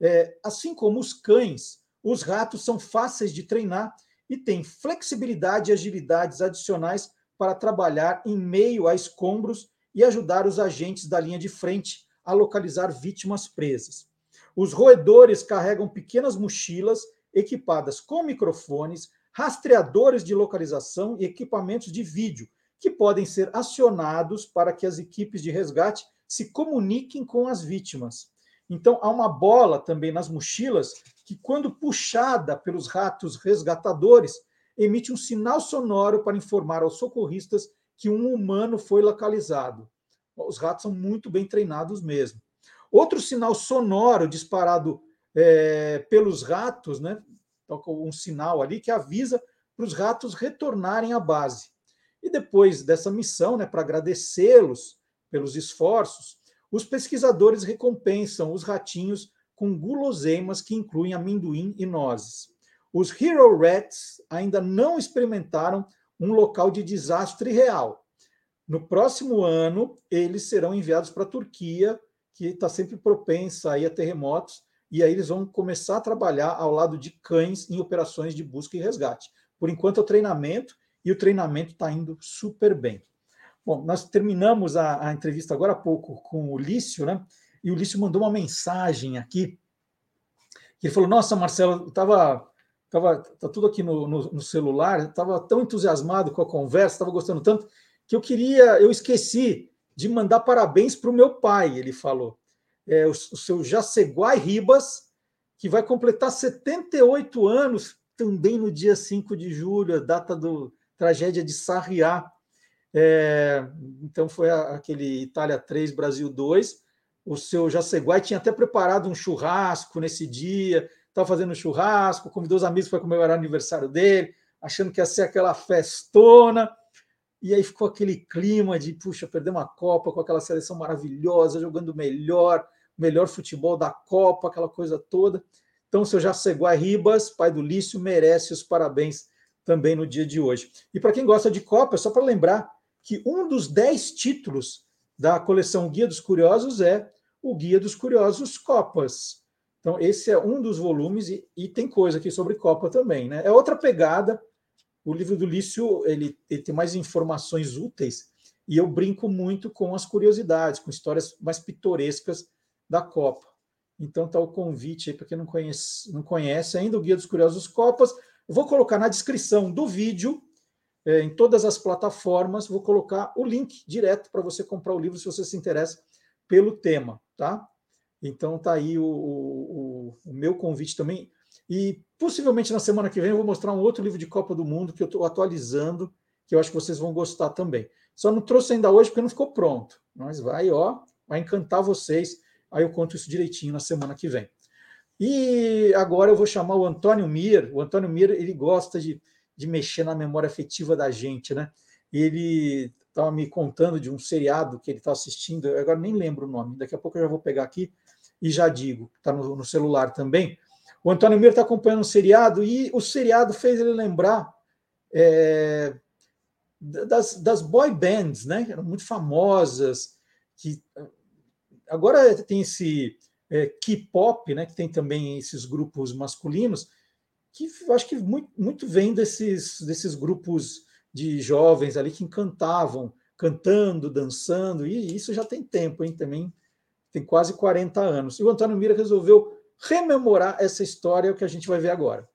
É, 0.00 0.38
assim 0.44 0.74
como 0.74 1.00
os 1.00 1.14
cães, 1.14 1.78
os 2.02 2.22
ratos 2.22 2.64
são 2.64 2.78
fáceis 2.78 3.32
de 3.32 3.42
treinar 3.42 3.94
e 4.28 4.36
têm 4.36 4.62
flexibilidade 4.62 5.70
e 5.70 5.72
agilidades 5.72 6.42
adicionais 6.42 7.10
para 7.38 7.54
trabalhar 7.54 8.22
em 8.24 8.36
meio 8.36 8.86
a 8.86 8.94
escombros 8.94 9.68
e 9.94 10.04
ajudar 10.04 10.46
os 10.46 10.58
agentes 10.58 11.08
da 11.08 11.18
linha 11.20 11.38
de 11.38 11.48
frente 11.48 12.06
a 12.24 12.32
localizar 12.32 12.88
vítimas 12.88 13.48
presas. 13.48 14.06
Os 14.54 14.72
roedores 14.72 15.42
carregam 15.42 15.88
pequenas 15.88 16.36
mochilas 16.36 17.00
equipadas 17.32 18.00
com 18.00 18.22
microfones, 18.22 19.10
rastreadores 19.32 20.24
de 20.24 20.34
localização 20.34 21.16
e 21.20 21.24
equipamentos 21.24 21.92
de 21.92 22.02
vídeo, 22.02 22.48
que 22.80 22.90
podem 22.90 23.24
ser 23.24 23.50
acionados 23.54 24.46
para 24.46 24.72
que 24.72 24.86
as 24.86 24.98
equipes 24.98 25.42
de 25.42 25.50
resgate 25.50 26.04
se 26.26 26.50
comuniquem 26.50 27.24
com 27.24 27.46
as 27.46 27.62
vítimas. 27.62 28.28
Então, 28.68 28.98
há 29.00 29.08
uma 29.08 29.28
bola 29.28 29.78
também 29.78 30.10
nas 30.10 30.28
mochilas 30.28 30.92
que, 31.24 31.36
quando 31.36 31.70
puxada 31.70 32.56
pelos 32.56 32.88
ratos 32.88 33.36
resgatadores, 33.36 34.34
emite 34.76 35.12
um 35.12 35.16
sinal 35.16 35.60
sonoro 35.60 36.22
para 36.22 36.36
informar 36.36 36.82
aos 36.82 36.98
socorristas 36.98 37.68
que 37.96 38.10
um 38.10 38.32
humano 38.32 38.78
foi 38.78 39.02
localizado. 39.02 39.88
Os 40.36 40.58
ratos 40.58 40.82
são 40.82 40.92
muito 40.92 41.30
bem 41.30 41.46
treinados 41.46 42.02
mesmo. 42.02 42.40
Outro 42.90 43.20
sinal 43.20 43.54
sonoro 43.54 44.28
disparado 44.28 45.00
é, 45.34 46.00
pelos 46.10 46.42
ratos, 46.42 47.00
né? 47.00 47.22
Toca 47.66 47.90
um 47.90 48.12
sinal 48.12 48.62
ali 48.62 48.80
que 48.80 48.90
avisa 48.90 49.42
para 49.76 49.84
os 49.84 49.92
ratos 49.92 50.34
retornarem 50.34 51.12
à 51.12 51.20
base. 51.20 51.68
E 52.22 52.30
depois 52.30 52.82
dessa 52.82 53.10
missão, 53.10 53.56
né, 53.56 53.66
para 53.66 53.82
agradecê-los 53.82 54.98
pelos 55.30 55.56
esforços, 55.56 56.38
os 56.70 56.84
pesquisadores 56.84 57.62
recompensam 57.62 58.52
os 58.52 58.62
ratinhos 58.62 59.30
com 59.54 59.78
guloseimas 59.78 60.60
que 60.60 60.74
incluem 60.74 61.14
amendoim 61.14 61.74
e 61.78 61.86
nozes. 61.86 62.48
Os 62.98 63.12
Hero 63.20 63.58
Rats 63.58 64.22
ainda 64.30 64.58
não 64.58 64.98
experimentaram 64.98 65.86
um 66.18 66.32
local 66.32 66.70
de 66.70 66.82
desastre 66.82 67.52
real. 67.52 68.02
No 68.66 68.88
próximo 68.88 69.44
ano, 69.44 69.98
eles 70.10 70.48
serão 70.48 70.74
enviados 70.74 71.10
para 71.10 71.24
a 71.24 71.28
Turquia, 71.28 72.00
que 72.32 72.46
está 72.46 72.70
sempre 72.70 72.96
propensa 72.96 73.76
a 73.76 73.90
terremotos, 73.90 74.62
e 74.90 75.02
aí 75.02 75.12
eles 75.12 75.28
vão 75.28 75.44
começar 75.44 75.98
a 75.98 76.00
trabalhar 76.00 76.52
ao 76.52 76.72
lado 76.72 76.96
de 76.96 77.10
cães 77.10 77.68
em 77.68 77.78
operações 77.78 78.34
de 78.34 78.42
busca 78.42 78.78
e 78.78 78.80
resgate. 78.80 79.28
Por 79.58 79.68
enquanto 79.68 79.98
é 79.98 80.02
o 80.02 80.06
treinamento, 80.06 80.74
e 81.04 81.12
o 81.12 81.18
treinamento 81.18 81.72
está 81.72 81.92
indo 81.92 82.16
super 82.18 82.74
bem. 82.74 83.04
Bom, 83.62 83.84
nós 83.84 84.08
terminamos 84.08 84.74
a, 84.74 85.06
a, 85.06 85.12
entrevista 85.12 85.52
agora 85.52 85.72
há 85.72 85.76
pouco 85.76 86.22
com 86.22 86.50
o 86.50 86.56
Lício, 86.56 87.04
né? 87.04 87.22
E 87.62 87.70
o 87.70 87.74
Lício 87.74 88.00
mandou 88.00 88.22
uma 88.22 88.30
mensagem 88.30 89.18
aqui. 89.18 89.60
Ele 90.82 90.92
falou: 90.94 91.10
Nossa, 91.10 91.36
Marcelo, 91.36 91.88
estava 91.88 92.50
Tava, 92.88 93.18
tá 93.18 93.48
tudo 93.48 93.66
aqui 93.66 93.82
no, 93.82 94.06
no, 94.06 94.32
no 94.32 94.40
celular, 94.40 95.00
estava 95.00 95.40
tão 95.40 95.62
entusiasmado 95.62 96.30
com 96.30 96.42
a 96.42 96.48
conversa, 96.48 96.94
estava 96.94 97.10
gostando 97.10 97.40
tanto, 97.40 97.66
que 98.06 98.14
eu 98.14 98.20
queria, 98.20 98.80
eu 98.80 98.90
esqueci 98.90 99.70
de 99.94 100.08
mandar 100.08 100.40
parabéns 100.40 100.94
para 100.94 101.10
o 101.10 101.12
meu 101.12 101.34
pai, 101.34 101.78
ele 101.78 101.92
falou. 101.92 102.38
É, 102.86 103.06
o, 103.06 103.10
o 103.10 103.14
seu 103.36 103.64
Jaceguai 103.64 104.38
Ribas, 104.38 105.06
que 105.58 105.68
vai 105.68 105.82
completar 105.82 106.30
78 106.30 107.46
anos, 107.48 107.96
também 108.16 108.58
no 108.58 108.70
dia 108.70 108.94
5 108.94 109.36
de 109.36 109.52
julho, 109.52 109.96
a 109.96 110.00
data 110.00 110.34
do 110.34 110.72
tragédia 110.96 111.44
de 111.44 111.52
Sarriá. 111.52 112.30
É, 112.94 113.66
então 114.02 114.28
foi 114.28 114.50
aquele 114.50 115.22
Itália 115.22 115.58
3, 115.58 115.92
Brasil 115.92 116.30
2. 116.30 116.76
O 117.24 117.36
seu 117.36 117.68
Jaceguai 117.68 118.20
tinha 118.20 118.38
até 118.38 118.52
preparado 118.52 119.08
um 119.08 119.14
churrasco 119.14 120.00
nesse 120.00 120.26
dia, 120.26 120.88
estava 121.16 121.26
fazendo 121.26 121.54
churrasco, 121.54 122.28
convidou 122.28 122.56
os 122.56 122.64
amigos 122.64 122.90
para 122.90 123.00
comemorar 123.00 123.30
o 123.30 123.40
aniversário 123.40 123.88
dele, 123.88 124.34
achando 124.60 124.92
que 124.92 125.00
ia 125.00 125.06
ser 125.06 125.22
aquela 125.22 125.54
festona. 125.54 126.70
E 127.40 127.54
aí 127.54 127.62
ficou 127.62 127.88
aquele 127.88 128.16
clima 128.16 128.78
de, 128.78 128.92
puxa, 128.92 129.26
perder 129.26 129.48
uma 129.48 129.66
Copa 129.66 130.12
com 130.12 130.20
aquela 130.20 130.40
seleção 130.40 130.76
maravilhosa, 130.76 131.58
jogando 131.58 131.94
melhor, 131.94 132.66
melhor 132.98 133.28
futebol 133.28 133.78
da 133.78 133.90
Copa, 133.90 134.48
aquela 134.48 134.68
coisa 134.68 134.98
toda. 134.98 135.42
Então, 135.88 136.02
o 136.02 136.06
seu 136.06 136.20
Jaceguai 136.20 136.76
Ribas, 136.76 137.30
pai 137.30 137.50
do 137.50 137.62
Lício, 137.62 137.98
merece 137.98 138.52
os 138.52 138.62
parabéns 138.62 139.26
também 139.64 139.96
no 139.96 140.06
dia 140.06 140.26
de 140.26 140.38
hoje. 140.38 140.70
E 140.92 141.00
para 141.00 141.12
quem 141.12 141.24
gosta 141.24 141.50
de 141.50 141.62
Copa, 141.62 141.96
só 141.96 142.10
para 142.10 142.22
lembrar 142.22 142.70
que 143.02 143.22
um 143.24 143.48
dos 143.48 143.68
dez 143.68 144.10
títulos 144.10 144.84
da 145.18 145.40
coleção 145.40 145.88
Guia 145.88 146.06
dos 146.06 146.20
Curiosos 146.20 146.82
é 146.82 147.10
o 147.40 147.56
Guia 147.56 147.80
dos 147.80 147.94
Curiosos 147.94 148.58
Copas. 148.58 149.45
Então, 149.86 150.00
esse 150.00 150.32
é 150.32 150.36
um 150.36 150.60
dos 150.60 150.78
volumes, 150.78 151.28
e, 151.28 151.48
e, 151.56 151.68
tem 151.68 151.86
coisa 151.86 152.18
aqui 152.18 152.28
sobre 152.28 152.56
Copa 152.56 152.90
também. 152.90 153.28
Né? 153.28 153.42
É 153.44 153.52
outra 153.52 153.76
pegada. 153.76 154.42
O 155.04 155.14
livro 155.14 155.36
do 155.36 155.46
Lício 155.46 156.04
ele, 156.04 156.36
ele, 156.50 156.60
tem 156.60 156.74
mais 156.74 156.96
informações 156.96 157.76
úteis, 157.76 158.32
e 158.66 158.76
eu 158.76 158.88
brinco 158.88 159.28
muito 159.28 159.70
com 159.70 159.94
as 159.94 160.04
curiosidades, 160.04 160.80
com 160.80 160.90
histórias 160.90 161.36
mais 161.40 161.60
pitorescas 161.60 162.48
da 162.90 163.00
Copa. 163.00 163.46
Então 163.96 164.26
está 164.26 164.40
o 164.40 164.48
convite 164.48 165.10
aí 165.10 165.16
para 165.16 165.24
quem 165.24 165.38
não 165.38 165.46
conhece, 165.46 166.12
não 166.12 166.20
conhece 166.24 166.76
ainda 166.76 166.98
o 166.98 167.00
Guia 167.00 167.14
dos 167.14 167.26
Curiosos 167.26 167.68
Copas. 167.68 168.10
Eu 168.48 168.56
vou 168.56 168.66
colocar 168.66 168.98
na 168.98 169.06
descrição 169.06 169.70
do 169.70 169.86
vídeo 169.86 170.42
é, 171.06 171.20
em 171.20 171.32
todas 171.32 171.64
as 171.64 171.78
plataformas. 171.78 172.66
Vou 172.66 172.82
colocar 172.82 173.32
o 173.36 173.44
link 173.44 173.84
direto 173.86 174.32
para 174.32 174.42
você 174.42 174.64
comprar 174.64 174.94
o 174.94 174.98
livro 174.98 175.16
se 175.16 175.26
você 175.26 175.44
se 175.44 175.56
interessa 175.56 176.02
pelo 176.48 176.76
tema, 176.76 177.22
tá? 177.36 177.64
Então 178.22 178.58
tá 178.58 178.72
aí 178.72 178.98
o, 178.98 179.04
o, 179.04 180.18
o 180.24 180.32
meu 180.32 180.56
convite 180.56 180.96
também. 180.96 181.30
E 181.68 182.00
possivelmente 182.18 182.72
na 182.72 182.78
semana 182.78 183.10
que 183.10 183.20
vem 183.20 183.30
eu 183.30 183.36
vou 183.36 183.46
mostrar 183.46 183.72
um 183.72 183.80
outro 183.80 184.02
livro 184.02 184.18
de 184.18 184.26
Copa 184.26 184.54
do 184.54 184.64
Mundo 184.64 184.92
que 184.92 185.02
eu 185.02 185.06
estou 185.06 185.24
atualizando, 185.24 186.12
que 186.46 186.54
eu 186.54 186.60
acho 186.60 186.70
que 186.70 186.76
vocês 186.76 186.98
vão 186.98 187.12
gostar 187.12 187.50
também. 187.50 187.88
Só 188.14 188.32
não 188.32 188.40
trouxe 188.40 188.72
ainda 188.72 188.90
hoje 188.90 189.10
porque 189.10 189.20
não 189.20 189.28
ficou 189.28 189.52
pronto. 189.52 190.00
Mas 190.14 190.40
vai, 190.40 190.70
ó, 190.70 191.00
vai 191.26 191.40
encantar 191.40 191.82
vocês. 191.82 192.36
Aí 192.70 192.82
eu 192.82 192.90
conto 192.90 193.16
isso 193.16 193.28
direitinho 193.28 193.72
na 193.72 193.80
semana 193.80 194.14
que 194.14 194.28
vem. 194.28 194.48
E 195.18 195.92
agora 195.94 196.30
eu 196.30 196.36
vou 196.36 196.46
chamar 196.46 196.76
o 196.76 196.86
Antônio 196.86 197.26
Mir. 197.28 197.70
O 197.72 197.80
Antônio 197.80 198.08
Mir, 198.08 198.30
ele 198.30 198.52
gosta 198.52 199.00
de, 199.00 199.20
de 199.56 199.66
mexer 199.66 200.04
na 200.04 200.14
memória 200.14 200.46
afetiva 200.46 200.94
da 200.94 201.10
gente, 201.10 201.54
né? 201.54 201.70
Ele 202.12 202.94
estava 203.08 203.30
me 203.32 203.48
contando 203.48 203.98
de 203.98 204.10
um 204.10 204.18
seriado 204.18 204.78
que 204.78 204.90
ele 204.90 204.98
está 204.98 205.12
assistindo, 205.12 205.66
agora 205.68 205.98
nem 205.98 206.14
lembro 206.14 206.46
o 206.46 206.50
nome, 206.50 206.76
daqui 206.76 206.94
a 206.94 206.98
pouco 206.98 207.16
eu 207.16 207.22
já 207.22 207.28
vou 207.28 207.38
pegar 207.38 207.62
aqui 207.62 207.90
e 208.40 208.50
já 208.50 208.68
digo, 208.68 209.10
está 209.16 209.32
no, 209.32 209.56
no, 209.56 209.64
celular 209.64 210.12
também. 210.12 210.58
O 211.02 211.10
Antônio 211.10 211.38
Mir 211.38 211.50
está 211.50 211.62
acompanhando 211.62 212.00
um 212.00 212.04
seriado 212.04 212.62
e 212.62 212.90
o 212.92 213.00
seriado 213.00 213.52
fez 213.52 213.80
ele 213.80 213.92
lembrar 213.92 214.52
é, 215.12 215.98
das, 216.80 217.40
das 217.42 217.62
boy 217.62 217.90
bands, 217.90 218.44
né? 218.44 218.64
Que 218.64 218.72
eram 218.72 218.82
muito 218.82 219.04
famosas, 219.04 220.16
que 220.56 220.82
agora 221.88 222.34
tem 222.42 222.60
esse 222.60 223.16
é, 223.48 223.66
K-pop, 223.66 224.54
né? 224.54 224.66
Que 224.66 224.74
tem 224.74 224.88
também 224.88 225.38
esses 225.38 225.64
grupos 225.64 226.12
masculinos, 226.12 226.90
que 227.52 227.68
acho 227.90 228.08
que 228.08 228.16
muito, 228.16 228.50
muito 228.56 228.86
vem 228.86 229.14
desses, 229.14 229.80
desses 229.80 230.14
grupos 230.14 230.84
de 231.12 231.40
jovens 231.40 231.96
ali 231.96 232.10
que 232.10 232.28
cantavam, 232.28 233.12
cantando, 233.36 234.10
dançando, 234.10 234.86
e 234.86 235.14
isso 235.14 235.32
já 235.32 235.44
tem 235.44 235.62
tempo, 235.62 236.04
hein? 236.04 236.12
Também 236.14 236.52
tem 237.16 237.24
quase 237.24 237.54
40 237.54 237.98
anos. 237.98 238.38
E 238.38 238.42
o 238.42 238.50
Antônio 238.50 238.76
Mira 238.76 238.94
resolveu 238.94 239.58
rememorar 239.88 240.58
essa 240.60 240.82
história, 240.82 241.32
o 241.32 241.34
que 241.34 241.44
a 241.44 241.48
gente 241.48 241.66
vai 241.66 241.80
ver 241.80 241.88
agora. 241.88 242.28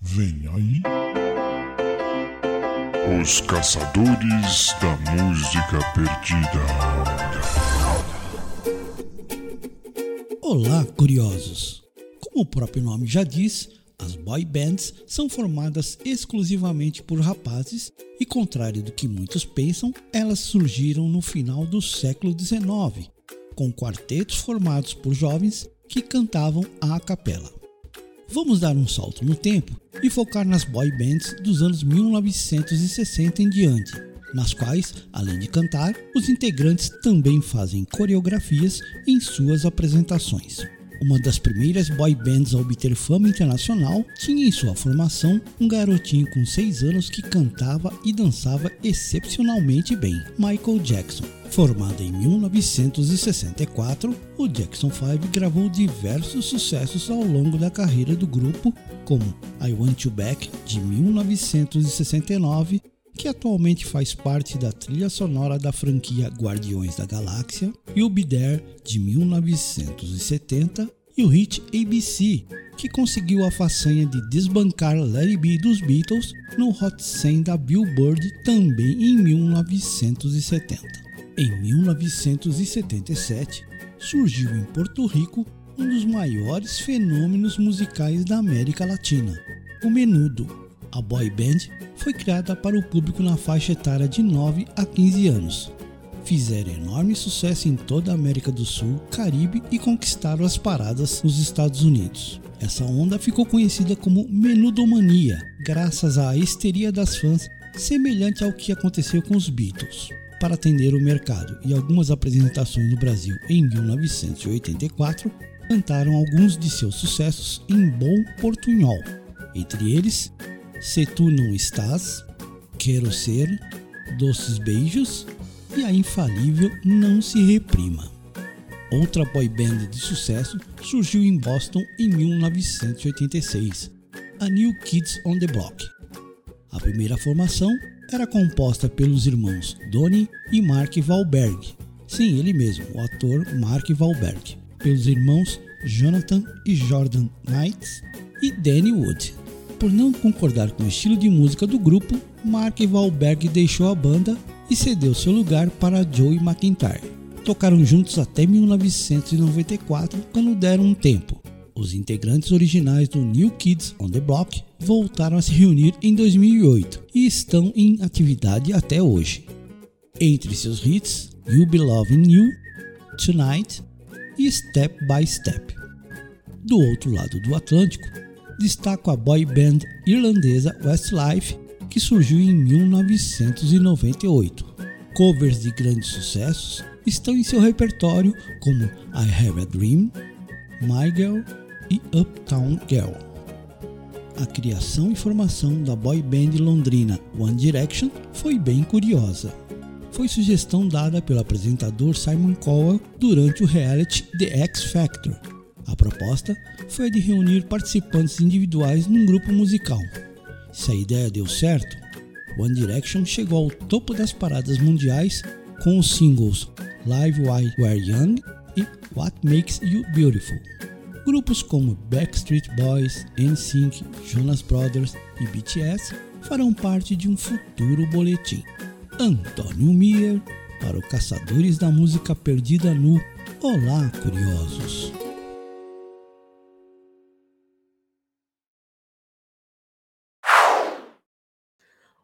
Vem 0.00 0.48
aí. 0.52 0.82
Os 3.22 3.40
Caçadores 3.42 4.74
da 4.80 4.96
Música 5.12 5.78
Perdida. 5.94 6.64
Olá, 10.42 10.84
curiosos! 10.96 11.84
Como 12.20 12.42
o 12.42 12.46
próprio 12.46 12.82
nome 12.82 13.06
já 13.06 13.22
diz, 13.22 13.68
as 13.96 14.16
boy 14.16 14.44
bands 14.44 14.92
são 15.06 15.28
formadas 15.28 15.96
exclusivamente 16.04 17.00
por 17.00 17.20
rapazes 17.20 17.92
e, 18.18 18.26
contrário 18.26 18.82
do 18.82 18.90
que 18.90 19.06
muitos 19.06 19.44
pensam, 19.44 19.94
elas 20.12 20.40
surgiram 20.40 21.08
no 21.08 21.22
final 21.22 21.64
do 21.64 21.80
século 21.80 22.36
XIX, 22.36 23.13
com 23.54 23.72
quartetos 23.72 24.36
formados 24.36 24.94
por 24.94 25.14
jovens 25.14 25.68
que 25.88 26.02
cantavam 26.02 26.64
a 26.80 26.98
capela. 27.00 27.52
Vamos 28.28 28.60
dar 28.60 28.76
um 28.76 28.88
salto 28.88 29.24
no 29.24 29.34
tempo 29.34 29.78
e 30.02 30.10
focar 30.10 30.46
nas 30.46 30.64
boy 30.64 30.90
bands 30.90 31.36
dos 31.42 31.62
anos 31.62 31.82
1960 31.82 33.42
em 33.42 33.50
diante, 33.50 33.92
nas 34.34 34.52
quais, 34.52 34.94
além 35.12 35.38
de 35.38 35.46
cantar, 35.46 35.94
os 36.16 36.28
integrantes 36.28 36.90
também 37.02 37.40
fazem 37.40 37.84
coreografias 37.84 38.80
em 39.06 39.20
suas 39.20 39.64
apresentações 39.64 40.73
uma 41.04 41.18
das 41.18 41.38
primeiras 41.38 41.90
boy 41.90 42.14
bands 42.14 42.54
a 42.54 42.58
obter 42.58 42.94
fama 42.94 43.28
internacional, 43.28 44.02
tinha 44.18 44.48
em 44.48 44.50
sua 44.50 44.74
formação 44.74 45.38
um 45.60 45.68
garotinho 45.68 46.26
com 46.30 46.46
6 46.46 46.82
anos 46.82 47.10
que 47.10 47.20
cantava 47.20 47.92
e 48.02 48.10
dançava 48.12 48.72
excepcionalmente 48.82 49.94
bem, 49.94 50.18
Michael 50.38 50.78
Jackson. 50.78 51.24
Formado 51.50 52.02
em 52.02 52.10
1964, 52.10 54.16
o 54.38 54.48
Jackson 54.48 54.90
5 54.90 55.28
gravou 55.30 55.68
diversos 55.68 56.46
sucessos 56.46 57.10
ao 57.10 57.22
longo 57.22 57.58
da 57.58 57.70
carreira 57.70 58.16
do 58.16 58.26
grupo, 58.26 58.72
como 59.04 59.36
I 59.60 59.74
Want 59.74 60.04
You 60.04 60.10
Back 60.10 60.50
de 60.64 60.80
1969, 60.80 62.80
que 63.16 63.28
atualmente 63.28 63.86
faz 63.86 64.14
parte 64.14 64.58
da 64.58 64.72
trilha 64.72 65.08
sonora 65.08 65.58
da 65.58 65.72
franquia 65.72 66.28
Guardiões 66.28 66.96
da 66.96 67.06
Galáxia, 67.06 67.72
e 67.94 68.02
o 68.02 68.08
Be 68.08 68.24
There 68.24 68.62
de 68.84 68.98
1970 68.98 70.90
e 71.16 71.22
o 71.22 71.28
hit 71.28 71.62
ABC, 71.68 72.44
que 72.76 72.88
conseguiu 72.88 73.44
a 73.44 73.50
façanha 73.50 74.04
de 74.04 74.20
desbancar 74.28 74.96
Let 74.96 75.28
It 75.28 75.36
Be 75.36 75.58
dos 75.58 75.80
Beatles 75.80 76.32
no 76.58 76.70
Hot 76.70 77.02
100 77.02 77.42
da 77.42 77.56
Billboard 77.56 78.42
também 78.42 79.02
em 79.02 79.16
1970. 79.16 80.76
Em 81.36 81.62
1977, 81.62 83.64
surgiu 83.98 84.54
em 84.56 84.64
Porto 84.64 85.06
Rico 85.06 85.46
um 85.78 85.88
dos 85.88 86.04
maiores 86.04 86.80
fenômenos 86.80 87.58
musicais 87.58 88.24
da 88.24 88.38
América 88.38 88.84
Latina, 88.84 89.38
o 89.82 89.90
Menudo, 89.90 90.63
a 90.94 91.02
boy 91.02 91.28
band 91.28 91.58
foi 91.96 92.12
criada 92.12 92.54
para 92.54 92.78
o 92.78 92.82
público 92.82 93.22
na 93.22 93.36
faixa 93.36 93.72
etária 93.72 94.06
de 94.06 94.22
9 94.22 94.66
a 94.76 94.86
15 94.86 95.28
anos. 95.28 95.72
Fizeram 96.24 96.72
enorme 96.72 97.14
sucesso 97.14 97.68
em 97.68 97.76
toda 97.76 98.10
a 98.10 98.14
América 98.14 98.50
do 98.50 98.64
Sul, 98.64 98.98
Caribe 99.10 99.62
e 99.70 99.78
conquistaram 99.78 100.44
as 100.44 100.56
paradas 100.56 101.22
nos 101.22 101.38
Estados 101.38 101.82
Unidos. 101.82 102.40
Essa 102.60 102.84
onda 102.84 103.18
ficou 103.18 103.44
conhecida 103.44 103.94
como 103.96 104.26
menudomania, 104.28 105.38
graças 105.66 106.16
à 106.16 106.36
histeria 106.36 106.90
das 106.90 107.16
fãs, 107.16 107.48
semelhante 107.76 108.44
ao 108.44 108.52
que 108.52 108.72
aconteceu 108.72 109.20
com 109.20 109.36
os 109.36 109.50
Beatles. 109.50 110.08
Para 110.40 110.54
atender 110.54 110.94
o 110.94 111.00
mercado 111.00 111.58
e 111.64 111.74
algumas 111.74 112.10
apresentações 112.10 112.90
no 112.90 112.96
Brasil 112.96 113.34
em 113.50 113.68
1984, 113.68 115.30
cantaram 115.68 116.14
alguns 116.14 116.56
de 116.56 116.70
seus 116.70 116.94
sucessos 116.94 117.62
em 117.68 117.90
bom 117.90 118.24
portunhol, 118.40 118.98
entre 119.54 119.92
eles 119.92 120.32
se 120.80 121.06
Tu 121.06 121.30
Não 121.30 121.54
Estás, 121.54 122.24
Quero 122.78 123.12
Ser, 123.12 123.58
Doces 124.18 124.58
Beijos 124.58 125.26
e 125.76 125.84
a 125.84 125.92
infalível 125.92 126.70
Não 126.84 127.20
Se 127.20 127.42
Reprima. 127.42 128.10
Outra 128.92 129.24
boy 129.24 129.48
band 129.48 129.88
de 129.90 129.98
sucesso 129.98 130.58
surgiu 130.82 131.22
em 131.22 131.38
Boston 131.38 131.82
em 131.98 132.08
1986, 132.08 133.90
a 134.40 134.48
New 134.48 134.72
Kids 134.80 135.20
on 135.24 135.38
the 135.38 135.46
Block. 135.46 135.84
A 136.70 136.78
primeira 136.78 137.16
formação 137.16 137.70
era 138.12 138.26
composta 138.26 138.88
pelos 138.88 139.26
irmãos 139.26 139.76
Donnie 139.90 140.28
e 140.52 140.60
Mark 140.60 140.94
Wahlberg. 141.08 141.74
Sim, 142.06 142.38
ele 142.38 142.52
mesmo, 142.52 142.84
o 142.94 143.00
ator 143.00 143.46
Mark 143.56 143.88
Wahlberg. 143.98 144.56
Pelos 144.78 145.06
irmãos 145.06 145.60
Jonathan 145.84 146.44
e 146.66 146.74
Jordan 146.74 147.28
Knights 147.48 148.02
e 148.42 148.52
Danny 148.52 148.92
Wood. 148.92 149.34
Por 149.78 149.92
não 149.92 150.12
concordar 150.12 150.70
com 150.70 150.84
o 150.84 150.88
estilo 150.88 151.16
de 151.16 151.28
música 151.28 151.66
do 151.66 151.78
grupo, 151.78 152.18
Mark 152.44 152.78
Wahlberg 152.80 153.48
deixou 153.48 153.90
a 153.90 153.94
banda 153.94 154.36
e 154.70 154.76
cedeu 154.76 155.14
seu 155.14 155.32
lugar 155.32 155.68
para 155.70 156.06
Joey 156.10 156.38
McIntyre. 156.38 157.12
Tocaram 157.44 157.84
juntos 157.84 158.18
até 158.18 158.46
1994, 158.46 160.18
quando 160.32 160.54
deram 160.54 160.84
um 160.84 160.94
tempo. 160.94 161.40
Os 161.74 161.92
integrantes 161.92 162.52
originais 162.52 163.08
do 163.08 163.18
New 163.18 163.50
Kids 163.50 163.94
on 163.98 164.08
the 164.08 164.20
Block 164.20 164.62
voltaram 164.78 165.36
a 165.36 165.42
se 165.42 165.52
reunir 165.52 165.94
em 166.00 166.14
2008 166.14 167.02
e 167.14 167.26
estão 167.26 167.72
em 167.74 167.98
atividade 168.00 168.72
até 168.72 169.02
hoje. 169.02 169.44
Entre 170.20 170.54
seus 170.54 170.86
hits, 170.86 171.30
You 171.48 171.66
Be 171.66 171.78
Loving 171.78 172.30
You, 172.30 172.48
Tonight 173.18 173.82
e 174.38 174.50
Step 174.50 174.96
by 175.06 175.26
Step. 175.26 175.74
Do 176.64 176.78
outro 176.78 177.10
lado 177.10 177.40
do 177.40 177.54
Atlântico, 177.54 178.23
destaco 178.58 179.10
a 179.10 179.16
boy 179.16 179.44
band 179.44 179.80
irlandesa 180.06 180.74
Westlife, 180.84 181.58
que 181.90 182.00
surgiu 182.00 182.40
em 182.40 182.54
1998. 182.54 184.74
Covers 185.14 185.60
de 185.60 185.70
grandes 185.70 186.08
sucessos 186.08 186.84
estão 187.06 187.36
em 187.36 187.44
seu 187.44 187.60
repertório 187.60 188.34
como 188.60 188.84
I 188.84 189.46
Have 189.46 189.62
a 189.62 189.64
Dream, 189.64 190.10
My 190.80 191.14
Girl 191.14 191.40
e 191.90 192.00
Uptown 192.16 192.78
Girl. 192.88 193.12
A 194.40 194.46
criação 194.46 195.12
e 195.12 195.16
formação 195.16 195.82
da 195.84 195.94
boy 195.94 196.20
band 196.20 196.58
londrina 196.58 197.20
One 197.38 197.54
Direction 197.54 198.10
foi 198.32 198.58
bem 198.58 198.82
curiosa. 198.82 199.54
Foi 200.10 200.26
sugestão 200.26 200.88
dada 200.88 201.22
pelo 201.22 201.40
apresentador 201.40 202.16
Simon 202.16 202.54
Cowell 202.54 203.00
durante 203.18 203.62
o 203.62 203.66
reality 203.66 204.24
The 204.38 204.62
X 204.62 204.84
Factor, 204.84 205.38
a 205.86 205.96
proposta 205.96 206.56
foi 206.88 207.06
a 207.06 207.10
de 207.10 207.20
reunir 207.20 207.64
participantes 207.64 208.40
individuais 208.40 209.06
num 209.06 209.26
grupo 209.26 209.52
musical. 209.52 210.00
Se 210.72 210.90
a 210.90 210.94
ideia 210.94 211.30
deu 211.30 211.46
certo, 211.46 211.96
One 212.58 212.74
Direction 212.74 213.24
chegou 213.24 213.64
ao 213.64 213.70
topo 213.70 214.14
das 214.14 214.32
paradas 214.32 214.78
mundiais 214.78 215.42
com 215.82 215.98
os 215.98 216.16
singles 216.16 216.68
Live 217.06 217.40
While 217.40 217.72
We're 217.78 217.98
Young 217.98 218.36
e 218.76 218.86
What 219.16 219.36
Makes 219.44 219.80
You 219.82 220.04
Beautiful. 220.14 220.58
Grupos 221.26 221.62
como 221.62 221.96
Backstreet 222.10 222.68
Boys, 222.76 223.26
NSYNC, 223.38 224.04
Jonas 224.26 224.62
Brothers 224.62 225.14
e 225.40 225.46
BTS 225.46 226.14
farão 226.42 226.72
parte 226.72 227.16
de 227.16 227.28
um 227.28 227.36
futuro 227.36 228.06
boletim. 228.10 228.62
Antônio 229.18 229.92
Mier, 229.92 230.40
para 230.80 230.98
o 230.98 231.02
Caçadores 231.02 231.78
da 231.78 231.90
Música 231.90 232.34
Perdida 232.34 232.92
no 232.94 233.20
Olá 233.62 234.10
Curiosos. 234.22 235.23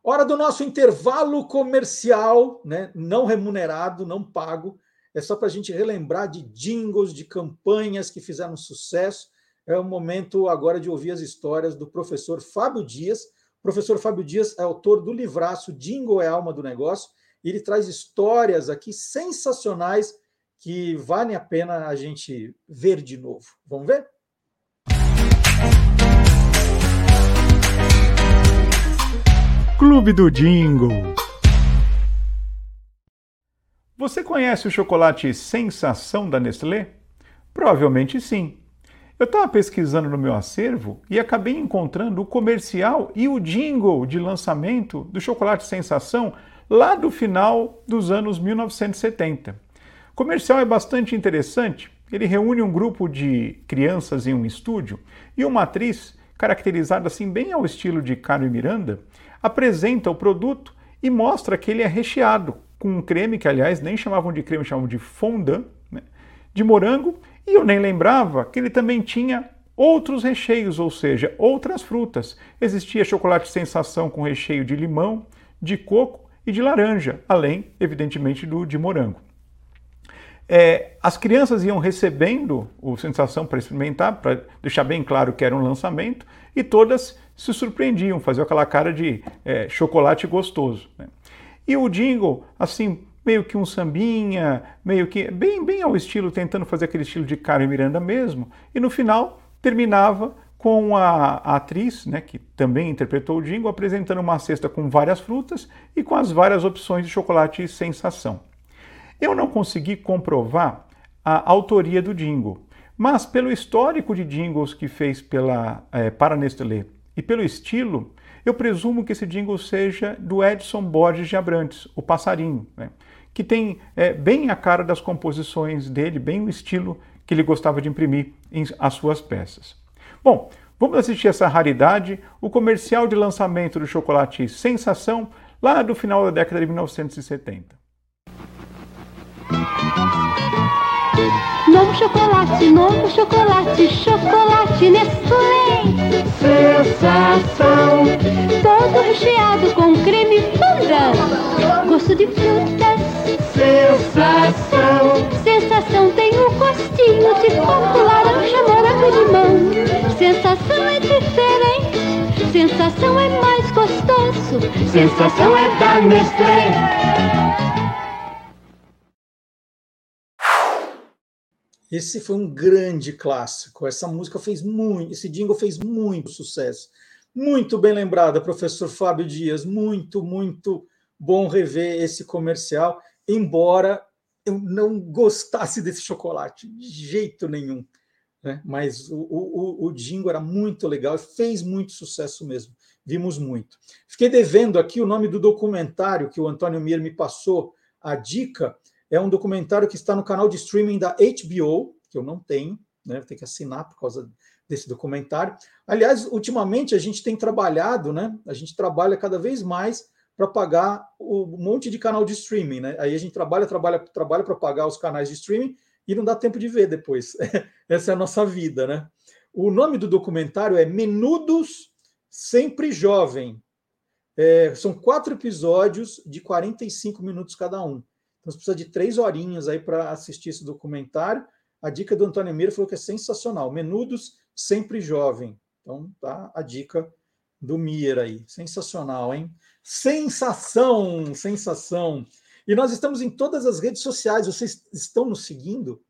Hora 0.02 0.24
do 0.24 0.36
nosso 0.36 0.64
intervalo 0.64 1.46
comercial, 1.46 2.62
né? 2.64 2.90
não 2.94 3.26
remunerado, 3.26 4.06
não 4.06 4.24
pago. 4.24 4.80
É 5.14 5.20
só 5.20 5.36
para 5.36 5.46
a 5.46 5.50
gente 5.50 5.72
relembrar 5.72 6.28
de 6.30 6.42
jingles, 6.42 7.12
de 7.12 7.24
campanhas 7.24 8.10
que 8.10 8.20
fizeram 8.20 8.56
sucesso. 8.56 9.28
É 9.66 9.78
o 9.78 9.84
momento 9.84 10.48
agora 10.48 10.80
de 10.80 10.88
ouvir 10.88 11.10
as 11.10 11.20
histórias 11.20 11.74
do 11.74 11.86
professor 11.86 12.40
Fábio 12.40 12.84
Dias. 12.84 13.24
O 13.58 13.62
professor 13.62 13.98
Fábio 13.98 14.24
Dias 14.24 14.58
é 14.58 14.62
autor 14.62 15.02
do 15.02 15.12
livraço 15.12 15.72
Jingle 15.72 16.22
é 16.22 16.28
Alma 16.28 16.52
do 16.52 16.62
Negócio. 16.62 17.10
E 17.44 17.50
ele 17.50 17.60
traz 17.60 17.86
histórias 17.86 18.70
aqui 18.70 18.92
sensacionais 18.92 20.14
que 20.58 20.94
valem 20.96 21.36
a 21.36 21.40
pena 21.40 21.86
a 21.86 21.94
gente 21.94 22.54
ver 22.68 23.02
de 23.02 23.16
novo. 23.16 23.46
Vamos 23.66 23.86
ver? 23.86 24.06
Clube 29.80 30.12
do 30.12 30.30
Jingle. 30.30 31.14
Você 33.96 34.22
conhece 34.22 34.68
o 34.68 34.70
chocolate 34.70 35.32
Sensação 35.32 36.28
da 36.28 36.38
Nestlé? 36.38 36.88
Provavelmente 37.54 38.20
sim. 38.20 38.58
Eu 39.18 39.24
estava 39.24 39.48
pesquisando 39.48 40.10
no 40.10 40.18
meu 40.18 40.34
acervo 40.34 41.00
e 41.08 41.18
acabei 41.18 41.56
encontrando 41.56 42.20
o 42.20 42.26
comercial 42.26 43.10
e 43.16 43.26
o 43.26 43.40
jingle 43.40 44.04
de 44.04 44.18
lançamento 44.18 45.04
do 45.04 45.18
chocolate 45.18 45.64
Sensação 45.64 46.34
lá 46.68 46.94
do 46.94 47.10
final 47.10 47.82
dos 47.88 48.10
anos 48.10 48.38
1970. 48.38 49.58
O 50.12 50.14
comercial 50.14 50.58
é 50.58 50.64
bastante 50.66 51.16
interessante. 51.16 51.90
Ele 52.12 52.26
reúne 52.26 52.60
um 52.60 52.70
grupo 52.70 53.08
de 53.08 53.58
crianças 53.66 54.26
em 54.26 54.34
um 54.34 54.44
estúdio 54.44 55.00
e 55.34 55.42
uma 55.42 55.62
atriz, 55.62 56.14
caracterizada 56.36 57.06
assim 57.06 57.32
bem 57.32 57.50
ao 57.50 57.64
estilo 57.64 58.02
de 58.02 58.14
Carmen 58.14 58.50
Miranda, 58.50 59.00
apresenta 59.42 60.10
o 60.10 60.14
produto 60.14 60.74
e 61.02 61.08
mostra 61.08 61.56
que 61.56 61.70
ele 61.70 61.82
é 61.82 61.86
recheado 61.86 62.56
com 62.78 62.98
um 62.98 63.02
creme, 63.02 63.38
que 63.38 63.48
aliás 63.48 63.80
nem 63.80 63.96
chamavam 63.96 64.32
de 64.32 64.42
creme, 64.42 64.64
chamavam 64.64 64.88
de 64.88 64.98
fondant, 64.98 65.64
né, 65.90 66.02
de 66.52 66.64
morango, 66.64 67.18
e 67.46 67.54
eu 67.54 67.64
nem 67.64 67.78
lembrava 67.78 68.44
que 68.44 68.58
ele 68.58 68.70
também 68.70 69.00
tinha 69.00 69.50
outros 69.76 70.24
recheios, 70.24 70.78
ou 70.78 70.90
seja, 70.90 71.34
outras 71.38 71.82
frutas. 71.82 72.38
Existia 72.60 73.04
chocolate 73.04 73.50
sensação 73.50 74.10
com 74.10 74.22
recheio 74.22 74.64
de 74.64 74.76
limão, 74.76 75.26
de 75.60 75.76
coco 75.76 76.28
e 76.46 76.52
de 76.52 76.60
laranja, 76.60 77.20
além, 77.28 77.72
evidentemente, 77.78 78.46
do 78.46 78.66
de 78.66 78.76
morango. 78.76 79.20
É, 80.48 80.96
as 81.02 81.16
crianças 81.16 81.64
iam 81.64 81.78
recebendo 81.78 82.68
o 82.82 82.96
sensação 82.96 83.46
para 83.46 83.58
experimentar, 83.58 84.20
para 84.20 84.42
deixar 84.60 84.84
bem 84.84 85.02
claro 85.02 85.32
que 85.32 85.44
era 85.44 85.54
um 85.54 85.62
lançamento, 85.62 86.26
e 86.56 86.64
todas 86.64 87.18
se 87.40 87.54
surpreendiam, 87.54 88.20
faziam 88.20 88.44
aquela 88.44 88.66
cara 88.66 88.92
de 88.92 89.24
é, 89.42 89.66
chocolate 89.66 90.26
gostoso. 90.26 90.90
Né? 90.98 91.06
E 91.66 91.74
o 91.74 91.88
jingle, 91.88 92.44
assim, 92.58 93.06
meio 93.24 93.42
que 93.44 93.56
um 93.56 93.64
sambinha, 93.64 94.62
meio 94.84 95.06
que 95.06 95.30
bem, 95.30 95.64
bem 95.64 95.80
ao 95.80 95.96
estilo, 95.96 96.30
tentando 96.30 96.66
fazer 96.66 96.84
aquele 96.84 97.02
estilo 97.02 97.24
de 97.24 97.38
Carmen 97.38 97.66
Miranda 97.66 97.98
mesmo, 97.98 98.50
e 98.74 98.78
no 98.78 98.90
final 98.90 99.40
terminava 99.62 100.34
com 100.58 100.94
a, 100.94 101.40
a 101.42 101.56
atriz, 101.56 102.04
né, 102.04 102.20
que 102.20 102.38
também 102.38 102.90
interpretou 102.90 103.38
o 103.38 103.42
jingle, 103.42 103.70
apresentando 103.70 104.20
uma 104.20 104.38
cesta 104.38 104.68
com 104.68 104.90
várias 104.90 105.18
frutas 105.18 105.66
e 105.96 106.02
com 106.02 106.14
as 106.14 106.30
várias 106.30 106.62
opções 106.62 107.06
de 107.06 107.10
chocolate 107.10 107.66
sensação. 107.66 108.40
Eu 109.18 109.34
não 109.34 109.46
consegui 109.46 109.96
comprovar 109.96 110.86
a 111.24 111.50
autoria 111.50 112.02
do 112.02 112.12
jingle, 112.12 112.66
mas 112.98 113.24
pelo 113.24 113.50
histórico 113.50 114.14
de 114.14 114.26
jingles 114.26 114.74
que 114.74 114.88
fez 114.88 115.22
pela, 115.22 115.82
é, 115.90 116.10
para 116.10 116.36
Nestlé 116.36 116.84
e 117.20 117.22
pelo 117.22 117.42
estilo, 117.42 118.14
eu 118.46 118.54
presumo 118.54 119.04
que 119.04 119.12
esse 119.12 119.26
jingle 119.26 119.58
seja 119.58 120.16
do 120.18 120.42
Edson 120.42 120.82
Borges 120.82 121.28
de 121.28 121.36
Abrantes, 121.36 121.86
o 121.94 122.00
Passarinho, 122.00 122.66
né? 122.74 122.88
que 123.34 123.44
tem 123.44 123.78
é, 123.94 124.14
bem 124.14 124.48
a 124.48 124.56
cara 124.56 124.82
das 124.82 125.02
composições 125.02 125.90
dele, 125.90 126.18
bem 126.18 126.40
o 126.40 126.48
estilo 126.48 126.98
que 127.26 127.34
ele 127.34 127.42
gostava 127.42 127.82
de 127.82 127.90
imprimir 127.90 128.32
em 128.50 128.64
as 128.78 128.94
suas 128.94 129.20
peças. 129.20 129.76
Bom, 130.24 130.50
vamos 130.78 130.96
assistir 130.96 131.28
essa 131.28 131.46
raridade, 131.46 132.18
o 132.40 132.48
comercial 132.48 133.06
de 133.06 133.14
lançamento 133.14 133.78
do 133.78 133.86
chocolate 133.86 134.48
Sensação, 134.48 135.28
lá 135.60 135.82
do 135.82 135.94
final 135.94 136.24
da 136.24 136.30
década 136.30 136.58
de 136.58 136.66
1970. 136.66 137.79
Chocolate, 142.00 142.70
novo 142.70 143.10
chocolate, 143.10 143.86
chocolate 143.88 144.88
Nestlé. 144.88 145.84
Sensação. 146.40 148.06
Todo 148.62 149.02
recheado 149.02 149.70
com 149.74 149.94
creme 150.02 150.40
funda. 150.56 151.12
Gosto 151.86 152.14
de 152.14 152.26
frutas. 152.28 153.00
Sensação. 153.52 155.28
Sensação 155.44 156.10
tem 156.12 156.30
um 156.40 156.58
gostinho 156.58 157.34
de 157.42 157.50
coco, 157.60 157.98
laranja, 157.98 158.62
morango 158.66 159.04
e 159.04 159.10
limão. 159.18 160.16
Sensação 160.16 160.88
é 160.88 161.00
diferente. 161.00 162.50
Sensação 162.50 163.20
é 163.20 163.28
mais 163.42 163.70
gostoso. 163.72 164.58
Sensação 164.90 165.54
é 165.54 165.68
da 165.78 166.00
Nestlé. 166.00 167.00
Esse 171.90 172.20
foi 172.20 172.36
um 172.36 172.48
grande 172.48 173.12
clássico. 173.12 173.86
Essa 173.86 174.06
música 174.06 174.38
fez 174.38 174.62
muito, 174.62 175.12
esse 175.12 175.28
jingle 175.28 175.56
fez 175.56 175.78
muito 175.78 176.30
sucesso. 176.30 176.88
Muito 177.34 177.78
bem 177.78 177.92
lembrada, 177.92 178.40
professor 178.40 178.88
Fábio 178.88 179.26
Dias. 179.26 179.64
Muito, 179.64 180.22
muito 180.22 180.86
bom 181.18 181.48
rever 181.48 182.00
esse 182.00 182.24
comercial, 182.24 183.00
embora 183.28 184.02
eu 184.46 184.58
não 184.58 184.98
gostasse 184.98 185.82
desse 185.82 186.02
chocolate 186.02 186.68
de 186.68 186.88
jeito 186.88 187.48
nenhum. 187.48 187.84
Né? 188.42 188.62
Mas 188.64 189.10
o, 189.10 189.16
o, 189.16 189.86
o 189.86 189.92
jingle 189.92 190.30
era 190.30 190.40
muito 190.40 190.88
legal 190.88 191.16
e 191.16 191.18
fez 191.18 191.62
muito 191.62 191.92
sucesso 191.92 192.46
mesmo. 192.46 192.74
Vimos 193.04 193.38
muito. 193.38 193.76
Fiquei 194.08 194.28
devendo 194.28 194.78
aqui 194.78 195.00
o 195.00 195.06
nome 195.06 195.28
do 195.28 195.40
documentário 195.40 196.30
que 196.30 196.40
o 196.40 196.48
Antônio 196.48 196.80
Mir 196.80 197.00
me 197.00 197.10
passou 197.10 197.74
a 198.00 198.14
dica 198.14 198.76
é 199.10 199.20
um 199.20 199.28
documentário 199.28 199.88
que 199.88 199.96
está 199.96 200.14
no 200.14 200.24
canal 200.24 200.48
de 200.48 200.56
streaming 200.56 200.98
da 200.98 201.16
HBO, 201.16 201.96
que 202.10 202.16
eu 202.16 202.22
não 202.22 202.38
tenho, 202.38 202.78
né? 203.04 203.16
Vou 203.16 203.26
ter 203.26 203.36
que 203.36 203.44
assinar 203.44 203.88
por 203.88 203.98
causa 203.98 204.30
desse 204.68 204.88
documentário. 204.88 205.56
Aliás, 205.86 206.26
ultimamente 206.26 206.94
a 206.94 206.98
gente 206.98 207.22
tem 207.22 207.36
trabalhado, 207.36 208.12
né? 208.12 208.38
A 208.46 208.54
gente 208.54 208.76
trabalha 208.76 209.16
cada 209.16 209.38
vez 209.38 209.62
mais 209.62 210.04
para 210.36 210.46
pagar 210.46 211.04
o 211.18 211.42
um 211.42 211.62
monte 211.62 211.90
de 211.90 211.98
canal 211.98 212.24
de 212.24 212.32
streaming, 212.32 212.80
né? 212.80 212.96
Aí 212.98 213.14
a 213.14 213.18
gente 213.18 213.32
trabalha, 213.32 213.66
trabalha, 213.66 213.98
trabalha 213.98 214.44
para 214.44 214.54
pagar 214.54 214.86
os 214.86 214.96
canais 214.96 215.28
de 215.28 215.34
streaming 215.34 215.76
e 216.06 216.14
não 216.14 216.24
dá 216.24 216.34
tempo 216.34 216.58
de 216.58 216.68
ver 216.68 216.86
depois. 216.86 217.36
Essa 217.88 218.12
é 218.12 218.14
a 218.14 218.18
nossa 218.18 218.46
vida, 218.46 218.86
né? 218.86 219.08
O 219.52 219.70
nome 219.70 219.98
do 219.98 220.06
documentário 220.06 220.76
é 220.76 220.84
Menudos 220.84 221.90
Sempre 222.30 222.92
Jovem. 222.92 223.60
É, 224.36 224.74
são 224.76 224.94
quatro 224.94 225.34
episódios 225.34 226.22
de 226.24 226.40
45 226.40 227.22
minutos 227.22 227.56
cada 227.56 227.84
um. 227.84 228.02
Então 228.40 228.52
você 228.52 228.56
precisa 228.56 228.74
de 228.74 228.86
três 228.86 229.18
horinhas 229.18 229.68
aí 229.68 229.78
para 229.78 230.10
assistir 230.10 230.50
esse 230.50 230.64
documentário. 230.64 231.46
A 231.82 231.90
dica 231.90 232.16
do 232.16 232.24
Antônio 232.24 232.54
Mira 232.54 232.72
falou 232.72 232.88
que 232.88 232.94
é 232.94 232.98
sensacional. 232.98 233.70
Menudos 233.70 234.38
sempre 234.54 235.00
jovem. 235.00 235.58
Então 235.80 236.10
tá 236.20 236.50
a 236.54 236.62
dica 236.62 237.12
do 237.60 237.76
Mir 237.76 238.18
aí. 238.18 238.42
Sensacional, 238.46 239.34
hein? 239.34 239.50
Sensação, 239.82 241.34
sensação. 241.34 242.26
E 242.66 242.74
nós 242.74 242.92
estamos 242.92 243.20
em 243.20 243.30
todas 243.30 243.66
as 243.66 243.80
redes 243.80 244.02
sociais. 244.02 244.46
Vocês 244.46 244.84
estão 244.92 245.24
nos 245.24 245.44
seguindo? 245.44 246.02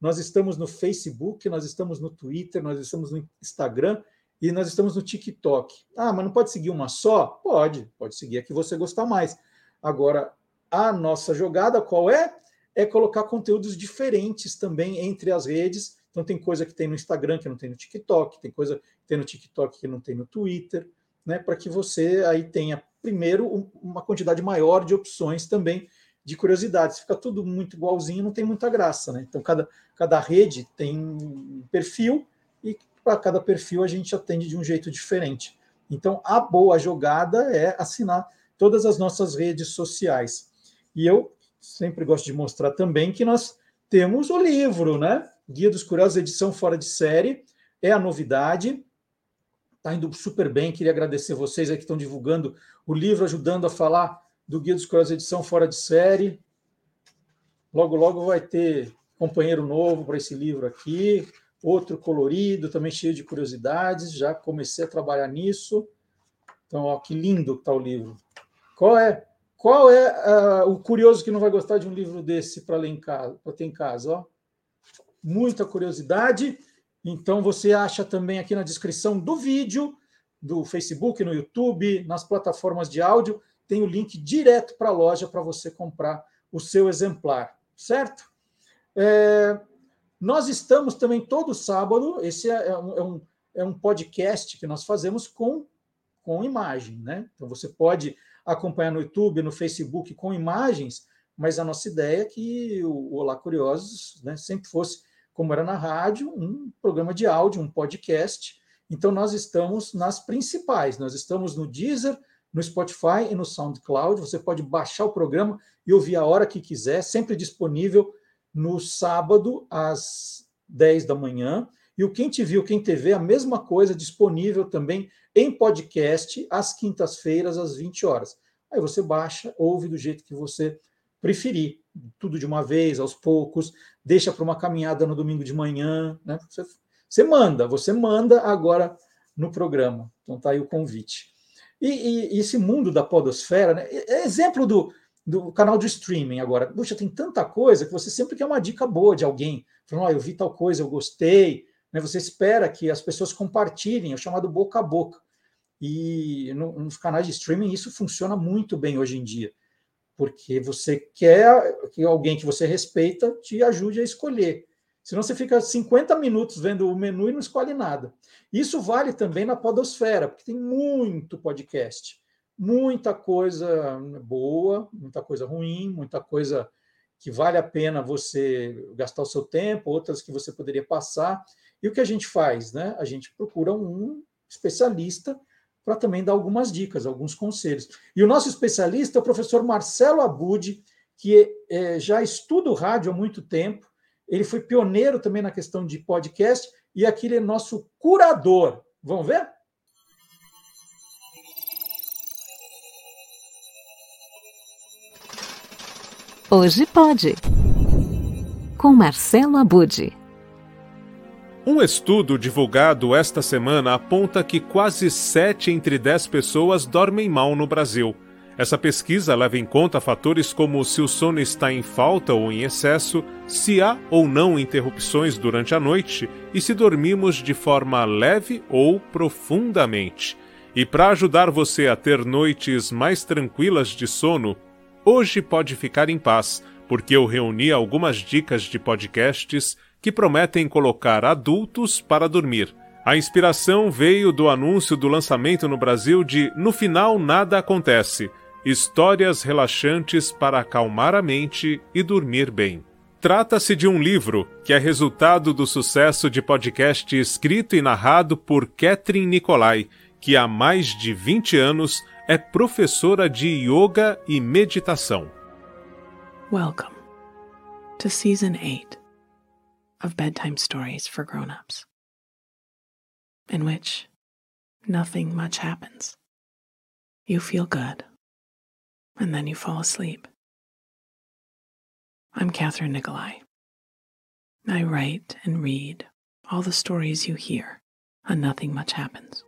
Nós 0.00 0.18
estamos 0.18 0.56
no 0.56 0.66
Facebook, 0.66 1.48
nós 1.48 1.64
estamos 1.64 2.00
no 2.00 2.10
Twitter, 2.10 2.62
nós 2.62 2.78
estamos 2.78 3.10
no 3.12 3.28
Instagram 3.42 4.02
e 4.40 4.50
nós 4.50 4.68
estamos 4.68 4.96
no 4.96 5.02
TikTok. 5.02 5.74
Ah, 5.96 6.12
mas 6.12 6.24
não 6.24 6.32
pode 6.32 6.50
seguir 6.50 6.70
uma 6.70 6.88
só? 6.88 7.26
Pode, 7.26 7.90
pode 7.98 8.16
seguir 8.16 8.38
a 8.38 8.42
que 8.42 8.54
você 8.54 8.76
gostar 8.76 9.04
mais. 9.04 9.36
Agora, 9.82 10.32
a 10.70 10.92
nossa 10.92 11.34
jogada 11.34 11.80
qual 11.80 12.10
é? 12.10 12.34
É 12.74 12.86
colocar 12.86 13.24
conteúdos 13.24 13.76
diferentes 13.76 14.54
também 14.54 14.98
entre 14.98 15.32
as 15.32 15.46
redes. 15.46 15.98
Então 16.10 16.24
tem 16.24 16.38
coisa 16.38 16.64
que 16.64 16.74
tem 16.74 16.88
no 16.88 16.94
Instagram 16.94 17.38
que 17.38 17.48
não 17.48 17.56
tem 17.56 17.70
no 17.70 17.76
TikTok, 17.76 18.40
tem 18.40 18.50
coisa 18.50 18.76
que 18.76 19.06
tem 19.06 19.18
no 19.18 19.24
TikTok 19.24 19.78
que 19.78 19.88
não 19.88 20.00
tem 20.00 20.14
no 20.14 20.26
Twitter, 20.26 20.88
né? 21.24 21.38
Para 21.38 21.56
que 21.56 21.68
você 21.68 22.24
aí 22.24 22.44
tenha 22.44 22.82
primeiro 23.02 23.70
uma 23.82 24.02
quantidade 24.02 24.42
maior 24.42 24.84
de 24.84 24.94
opções 24.94 25.46
também 25.46 25.88
de 26.24 26.36
curiosidades. 26.36 27.00
Fica 27.00 27.14
tudo 27.14 27.44
muito 27.44 27.76
igualzinho, 27.76 28.22
não 28.22 28.32
tem 28.32 28.44
muita 28.44 28.68
graça, 28.68 29.12
né? 29.12 29.26
Então 29.28 29.42
cada, 29.42 29.68
cada 29.96 30.20
rede 30.20 30.68
tem 30.76 30.98
um 30.98 31.64
perfil 31.70 32.26
e 32.62 32.78
para 33.02 33.16
cada 33.16 33.40
perfil 33.40 33.82
a 33.82 33.88
gente 33.88 34.14
atende 34.14 34.48
de 34.48 34.56
um 34.56 34.64
jeito 34.64 34.90
diferente. 34.90 35.58
Então, 35.90 36.20
a 36.24 36.38
boa 36.38 36.78
jogada 36.78 37.54
é 37.54 37.74
assinar 37.78 38.28
todas 38.56 38.86
as 38.86 38.96
nossas 38.96 39.34
redes 39.34 39.68
sociais. 39.68 40.49
E 40.94 41.06
eu 41.06 41.34
sempre 41.60 42.04
gosto 42.04 42.24
de 42.24 42.32
mostrar 42.32 42.72
também 42.72 43.12
que 43.12 43.24
nós 43.24 43.58
temos 43.88 44.30
o 44.30 44.40
livro, 44.40 44.98
né? 44.98 45.28
Guia 45.48 45.70
dos 45.70 45.82
Curiosos, 45.82 46.16
edição 46.16 46.52
fora 46.52 46.78
de 46.78 46.84
série, 46.84 47.44
é 47.82 47.90
a 47.90 47.98
novidade. 47.98 48.84
Está 49.76 49.94
indo 49.94 50.12
super 50.12 50.48
bem. 50.48 50.72
Queria 50.72 50.92
agradecer 50.92 51.34
vocês 51.34 51.70
aí 51.70 51.76
que 51.76 51.82
estão 51.82 51.96
divulgando 51.96 52.54
o 52.86 52.94
livro, 52.94 53.24
ajudando 53.24 53.66
a 53.66 53.70
falar 53.70 54.20
do 54.46 54.60
Guia 54.60 54.74
dos 54.74 54.86
Curiosos, 54.86 55.12
edição 55.12 55.42
fora 55.42 55.66
de 55.66 55.76
série. 55.76 56.40
Logo, 57.72 57.96
logo 57.96 58.26
vai 58.26 58.40
ter 58.40 58.92
companheiro 59.18 59.66
novo 59.66 60.04
para 60.04 60.16
esse 60.16 60.34
livro 60.34 60.66
aqui, 60.66 61.28
outro 61.62 61.98
colorido, 61.98 62.70
também 62.70 62.90
cheio 62.90 63.14
de 63.14 63.24
curiosidades. 63.24 64.12
Já 64.12 64.34
comecei 64.34 64.84
a 64.84 64.88
trabalhar 64.88 65.28
nisso. 65.28 65.88
Então, 66.66 66.84
ó, 66.84 66.98
que 66.98 67.14
lindo 67.14 67.54
que 67.54 67.62
está 67.62 67.72
o 67.72 67.78
livro. 67.78 68.16
Qual 68.76 68.96
é 68.96 69.26
qual 69.60 69.90
é 69.90 70.62
uh, 70.64 70.70
o 70.70 70.78
curioso 70.78 71.22
que 71.22 71.30
não 71.30 71.38
vai 71.38 71.50
gostar 71.50 71.76
de 71.76 71.86
um 71.86 71.92
livro 71.92 72.22
desse 72.22 72.62
para 72.62 72.78
ler 72.78 72.88
em 72.88 72.98
casa, 72.98 73.38
para 73.44 73.52
ter 73.52 73.66
em 73.66 73.70
casa? 73.70 74.10
Ó? 74.10 74.24
Muita 75.22 75.66
curiosidade. 75.66 76.58
Então 77.04 77.42
você 77.42 77.74
acha 77.74 78.02
também 78.02 78.38
aqui 78.38 78.54
na 78.54 78.62
descrição 78.62 79.20
do 79.20 79.36
vídeo, 79.36 79.94
do 80.40 80.64
Facebook, 80.64 81.22
no 81.22 81.34
YouTube, 81.34 82.04
nas 82.04 82.24
plataformas 82.24 82.88
de 82.88 83.02
áudio, 83.02 83.42
tem 83.68 83.82
o 83.82 83.86
link 83.86 84.16
direto 84.16 84.78
para 84.78 84.88
a 84.88 84.92
loja 84.92 85.28
para 85.28 85.42
você 85.42 85.70
comprar 85.70 86.24
o 86.50 86.58
seu 86.58 86.88
exemplar, 86.88 87.54
certo? 87.76 88.32
É, 88.96 89.60
nós 90.18 90.48
estamos 90.48 90.94
também 90.94 91.20
todo 91.20 91.52
sábado, 91.52 92.16
esse 92.22 92.50
é, 92.50 92.68
é 92.68 92.78
um, 92.78 92.96
é, 92.96 93.02
um, 93.02 93.20
é 93.56 93.64
um 93.64 93.78
podcast 93.78 94.56
que 94.56 94.66
nós 94.66 94.84
fazemos 94.84 95.28
com, 95.28 95.66
com 96.22 96.42
imagem, 96.42 96.96
né? 97.00 97.28
Então 97.36 97.46
você 97.46 97.68
pode 97.68 98.16
acompanhar 98.44 98.90
no 98.90 99.00
YouTube, 99.00 99.42
no 99.42 99.52
Facebook 99.52 100.14
com 100.14 100.34
imagens, 100.34 101.06
mas 101.36 101.58
a 101.58 101.64
nossa 101.64 101.88
ideia 101.88 102.22
é 102.22 102.24
que 102.26 102.84
o 102.84 103.16
Olá 103.16 103.36
Curiosos 103.36 104.20
né, 104.22 104.36
sempre 104.36 104.68
fosse, 104.68 105.02
como 105.32 105.52
era 105.52 105.64
na 105.64 105.76
rádio, 105.76 106.28
um 106.36 106.70
programa 106.82 107.14
de 107.14 107.26
áudio, 107.26 107.62
um 107.62 107.70
podcast. 107.70 108.60
Então, 108.90 109.10
nós 109.10 109.32
estamos 109.32 109.94
nas 109.94 110.20
principais, 110.20 110.98
nós 110.98 111.14
estamos 111.14 111.56
no 111.56 111.66
Deezer, 111.66 112.18
no 112.52 112.62
Spotify 112.62 113.28
e 113.30 113.34
no 113.34 113.44
SoundCloud. 113.44 114.20
Você 114.20 114.38
pode 114.38 114.62
baixar 114.62 115.04
o 115.04 115.12
programa 115.12 115.58
e 115.86 115.92
ouvir 115.92 116.16
a 116.16 116.24
hora 116.24 116.46
que 116.46 116.60
quiser, 116.60 117.02
sempre 117.02 117.34
disponível 117.34 118.12
no 118.52 118.78
sábado 118.78 119.66
às 119.70 120.46
10 120.68 121.06
da 121.06 121.14
manhã. 121.14 121.68
E 122.00 122.04
o 122.04 122.10
Quem 122.10 122.30
Te 122.30 122.42
Viu, 122.42 122.64
Quem 122.64 122.82
TV, 122.82 123.12
a 123.12 123.18
mesma 123.18 123.62
coisa, 123.62 123.94
disponível 123.94 124.64
também 124.64 125.10
em 125.34 125.52
podcast 125.52 126.46
às 126.50 126.72
quintas-feiras, 126.72 127.58
às 127.58 127.76
20 127.76 128.06
horas. 128.06 128.38
Aí 128.72 128.80
você 128.80 129.02
baixa, 129.02 129.54
ouve 129.58 129.86
do 129.86 129.98
jeito 129.98 130.24
que 130.24 130.34
você 130.34 130.80
preferir, 131.20 131.78
tudo 132.18 132.38
de 132.38 132.46
uma 132.46 132.64
vez, 132.64 132.98
aos 132.98 133.12
poucos, 133.12 133.74
deixa 134.02 134.32
para 134.32 134.42
uma 134.42 134.56
caminhada 134.56 135.06
no 135.06 135.14
domingo 135.14 135.44
de 135.44 135.52
manhã, 135.52 136.18
né? 136.24 136.38
Você, 136.48 136.62
você, 137.06 137.22
manda, 137.22 137.68
você 137.68 137.92
manda 137.92 138.40
agora 138.40 138.96
no 139.36 139.52
programa. 139.52 140.10
Então 140.22 140.40
tá 140.40 140.52
aí 140.52 140.58
o 140.58 140.66
convite. 140.66 141.26
E, 141.78 141.88
e, 141.90 142.36
e 142.36 142.38
esse 142.38 142.56
mundo 142.56 142.90
da 142.90 143.04
podosfera, 143.04 143.74
né? 143.74 143.86
É 143.90 144.24
exemplo 144.24 144.66
do, 144.66 144.90
do 145.26 145.52
canal 145.52 145.76
de 145.76 145.86
streaming 145.86 146.40
agora. 146.40 146.66
Puxa, 146.66 146.94
tem 146.94 147.10
tanta 147.10 147.44
coisa 147.44 147.84
que 147.84 147.92
você 147.92 148.08
sempre 148.08 148.36
quer 148.36 148.46
uma 148.46 148.58
dica 148.58 148.86
boa 148.86 149.14
de 149.14 149.22
alguém. 149.22 149.66
Falando, 149.86 150.06
oh, 150.06 150.10
eu 150.10 150.18
vi 150.18 150.32
tal 150.32 150.54
coisa, 150.54 150.82
eu 150.82 150.88
gostei, 150.88 151.68
né? 151.92 152.00
Você 152.00 152.18
espera 152.18 152.68
que 152.68 152.90
as 152.90 153.00
pessoas 153.00 153.32
compartilhem, 153.32 154.12
é 154.12 154.14
o 154.14 154.18
chamado 154.18 154.48
boca 154.48 154.78
a 154.78 154.82
boca. 154.82 155.20
E 155.80 156.52
no, 156.54 156.78
nos 156.78 156.96
canais 156.96 157.26
de 157.26 157.32
streaming 157.32 157.72
isso 157.72 157.90
funciona 157.90 158.36
muito 158.36 158.76
bem 158.76 158.98
hoje 158.98 159.18
em 159.18 159.24
dia, 159.24 159.52
porque 160.16 160.60
você 160.60 160.96
quer 161.14 161.88
que 161.92 162.04
alguém 162.04 162.36
que 162.36 162.44
você 162.44 162.66
respeita 162.66 163.32
te 163.42 163.62
ajude 163.62 164.00
a 164.00 164.04
escolher. 164.04 164.66
Senão 165.02 165.22
você 165.22 165.34
fica 165.34 165.60
50 165.60 166.14
minutos 166.16 166.58
vendo 166.58 166.90
o 166.90 166.94
menu 166.94 167.28
e 167.28 167.32
não 167.32 167.40
escolhe 167.40 167.72
nada. 167.72 168.12
Isso 168.52 168.80
vale 168.80 169.14
também 169.14 169.46
na 169.46 169.56
podosfera, 169.56 170.28
porque 170.28 170.44
tem 170.44 170.54
muito 170.54 171.38
podcast, 171.38 172.20
muita 172.58 173.14
coisa 173.14 173.98
boa, 174.22 174.88
muita 174.92 175.22
coisa 175.22 175.46
ruim, 175.46 175.88
muita 175.88 176.20
coisa 176.20 176.68
que 177.18 177.30
vale 177.30 177.58
a 177.58 177.62
pena 177.62 178.02
você 178.02 178.86
gastar 178.94 179.22
o 179.22 179.26
seu 179.26 179.42
tempo, 179.42 179.90
outras 179.90 180.22
que 180.22 180.32
você 180.32 180.52
poderia 180.52 180.84
passar. 180.84 181.42
E 181.82 181.88
o 181.88 181.92
que 181.92 182.00
a 182.00 182.04
gente 182.04 182.26
faz? 182.26 182.72
Né? 182.72 182.94
A 182.98 183.04
gente 183.04 183.32
procura 183.36 183.72
um 183.72 184.22
especialista 184.48 185.38
para 185.84 185.96
também 185.96 186.22
dar 186.22 186.32
algumas 186.32 186.70
dicas, 186.70 187.06
alguns 187.06 187.34
conselhos. 187.34 187.88
E 188.14 188.22
o 188.22 188.26
nosso 188.26 188.48
especialista 188.48 189.18
é 189.18 189.20
o 189.20 189.24
professor 189.24 189.62
Marcelo 189.62 190.20
Abud, 190.20 190.82
que 191.16 191.50
é, 191.70 191.98
já 191.98 192.22
estuda 192.22 192.70
o 192.70 192.74
rádio 192.74 193.12
há 193.12 193.14
muito 193.14 193.42
tempo, 193.42 193.86
ele 194.28 194.44
foi 194.44 194.60
pioneiro 194.60 195.20
também 195.20 195.42
na 195.42 195.50
questão 195.50 195.84
de 195.84 195.98
podcast, 195.98 196.68
e 196.94 197.04
aqui 197.04 197.26
ele 197.26 197.36
é 197.36 197.40
nosso 197.40 197.90
curador. 197.98 198.82
Vamos 199.02 199.26
ver? 199.26 199.48
Hoje 206.48 206.86
pode. 206.86 207.34
Com 208.78 208.92
Marcelo 208.92 209.56
Abude. 209.56 210.19
Um 211.70 211.80
estudo 211.80 212.36
divulgado 212.36 213.14
esta 213.14 213.40
semana 213.40 213.94
aponta 213.94 214.42
que 214.42 214.58
quase 214.58 215.08
7 215.08 215.70
entre 215.70 216.00
10 216.00 216.26
pessoas 216.26 216.84
dormem 216.84 217.28
mal 217.28 217.54
no 217.54 217.64
Brasil. 217.64 218.12
Essa 218.58 218.76
pesquisa 218.76 219.36
leva 219.36 219.56
em 219.56 219.64
conta 219.64 220.00
fatores 220.00 220.52
como 220.52 220.84
se 220.84 221.00
o 221.00 221.06
sono 221.06 221.38
está 221.38 221.72
em 221.72 221.80
falta 221.80 222.34
ou 222.34 222.50
em 222.50 222.64
excesso, 222.64 223.22
se 223.46 223.80
há 223.80 223.96
ou 224.10 224.26
não 224.26 224.58
interrupções 224.58 225.38
durante 225.38 225.72
a 225.72 225.78
noite 225.78 226.28
e 226.52 226.60
se 226.60 226.74
dormimos 226.74 227.36
de 227.36 227.54
forma 227.54 228.04
leve 228.04 228.64
ou 228.68 228.98
profundamente. 228.98 230.36
E 230.74 230.84
para 230.84 231.10
ajudar 231.10 231.52
você 231.52 231.86
a 231.86 231.94
ter 231.94 232.24
noites 232.24 232.90
mais 232.90 233.22
tranquilas 233.22 233.90
de 233.90 234.08
sono, 234.08 234.56
hoje 235.04 235.40
pode 235.40 235.76
ficar 235.76 236.10
em 236.10 236.18
paz, 236.18 236.64
porque 236.88 237.14
eu 237.14 237.26
reuni 237.26 237.70
algumas 237.70 238.16
dicas 238.16 238.62
de 238.62 238.76
podcasts 238.76 239.76
que 240.00 240.10
prometem 240.10 240.68
colocar 240.68 241.24
adultos 241.24 242.00
para 242.00 242.28
dormir. 242.28 242.74
A 243.04 243.16
inspiração 243.16 243.90
veio 243.90 244.32
do 244.32 244.48
anúncio 244.48 244.96
do 244.96 245.08
lançamento 245.08 245.66
no 245.68 245.76
Brasil 245.76 246.22
de 246.22 246.52
No 246.56 246.72
Final 246.72 247.18
Nada 247.18 247.58
Acontece 247.58 248.30
Histórias 248.64 249.42
relaxantes 249.42 250.30
para 250.30 250.60
acalmar 250.60 251.14
a 251.14 251.22
mente 251.22 251.80
e 251.94 252.02
dormir 252.02 252.50
bem. 252.50 252.84
Trata-se 253.18 253.74
de 253.74 253.88
um 253.88 253.98
livro 253.98 254.46
que 254.62 254.74
é 254.74 254.78
resultado 254.78 255.54
do 255.54 255.66
sucesso 255.66 256.28
de 256.28 256.42
podcast 256.42 257.18
escrito 257.18 257.74
e 257.74 257.80
narrado 257.80 258.36
por 258.36 258.66
Catherine 258.66 259.26
Nicolai, 259.26 259.88
que 260.20 260.36
há 260.36 260.46
mais 260.46 260.88
de 260.88 261.14
20 261.14 261.56
anos 261.56 262.04
é 262.28 262.36
professora 262.36 263.30
de 263.30 263.48
yoga 263.48 264.20
e 264.28 264.40
meditação. 264.40 265.30
Welcome 266.52 266.96
to 267.98 268.10
Season 268.10 268.52
8 268.62 268.99
of 270.02 270.16
bedtime 270.16 270.56
stories 270.56 271.06
for 271.06 271.24
grown 271.24 271.50
ups, 271.50 271.84
in 273.48 273.64
which 273.64 274.08
nothing 274.86 275.34
much 275.34 275.58
happens. 275.58 276.16
You 277.26 277.40
feel 277.40 277.66
good, 277.66 278.04
and 279.18 279.34
then 279.34 279.46
you 279.46 279.54
fall 279.54 279.80
asleep. 279.80 280.26
I'm 282.34 282.50
Catherine 282.50 282.92
Nicolai. 282.92 283.40
I 284.68 284.82
write 284.84 285.36
and 285.44 285.62
read 285.62 286.06
all 286.50 286.62
the 286.62 286.72
stories 286.72 287.26
you 287.26 287.34
hear 287.34 287.80
and 288.28 288.40
Nothing 288.40 288.74
Much 288.74 288.92
Happens. 288.92 289.44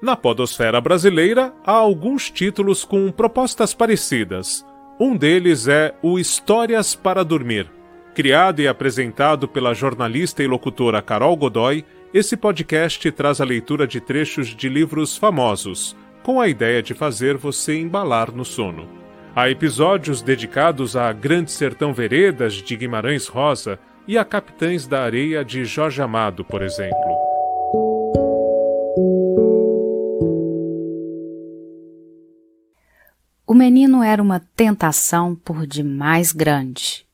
Na 0.00 0.16
podosfera 0.16 0.80
brasileira, 0.80 1.52
há 1.64 1.72
alguns 1.72 2.30
títulos 2.30 2.84
com 2.84 3.10
propostas 3.10 3.74
parecidas. 3.74 4.64
Um 5.00 5.16
deles 5.16 5.66
é 5.66 5.94
o 6.02 6.18
Histórias 6.18 6.94
para 6.94 7.24
Dormir, 7.24 7.70
Criado 8.18 8.60
e 8.60 8.66
apresentado 8.66 9.46
pela 9.46 9.72
jornalista 9.72 10.42
e 10.42 10.46
locutora 10.48 11.00
Carol 11.00 11.36
Godoy, 11.36 11.84
esse 12.12 12.36
podcast 12.36 13.12
traz 13.12 13.40
a 13.40 13.44
leitura 13.44 13.86
de 13.86 14.00
trechos 14.00 14.48
de 14.48 14.68
livros 14.68 15.16
famosos, 15.16 15.96
com 16.24 16.40
a 16.40 16.48
ideia 16.48 16.82
de 16.82 16.94
fazer 16.94 17.36
você 17.36 17.78
embalar 17.78 18.32
no 18.32 18.44
sono. 18.44 18.88
Há 19.36 19.48
episódios 19.48 20.20
dedicados 20.20 20.96
a 20.96 21.12
Grande 21.12 21.52
Sertão 21.52 21.92
Veredas 21.92 22.54
de 22.54 22.74
Guimarães 22.74 23.28
Rosa 23.28 23.78
e 24.04 24.18
a 24.18 24.24
Capitães 24.24 24.84
da 24.84 25.04
Areia 25.04 25.44
de 25.44 25.64
Jorge 25.64 26.02
Amado, 26.02 26.44
por 26.44 26.60
exemplo. 26.60 26.98
O 33.46 33.54
menino 33.54 34.02
era 34.02 34.20
uma 34.20 34.40
tentação 34.56 35.36
por 35.36 35.64
demais 35.64 36.32
grande. 36.32 37.06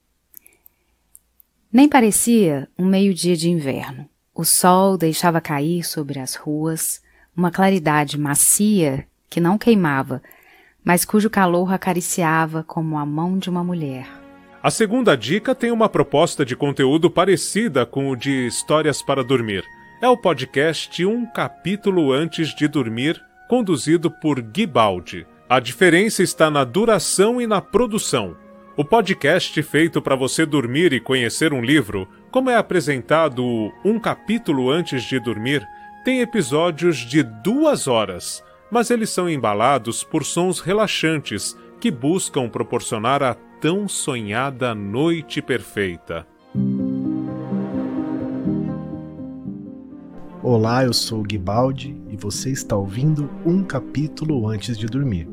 Nem 1.74 1.88
parecia 1.88 2.68
um 2.78 2.86
meio-dia 2.86 3.34
de 3.34 3.50
inverno. 3.50 4.08
O 4.32 4.44
sol 4.44 4.96
deixava 4.96 5.40
cair 5.40 5.82
sobre 5.82 6.20
as 6.20 6.36
ruas, 6.36 7.02
uma 7.36 7.50
claridade 7.50 8.16
macia 8.16 9.08
que 9.28 9.40
não 9.40 9.58
queimava, 9.58 10.22
mas 10.84 11.04
cujo 11.04 11.28
calor 11.28 11.72
acariciava 11.72 12.62
como 12.62 12.96
a 12.96 13.04
mão 13.04 13.36
de 13.36 13.50
uma 13.50 13.64
mulher. 13.64 14.06
A 14.62 14.70
segunda 14.70 15.16
dica 15.16 15.52
tem 15.52 15.72
uma 15.72 15.88
proposta 15.88 16.44
de 16.44 16.54
conteúdo 16.54 17.10
parecida 17.10 17.84
com 17.84 18.08
o 18.08 18.14
de 18.14 18.46
Histórias 18.46 19.02
para 19.02 19.24
Dormir. 19.24 19.64
É 20.00 20.08
o 20.08 20.16
podcast 20.16 21.04
Um 21.04 21.26
Capítulo 21.26 22.12
Antes 22.12 22.54
de 22.54 22.68
Dormir, 22.68 23.20
conduzido 23.48 24.12
por 24.12 24.40
Guibaldi. 24.40 25.26
A 25.48 25.58
diferença 25.58 26.22
está 26.22 26.48
na 26.48 26.62
duração 26.62 27.40
e 27.40 27.48
na 27.48 27.60
produção. 27.60 28.43
O 28.76 28.84
podcast 28.84 29.62
feito 29.62 30.02
para 30.02 30.16
você 30.16 30.44
dormir 30.44 30.92
e 30.92 30.98
conhecer 30.98 31.52
um 31.52 31.60
livro, 31.60 32.08
como 32.32 32.50
é 32.50 32.56
apresentado 32.56 33.44
Um 33.84 34.00
Capítulo 34.00 34.68
Antes 34.68 35.04
de 35.04 35.20
Dormir, 35.20 35.64
tem 36.04 36.22
episódios 36.22 36.96
de 36.96 37.22
duas 37.22 37.86
horas, 37.86 38.42
mas 38.72 38.90
eles 38.90 39.10
são 39.10 39.30
embalados 39.30 40.02
por 40.02 40.24
sons 40.24 40.58
relaxantes 40.58 41.56
que 41.80 41.88
buscam 41.88 42.48
proporcionar 42.48 43.22
a 43.22 43.34
tão 43.60 43.86
sonhada 43.86 44.74
noite 44.74 45.40
perfeita. 45.40 46.26
Olá, 50.42 50.82
eu 50.82 50.92
sou 50.92 51.22
Guibaldi 51.22 51.96
e 52.10 52.16
você 52.16 52.50
está 52.50 52.76
ouvindo 52.76 53.30
um 53.46 53.62
capítulo 53.62 54.48
antes 54.48 54.76
de 54.76 54.86
dormir. 54.86 55.28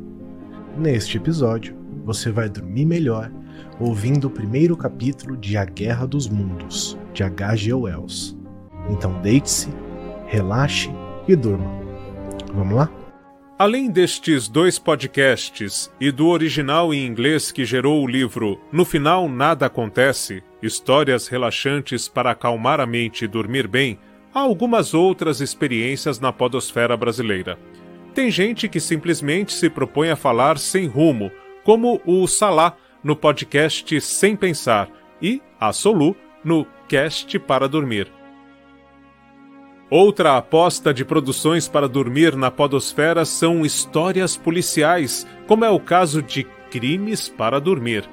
Neste 0.77 1.17
episódio, 1.17 1.80
você 2.03 2.31
vai 2.31 2.49
dormir 2.49 2.85
melhor 2.85 3.31
ouvindo 3.79 4.27
o 4.27 4.31
primeiro 4.31 4.77
capítulo 4.77 5.35
de 5.37 5.57
A 5.57 5.65
Guerra 5.65 6.05
dos 6.05 6.27
Mundos, 6.27 6.97
de 7.13 7.23
H.G. 7.23 7.73
Wells. 7.73 8.37
Então 8.89 9.21
deite-se 9.21 9.69
relaxe 10.27 10.89
e 11.27 11.35
durma. 11.35 11.69
Vamos 12.53 12.75
lá? 12.75 12.91
Além 13.57 13.91
destes 13.91 14.47
dois 14.47 14.79
podcasts 14.79 15.91
e 15.99 16.11
do 16.11 16.27
original 16.27 16.93
em 16.93 17.05
inglês 17.05 17.51
que 17.51 17.63
gerou 17.63 18.03
o 18.03 18.07
livro 18.07 18.59
No 18.71 18.83
Final 18.83 19.29
Nada 19.29 19.67
Acontece 19.67 20.41
Histórias 20.63 21.27
Relaxantes 21.27 22.07
para 22.07 22.31
Acalmar 22.31 22.79
a 22.79 22.87
Mente 22.87 23.25
e 23.25 23.27
Dormir 23.27 23.67
Bem, 23.67 23.99
há 24.33 24.39
algumas 24.39 24.93
outras 24.93 25.41
experiências 25.41 26.19
na 26.19 26.33
Podosfera 26.33 26.97
brasileira. 26.97 27.59
Tem 28.15 28.31
gente 28.31 28.67
que 28.67 28.79
simplesmente 28.79 29.53
se 29.53 29.69
propõe 29.69 30.09
a 30.09 30.15
falar 30.15 30.57
sem 30.57 30.87
rumo, 30.87 31.31
como 31.63 32.01
o 32.05 32.27
Salá 32.27 32.75
no 33.03 33.15
podcast 33.15 33.99
Sem 34.01 34.35
Pensar 34.35 34.89
e 35.21 35.41
a 35.59 35.71
Solu 35.73 36.15
no 36.43 36.65
Cast 36.87 37.37
para 37.39 37.67
Dormir. 37.67 38.11
Outra 39.89 40.37
aposta 40.37 40.93
de 40.93 41.03
produções 41.03 41.67
para 41.67 41.89
dormir 41.89 42.37
na 42.37 42.49
Podosfera 42.49 43.25
são 43.25 43.65
histórias 43.65 44.37
policiais, 44.37 45.27
como 45.47 45.65
é 45.65 45.69
o 45.69 45.81
caso 45.81 46.21
de 46.21 46.45
Crimes 46.69 47.27
para 47.27 47.59
Dormir. 47.59 48.07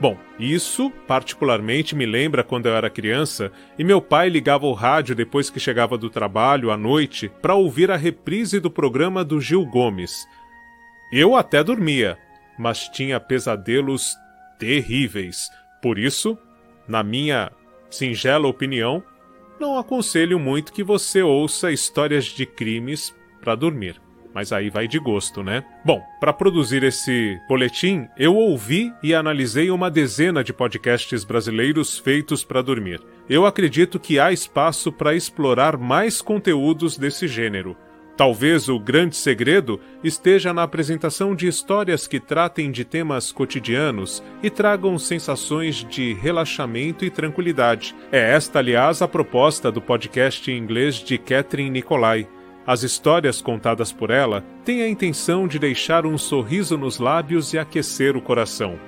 Bom, 0.00 0.16
isso 0.38 0.90
particularmente 1.08 1.96
me 1.96 2.06
lembra 2.06 2.44
quando 2.44 2.66
eu 2.66 2.76
era 2.76 2.90
criança 2.90 3.50
e 3.76 3.82
meu 3.82 4.00
pai 4.00 4.28
ligava 4.28 4.66
o 4.66 4.72
rádio 4.72 5.14
depois 5.14 5.50
que 5.50 5.58
chegava 5.58 5.98
do 5.98 6.08
trabalho 6.08 6.70
à 6.70 6.76
noite 6.76 7.30
para 7.42 7.54
ouvir 7.54 7.90
a 7.90 7.96
reprise 7.96 8.60
do 8.60 8.70
programa 8.70 9.24
do 9.24 9.40
Gil 9.40 9.64
Gomes. 9.64 10.26
Eu 11.12 11.34
até 11.36 11.62
dormia, 11.64 12.18
mas 12.58 12.88
tinha 12.88 13.20
pesadelos 13.20 14.16
terríveis. 14.58 15.50
Por 15.82 15.98
isso, 15.98 16.38
na 16.88 17.02
minha 17.02 17.50
singela 17.90 18.48
opinião, 18.48 19.02
não 19.58 19.78
aconselho 19.78 20.38
muito 20.38 20.72
que 20.72 20.82
você 20.82 21.22
ouça 21.22 21.70
histórias 21.70 22.24
de 22.24 22.44
crimes 22.44 23.14
para 23.40 23.54
dormir. 23.54 24.00
Mas 24.34 24.52
aí 24.52 24.68
vai 24.68 24.88
de 24.88 24.98
gosto, 24.98 25.44
né? 25.44 25.64
Bom, 25.84 26.02
para 26.18 26.32
produzir 26.32 26.82
esse 26.82 27.38
boletim, 27.48 28.08
eu 28.18 28.34
ouvi 28.34 28.92
e 29.00 29.14
analisei 29.14 29.70
uma 29.70 29.88
dezena 29.88 30.42
de 30.42 30.52
podcasts 30.52 31.22
brasileiros 31.22 32.00
feitos 32.00 32.42
para 32.42 32.60
dormir. 32.60 33.00
Eu 33.28 33.46
acredito 33.46 34.00
que 34.00 34.18
há 34.18 34.32
espaço 34.32 34.90
para 34.90 35.14
explorar 35.14 35.78
mais 35.78 36.20
conteúdos 36.20 36.98
desse 36.98 37.28
gênero. 37.28 37.76
Talvez 38.16 38.68
o 38.68 38.78
grande 38.78 39.16
segredo 39.16 39.80
esteja 40.02 40.54
na 40.54 40.62
apresentação 40.62 41.34
de 41.34 41.48
histórias 41.48 42.06
que 42.06 42.20
tratem 42.20 42.70
de 42.70 42.84
temas 42.84 43.32
cotidianos 43.32 44.22
e 44.40 44.48
tragam 44.48 44.96
sensações 44.98 45.84
de 45.84 46.12
relaxamento 46.14 47.04
e 47.04 47.10
tranquilidade. 47.10 47.94
É 48.12 48.32
esta, 48.32 48.60
aliás, 48.60 49.02
a 49.02 49.08
proposta 49.08 49.70
do 49.70 49.82
podcast 49.82 50.48
em 50.48 50.56
inglês 50.56 50.96
de 50.96 51.18
Catherine 51.18 51.70
Nicolai. 51.70 52.28
As 52.64 52.84
histórias 52.84 53.42
contadas 53.42 53.92
por 53.92 54.10
ela 54.10 54.44
têm 54.64 54.82
a 54.82 54.88
intenção 54.88 55.48
de 55.48 55.58
deixar 55.58 56.06
um 56.06 56.16
sorriso 56.16 56.78
nos 56.78 57.00
lábios 57.00 57.52
e 57.52 57.58
aquecer 57.58 58.16
o 58.16 58.22
coração. 58.22 58.78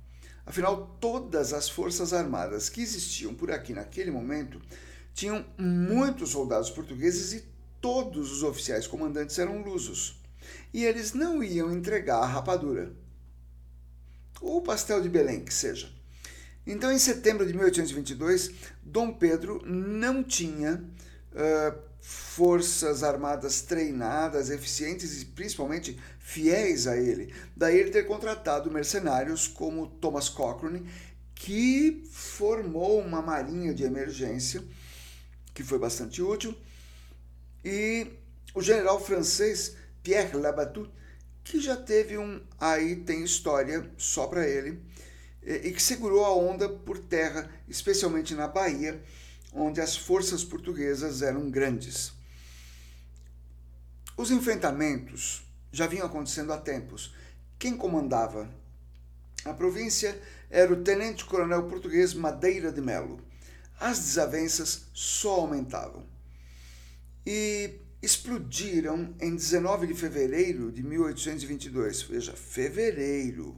Afinal, 0.47 0.97
todas 1.01 1.53
as 1.53 1.69
forças 1.69 2.13
armadas 2.13 2.69
que 2.69 2.81
existiam 2.81 3.35
por 3.35 3.51
aqui 3.51 3.73
naquele 3.73 4.11
momento 4.11 4.61
tinham 5.15 5.45
muitos 5.59 6.31
soldados 6.31 6.71
portugueses 6.71 7.33
e 7.33 7.45
todos 7.81 8.33
os 8.33 8.43
oficiais 8.43 8.87
comandantes 8.87 9.39
eram 9.39 9.63
lusos. 9.63 10.21
E 10.73 10.85
eles 10.85 11.13
não 11.13 11.43
iam 11.45 11.73
entregar 11.73 12.19
a 12.19 12.27
rapadura. 12.27 12.93
Ou 14.41 14.59
o 14.59 14.63
pastel 14.63 15.01
de 15.01 15.09
Belém, 15.09 15.45
que 15.45 15.55
seja. 15.55 15.93
Então, 16.67 16.93
em 16.93 16.99
setembro 16.99 17.47
de 17.47 17.53
1822, 17.53 18.53
Dom 18.83 19.13
Pedro 19.13 19.61
não 19.67 20.23
tinha 20.23 20.85
uh, 21.33 21.79
forças 22.01 23.03
armadas 23.03 23.63
treinadas, 23.63 24.51
eficientes 24.51 25.23
e 25.23 25.25
principalmente 25.27 25.99
fiéis 26.19 26.87
a 26.87 26.97
ele. 26.97 27.33
Daí 27.57 27.79
ele 27.79 27.91
ter 27.91 28.07
contratado 28.07 28.71
mercenários 28.71 29.47
como 29.47 29.87
Thomas 29.87 30.29
Cochrane, 30.29 30.87
que 31.35 32.05
formou 32.11 33.01
uma 33.01 33.21
marinha 33.21 33.75
de 33.75 33.85
emergência, 33.85 34.63
que 35.53 35.63
foi 35.63 35.79
bastante 35.79 36.23
útil, 36.23 36.57
e 37.65 38.07
o 38.55 38.63
general 38.63 39.05
francês 39.05 39.77
Pierre 40.03 40.37
Labatut, 40.37 40.91
que 41.45 41.61
já 41.61 41.77
teve 41.77 42.19
um 42.19 42.41
aí 42.59 42.97
tem 42.97 43.25
história 43.25 43.91
só 43.97 44.27
para 44.27 44.47
ele, 44.47 44.81
e 45.45 45.73
que 45.73 45.83
segurou 45.83 46.25
a 46.25 46.35
onda 46.35 46.69
por 46.69 46.99
terra, 46.99 47.51
especialmente 47.69 48.35
na 48.35 48.47
Bahia, 48.47 49.03
onde 49.53 49.81
as 49.81 49.97
forças 49.97 50.45
portuguesas 50.45 51.23
eram 51.23 51.51
grandes. 51.51 52.13
Os 54.17 54.31
enfrentamentos 54.31 55.43
já 55.73 55.87
vinham 55.87 56.07
acontecendo 56.07 56.53
há 56.53 56.59
tempos. 56.59 57.15
Quem 57.59 57.77
comandava 57.77 58.49
a 59.45 59.53
província 59.53 60.21
era 60.49 60.73
o 60.73 60.83
tenente-coronel 60.83 61.65
português 61.65 62.15
Madeira 62.15 62.71
de 62.71 62.81
Melo. 62.81 63.21
As 63.81 63.99
desavenças 63.99 64.87
só 64.93 65.41
aumentavam. 65.41 66.07
E 67.27 67.81
explodiram 68.01 69.15
em 69.21 69.35
19 69.35 69.89
de 69.89 69.95
fevereiro 69.95 70.71
de 70.71 70.83
1822. 70.83 72.03
Veja, 72.03 72.35
fevereiro, 72.35 73.57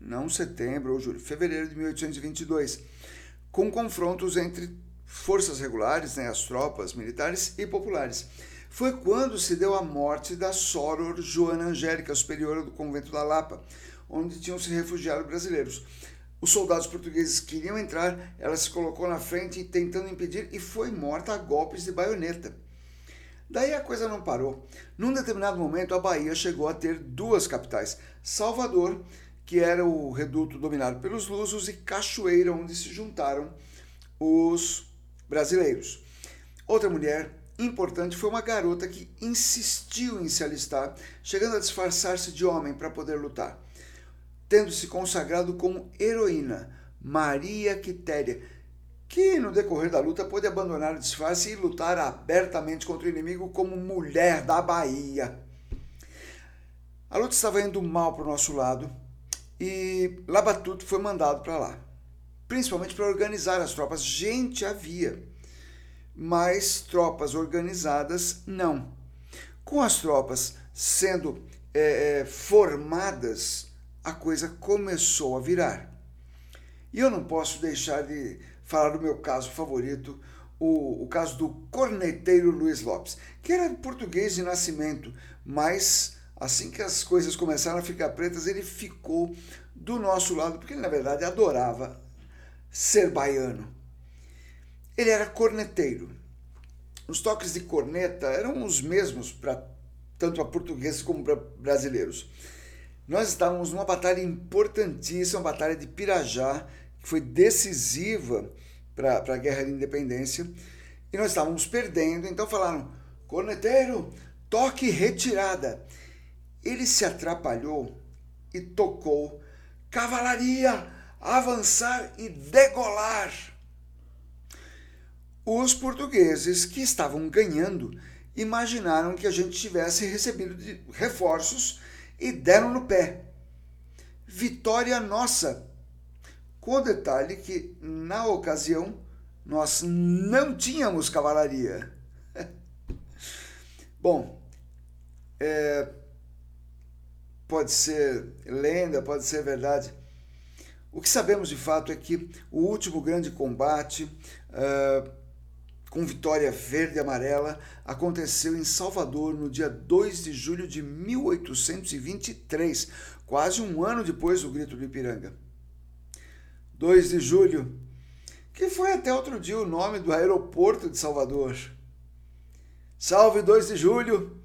não 0.00 0.28
setembro 0.28 0.94
ou 0.94 1.00
julho, 1.00 1.20
fevereiro 1.20 1.68
de 1.68 1.76
1822, 1.76 2.80
com 3.52 3.70
confrontos 3.70 4.36
entre 4.36 4.70
forças 5.04 5.60
regulares, 5.60 6.16
né, 6.16 6.28
as 6.28 6.44
tropas 6.44 6.94
militares 6.94 7.54
e 7.58 7.66
populares. 7.66 8.26
Foi 8.70 8.96
quando 8.96 9.38
se 9.38 9.56
deu 9.56 9.74
a 9.74 9.82
morte 9.82 10.36
da 10.36 10.52
Soror 10.52 11.20
Joana 11.20 11.64
Angélica, 11.64 12.14
superiora 12.14 12.62
do 12.62 12.70
convento 12.70 13.10
da 13.10 13.22
Lapa, 13.22 13.60
onde 14.08 14.40
tinham 14.40 14.58
se 14.58 14.70
refugiado 14.70 15.24
brasileiros. 15.24 15.84
Os 16.40 16.50
soldados 16.50 16.86
portugueses 16.86 17.40
queriam 17.40 17.76
entrar, 17.76 18.34
ela 18.38 18.56
se 18.56 18.70
colocou 18.70 19.06
na 19.08 19.18
frente 19.18 19.62
tentando 19.64 20.08
impedir 20.08 20.48
e 20.52 20.58
foi 20.58 20.90
morta 20.90 21.34
a 21.34 21.36
golpes 21.36 21.84
de 21.84 21.92
baioneta. 21.92 22.54
Daí 23.50 23.74
a 23.74 23.80
coisa 23.80 24.08
não 24.08 24.22
parou. 24.22 24.64
Num 24.96 25.12
determinado 25.12 25.58
momento, 25.58 25.92
a 25.92 25.98
Bahia 25.98 26.34
chegou 26.36 26.68
a 26.68 26.74
ter 26.74 27.00
duas 27.00 27.48
capitais: 27.48 27.98
Salvador, 28.22 29.04
que 29.50 29.58
era 29.58 29.84
o 29.84 30.12
reduto 30.12 30.60
dominado 30.60 31.00
pelos 31.00 31.26
lusos, 31.26 31.66
e 31.66 31.72
Cachoeira, 31.72 32.52
onde 32.52 32.72
se 32.72 32.88
juntaram 32.88 33.52
os 34.20 34.86
brasileiros. 35.28 36.04
Outra 36.68 36.88
mulher 36.88 37.34
importante 37.58 38.16
foi 38.16 38.30
uma 38.30 38.42
garota 38.42 38.86
que 38.86 39.10
insistiu 39.20 40.20
em 40.20 40.28
se 40.28 40.44
alistar, 40.44 40.94
chegando 41.20 41.56
a 41.56 41.58
disfarçar-se 41.58 42.30
de 42.30 42.46
homem 42.46 42.74
para 42.74 42.90
poder 42.90 43.16
lutar, 43.16 43.58
tendo 44.48 44.70
se 44.70 44.86
consagrado 44.86 45.54
como 45.54 45.90
heroína, 45.98 46.70
Maria 47.02 47.76
Quitéria, 47.76 48.40
que 49.08 49.40
no 49.40 49.50
decorrer 49.50 49.90
da 49.90 49.98
luta 49.98 50.24
pôde 50.24 50.46
abandonar 50.46 50.94
o 50.94 51.00
disfarce 51.00 51.50
e 51.50 51.56
lutar 51.56 51.98
abertamente 51.98 52.86
contra 52.86 53.08
o 53.08 53.10
inimigo 53.10 53.48
como 53.48 53.76
mulher 53.76 54.42
da 54.42 54.62
Bahia. 54.62 55.40
A 57.10 57.18
luta 57.18 57.34
estava 57.34 57.60
indo 57.60 57.82
mal 57.82 58.14
para 58.14 58.22
o 58.22 58.28
nosso 58.28 58.54
lado 58.54 59.09
e 59.60 60.22
Labatut 60.26 60.84
foi 60.84 60.98
mandado 60.98 61.42
para 61.42 61.58
lá 61.58 61.90
principalmente 62.50 62.96
para 62.96 63.06
organizar 63.06 63.60
as 63.60 63.72
tropas. 63.74 64.02
Gente 64.02 64.64
havia, 64.64 65.22
mas 66.16 66.80
tropas 66.80 67.36
organizadas 67.36 68.42
não. 68.44 68.92
Com 69.64 69.80
as 69.80 70.00
tropas 70.00 70.56
sendo 70.74 71.44
é, 71.72 72.22
é, 72.22 72.24
formadas, 72.24 73.68
a 74.02 74.12
coisa 74.12 74.48
começou 74.48 75.36
a 75.36 75.40
virar. 75.40 75.94
E 76.92 76.98
eu 76.98 77.08
não 77.08 77.22
posso 77.22 77.62
deixar 77.62 78.02
de 78.02 78.40
falar 78.64 78.90
do 78.90 79.00
meu 79.00 79.18
caso 79.18 79.48
favorito, 79.52 80.20
o, 80.58 81.04
o 81.04 81.06
caso 81.06 81.38
do 81.38 81.50
corneteiro 81.70 82.50
Luiz 82.50 82.82
Lopes, 82.82 83.16
que 83.40 83.52
era 83.52 83.72
português 83.74 84.34
de 84.34 84.42
nascimento, 84.42 85.14
mas 85.46 86.16
assim 86.40 86.70
que 86.70 86.80
as 86.80 87.04
coisas 87.04 87.36
começaram 87.36 87.78
a 87.78 87.82
ficar 87.82 88.08
pretas, 88.10 88.46
ele 88.46 88.62
ficou 88.62 89.36
do 89.74 89.98
nosso 89.98 90.34
lado, 90.34 90.58
porque 90.58 90.72
ele 90.72 90.80
na 90.80 90.88
verdade 90.88 91.22
adorava 91.22 92.00
ser 92.70 93.10
baiano. 93.10 93.68
Ele 94.96 95.10
era 95.10 95.26
corneteiro. 95.26 96.10
Os 97.06 97.20
toques 97.20 97.52
de 97.52 97.60
corneta 97.60 98.26
eram 98.28 98.64
os 98.64 98.80
mesmos 98.80 99.30
para 99.32 99.68
tanto 100.18 100.34
para 100.34 100.44
portugueses 100.44 101.00
como 101.00 101.24
para 101.24 101.34
brasileiros. 101.34 102.30
Nós 103.08 103.28
estávamos 103.28 103.72
numa 103.72 103.86
batalha 103.86 104.20
importantíssima, 104.20 105.40
a 105.40 105.44
batalha 105.44 105.74
de 105.74 105.86
Pirajá, 105.86 106.66
que 107.00 107.08
foi 107.08 107.20
decisiva 107.20 108.52
para 108.94 109.34
a 109.34 109.38
guerra 109.38 109.64
de 109.64 109.70
independência, 109.70 110.46
e 111.12 111.16
nós 111.16 111.28
estávamos 111.28 111.66
perdendo, 111.66 112.26
então 112.28 112.46
falaram: 112.46 112.92
corneteiro, 113.26 114.12
toque 114.48 114.90
retirada. 114.90 115.84
Ele 116.64 116.86
se 116.86 117.04
atrapalhou 117.04 118.00
e 118.52 118.60
tocou 118.60 119.40
cavalaria, 119.90 120.86
avançar 121.20 122.12
e 122.18 122.28
degolar. 122.28 123.32
Os 125.44 125.74
portugueses 125.74 126.64
que 126.64 126.80
estavam 126.80 127.28
ganhando 127.28 127.98
imaginaram 128.36 129.16
que 129.16 129.26
a 129.26 129.30
gente 129.30 129.58
tivesse 129.58 130.06
recebido 130.06 130.56
reforços 130.92 131.80
e 132.18 132.30
deram 132.30 132.72
no 132.72 132.86
pé. 132.86 133.24
Vitória 134.26 135.00
nossa! 135.00 135.68
Com 136.60 136.76
o 136.76 136.80
detalhe 136.82 137.36
que, 137.36 137.76
na 137.80 138.26
ocasião, 138.26 139.00
nós 139.44 139.82
não 139.82 140.54
tínhamos 140.56 141.08
cavalaria. 141.08 141.90
Bom, 143.98 144.40
é, 145.40 145.88
pode 147.50 147.70
ser 147.72 148.32
lenda, 148.46 149.02
pode 149.02 149.24
ser 149.24 149.42
verdade. 149.42 149.92
O 150.92 151.00
que 151.00 151.08
sabemos 151.08 151.48
de 151.48 151.56
fato 151.56 151.90
é 151.90 151.96
que 151.96 152.30
o 152.48 152.60
último 152.60 153.00
grande 153.00 153.32
combate 153.32 154.04
uh, 154.50 155.10
com 155.90 156.06
vitória 156.06 156.52
verde 156.52 156.96
e 156.96 157.00
amarela 157.00 157.58
aconteceu 157.84 158.56
em 158.56 158.62
Salvador 158.62 159.34
no 159.34 159.50
dia 159.50 159.68
2 159.68 160.22
de 160.22 160.32
julho 160.32 160.68
de 160.68 160.80
1823, 160.80 162.88
quase 163.26 163.60
um 163.60 163.84
ano 163.84 164.04
depois 164.04 164.42
do 164.42 164.52
Grito 164.52 164.76
do 164.76 164.84
Ipiranga. 164.84 165.32
2 166.74 167.08
de 167.08 167.18
julho, 167.18 167.76
que 168.54 168.70
foi 168.70 168.92
até 168.92 169.12
outro 169.12 169.40
dia 169.40 169.58
o 169.58 169.66
nome 169.66 169.98
do 169.98 170.12
aeroporto 170.12 170.88
de 170.88 170.96
Salvador. 170.96 171.56
Salve 172.96 173.42
2 173.42 173.66
de 173.68 173.76
julho, 173.76 174.39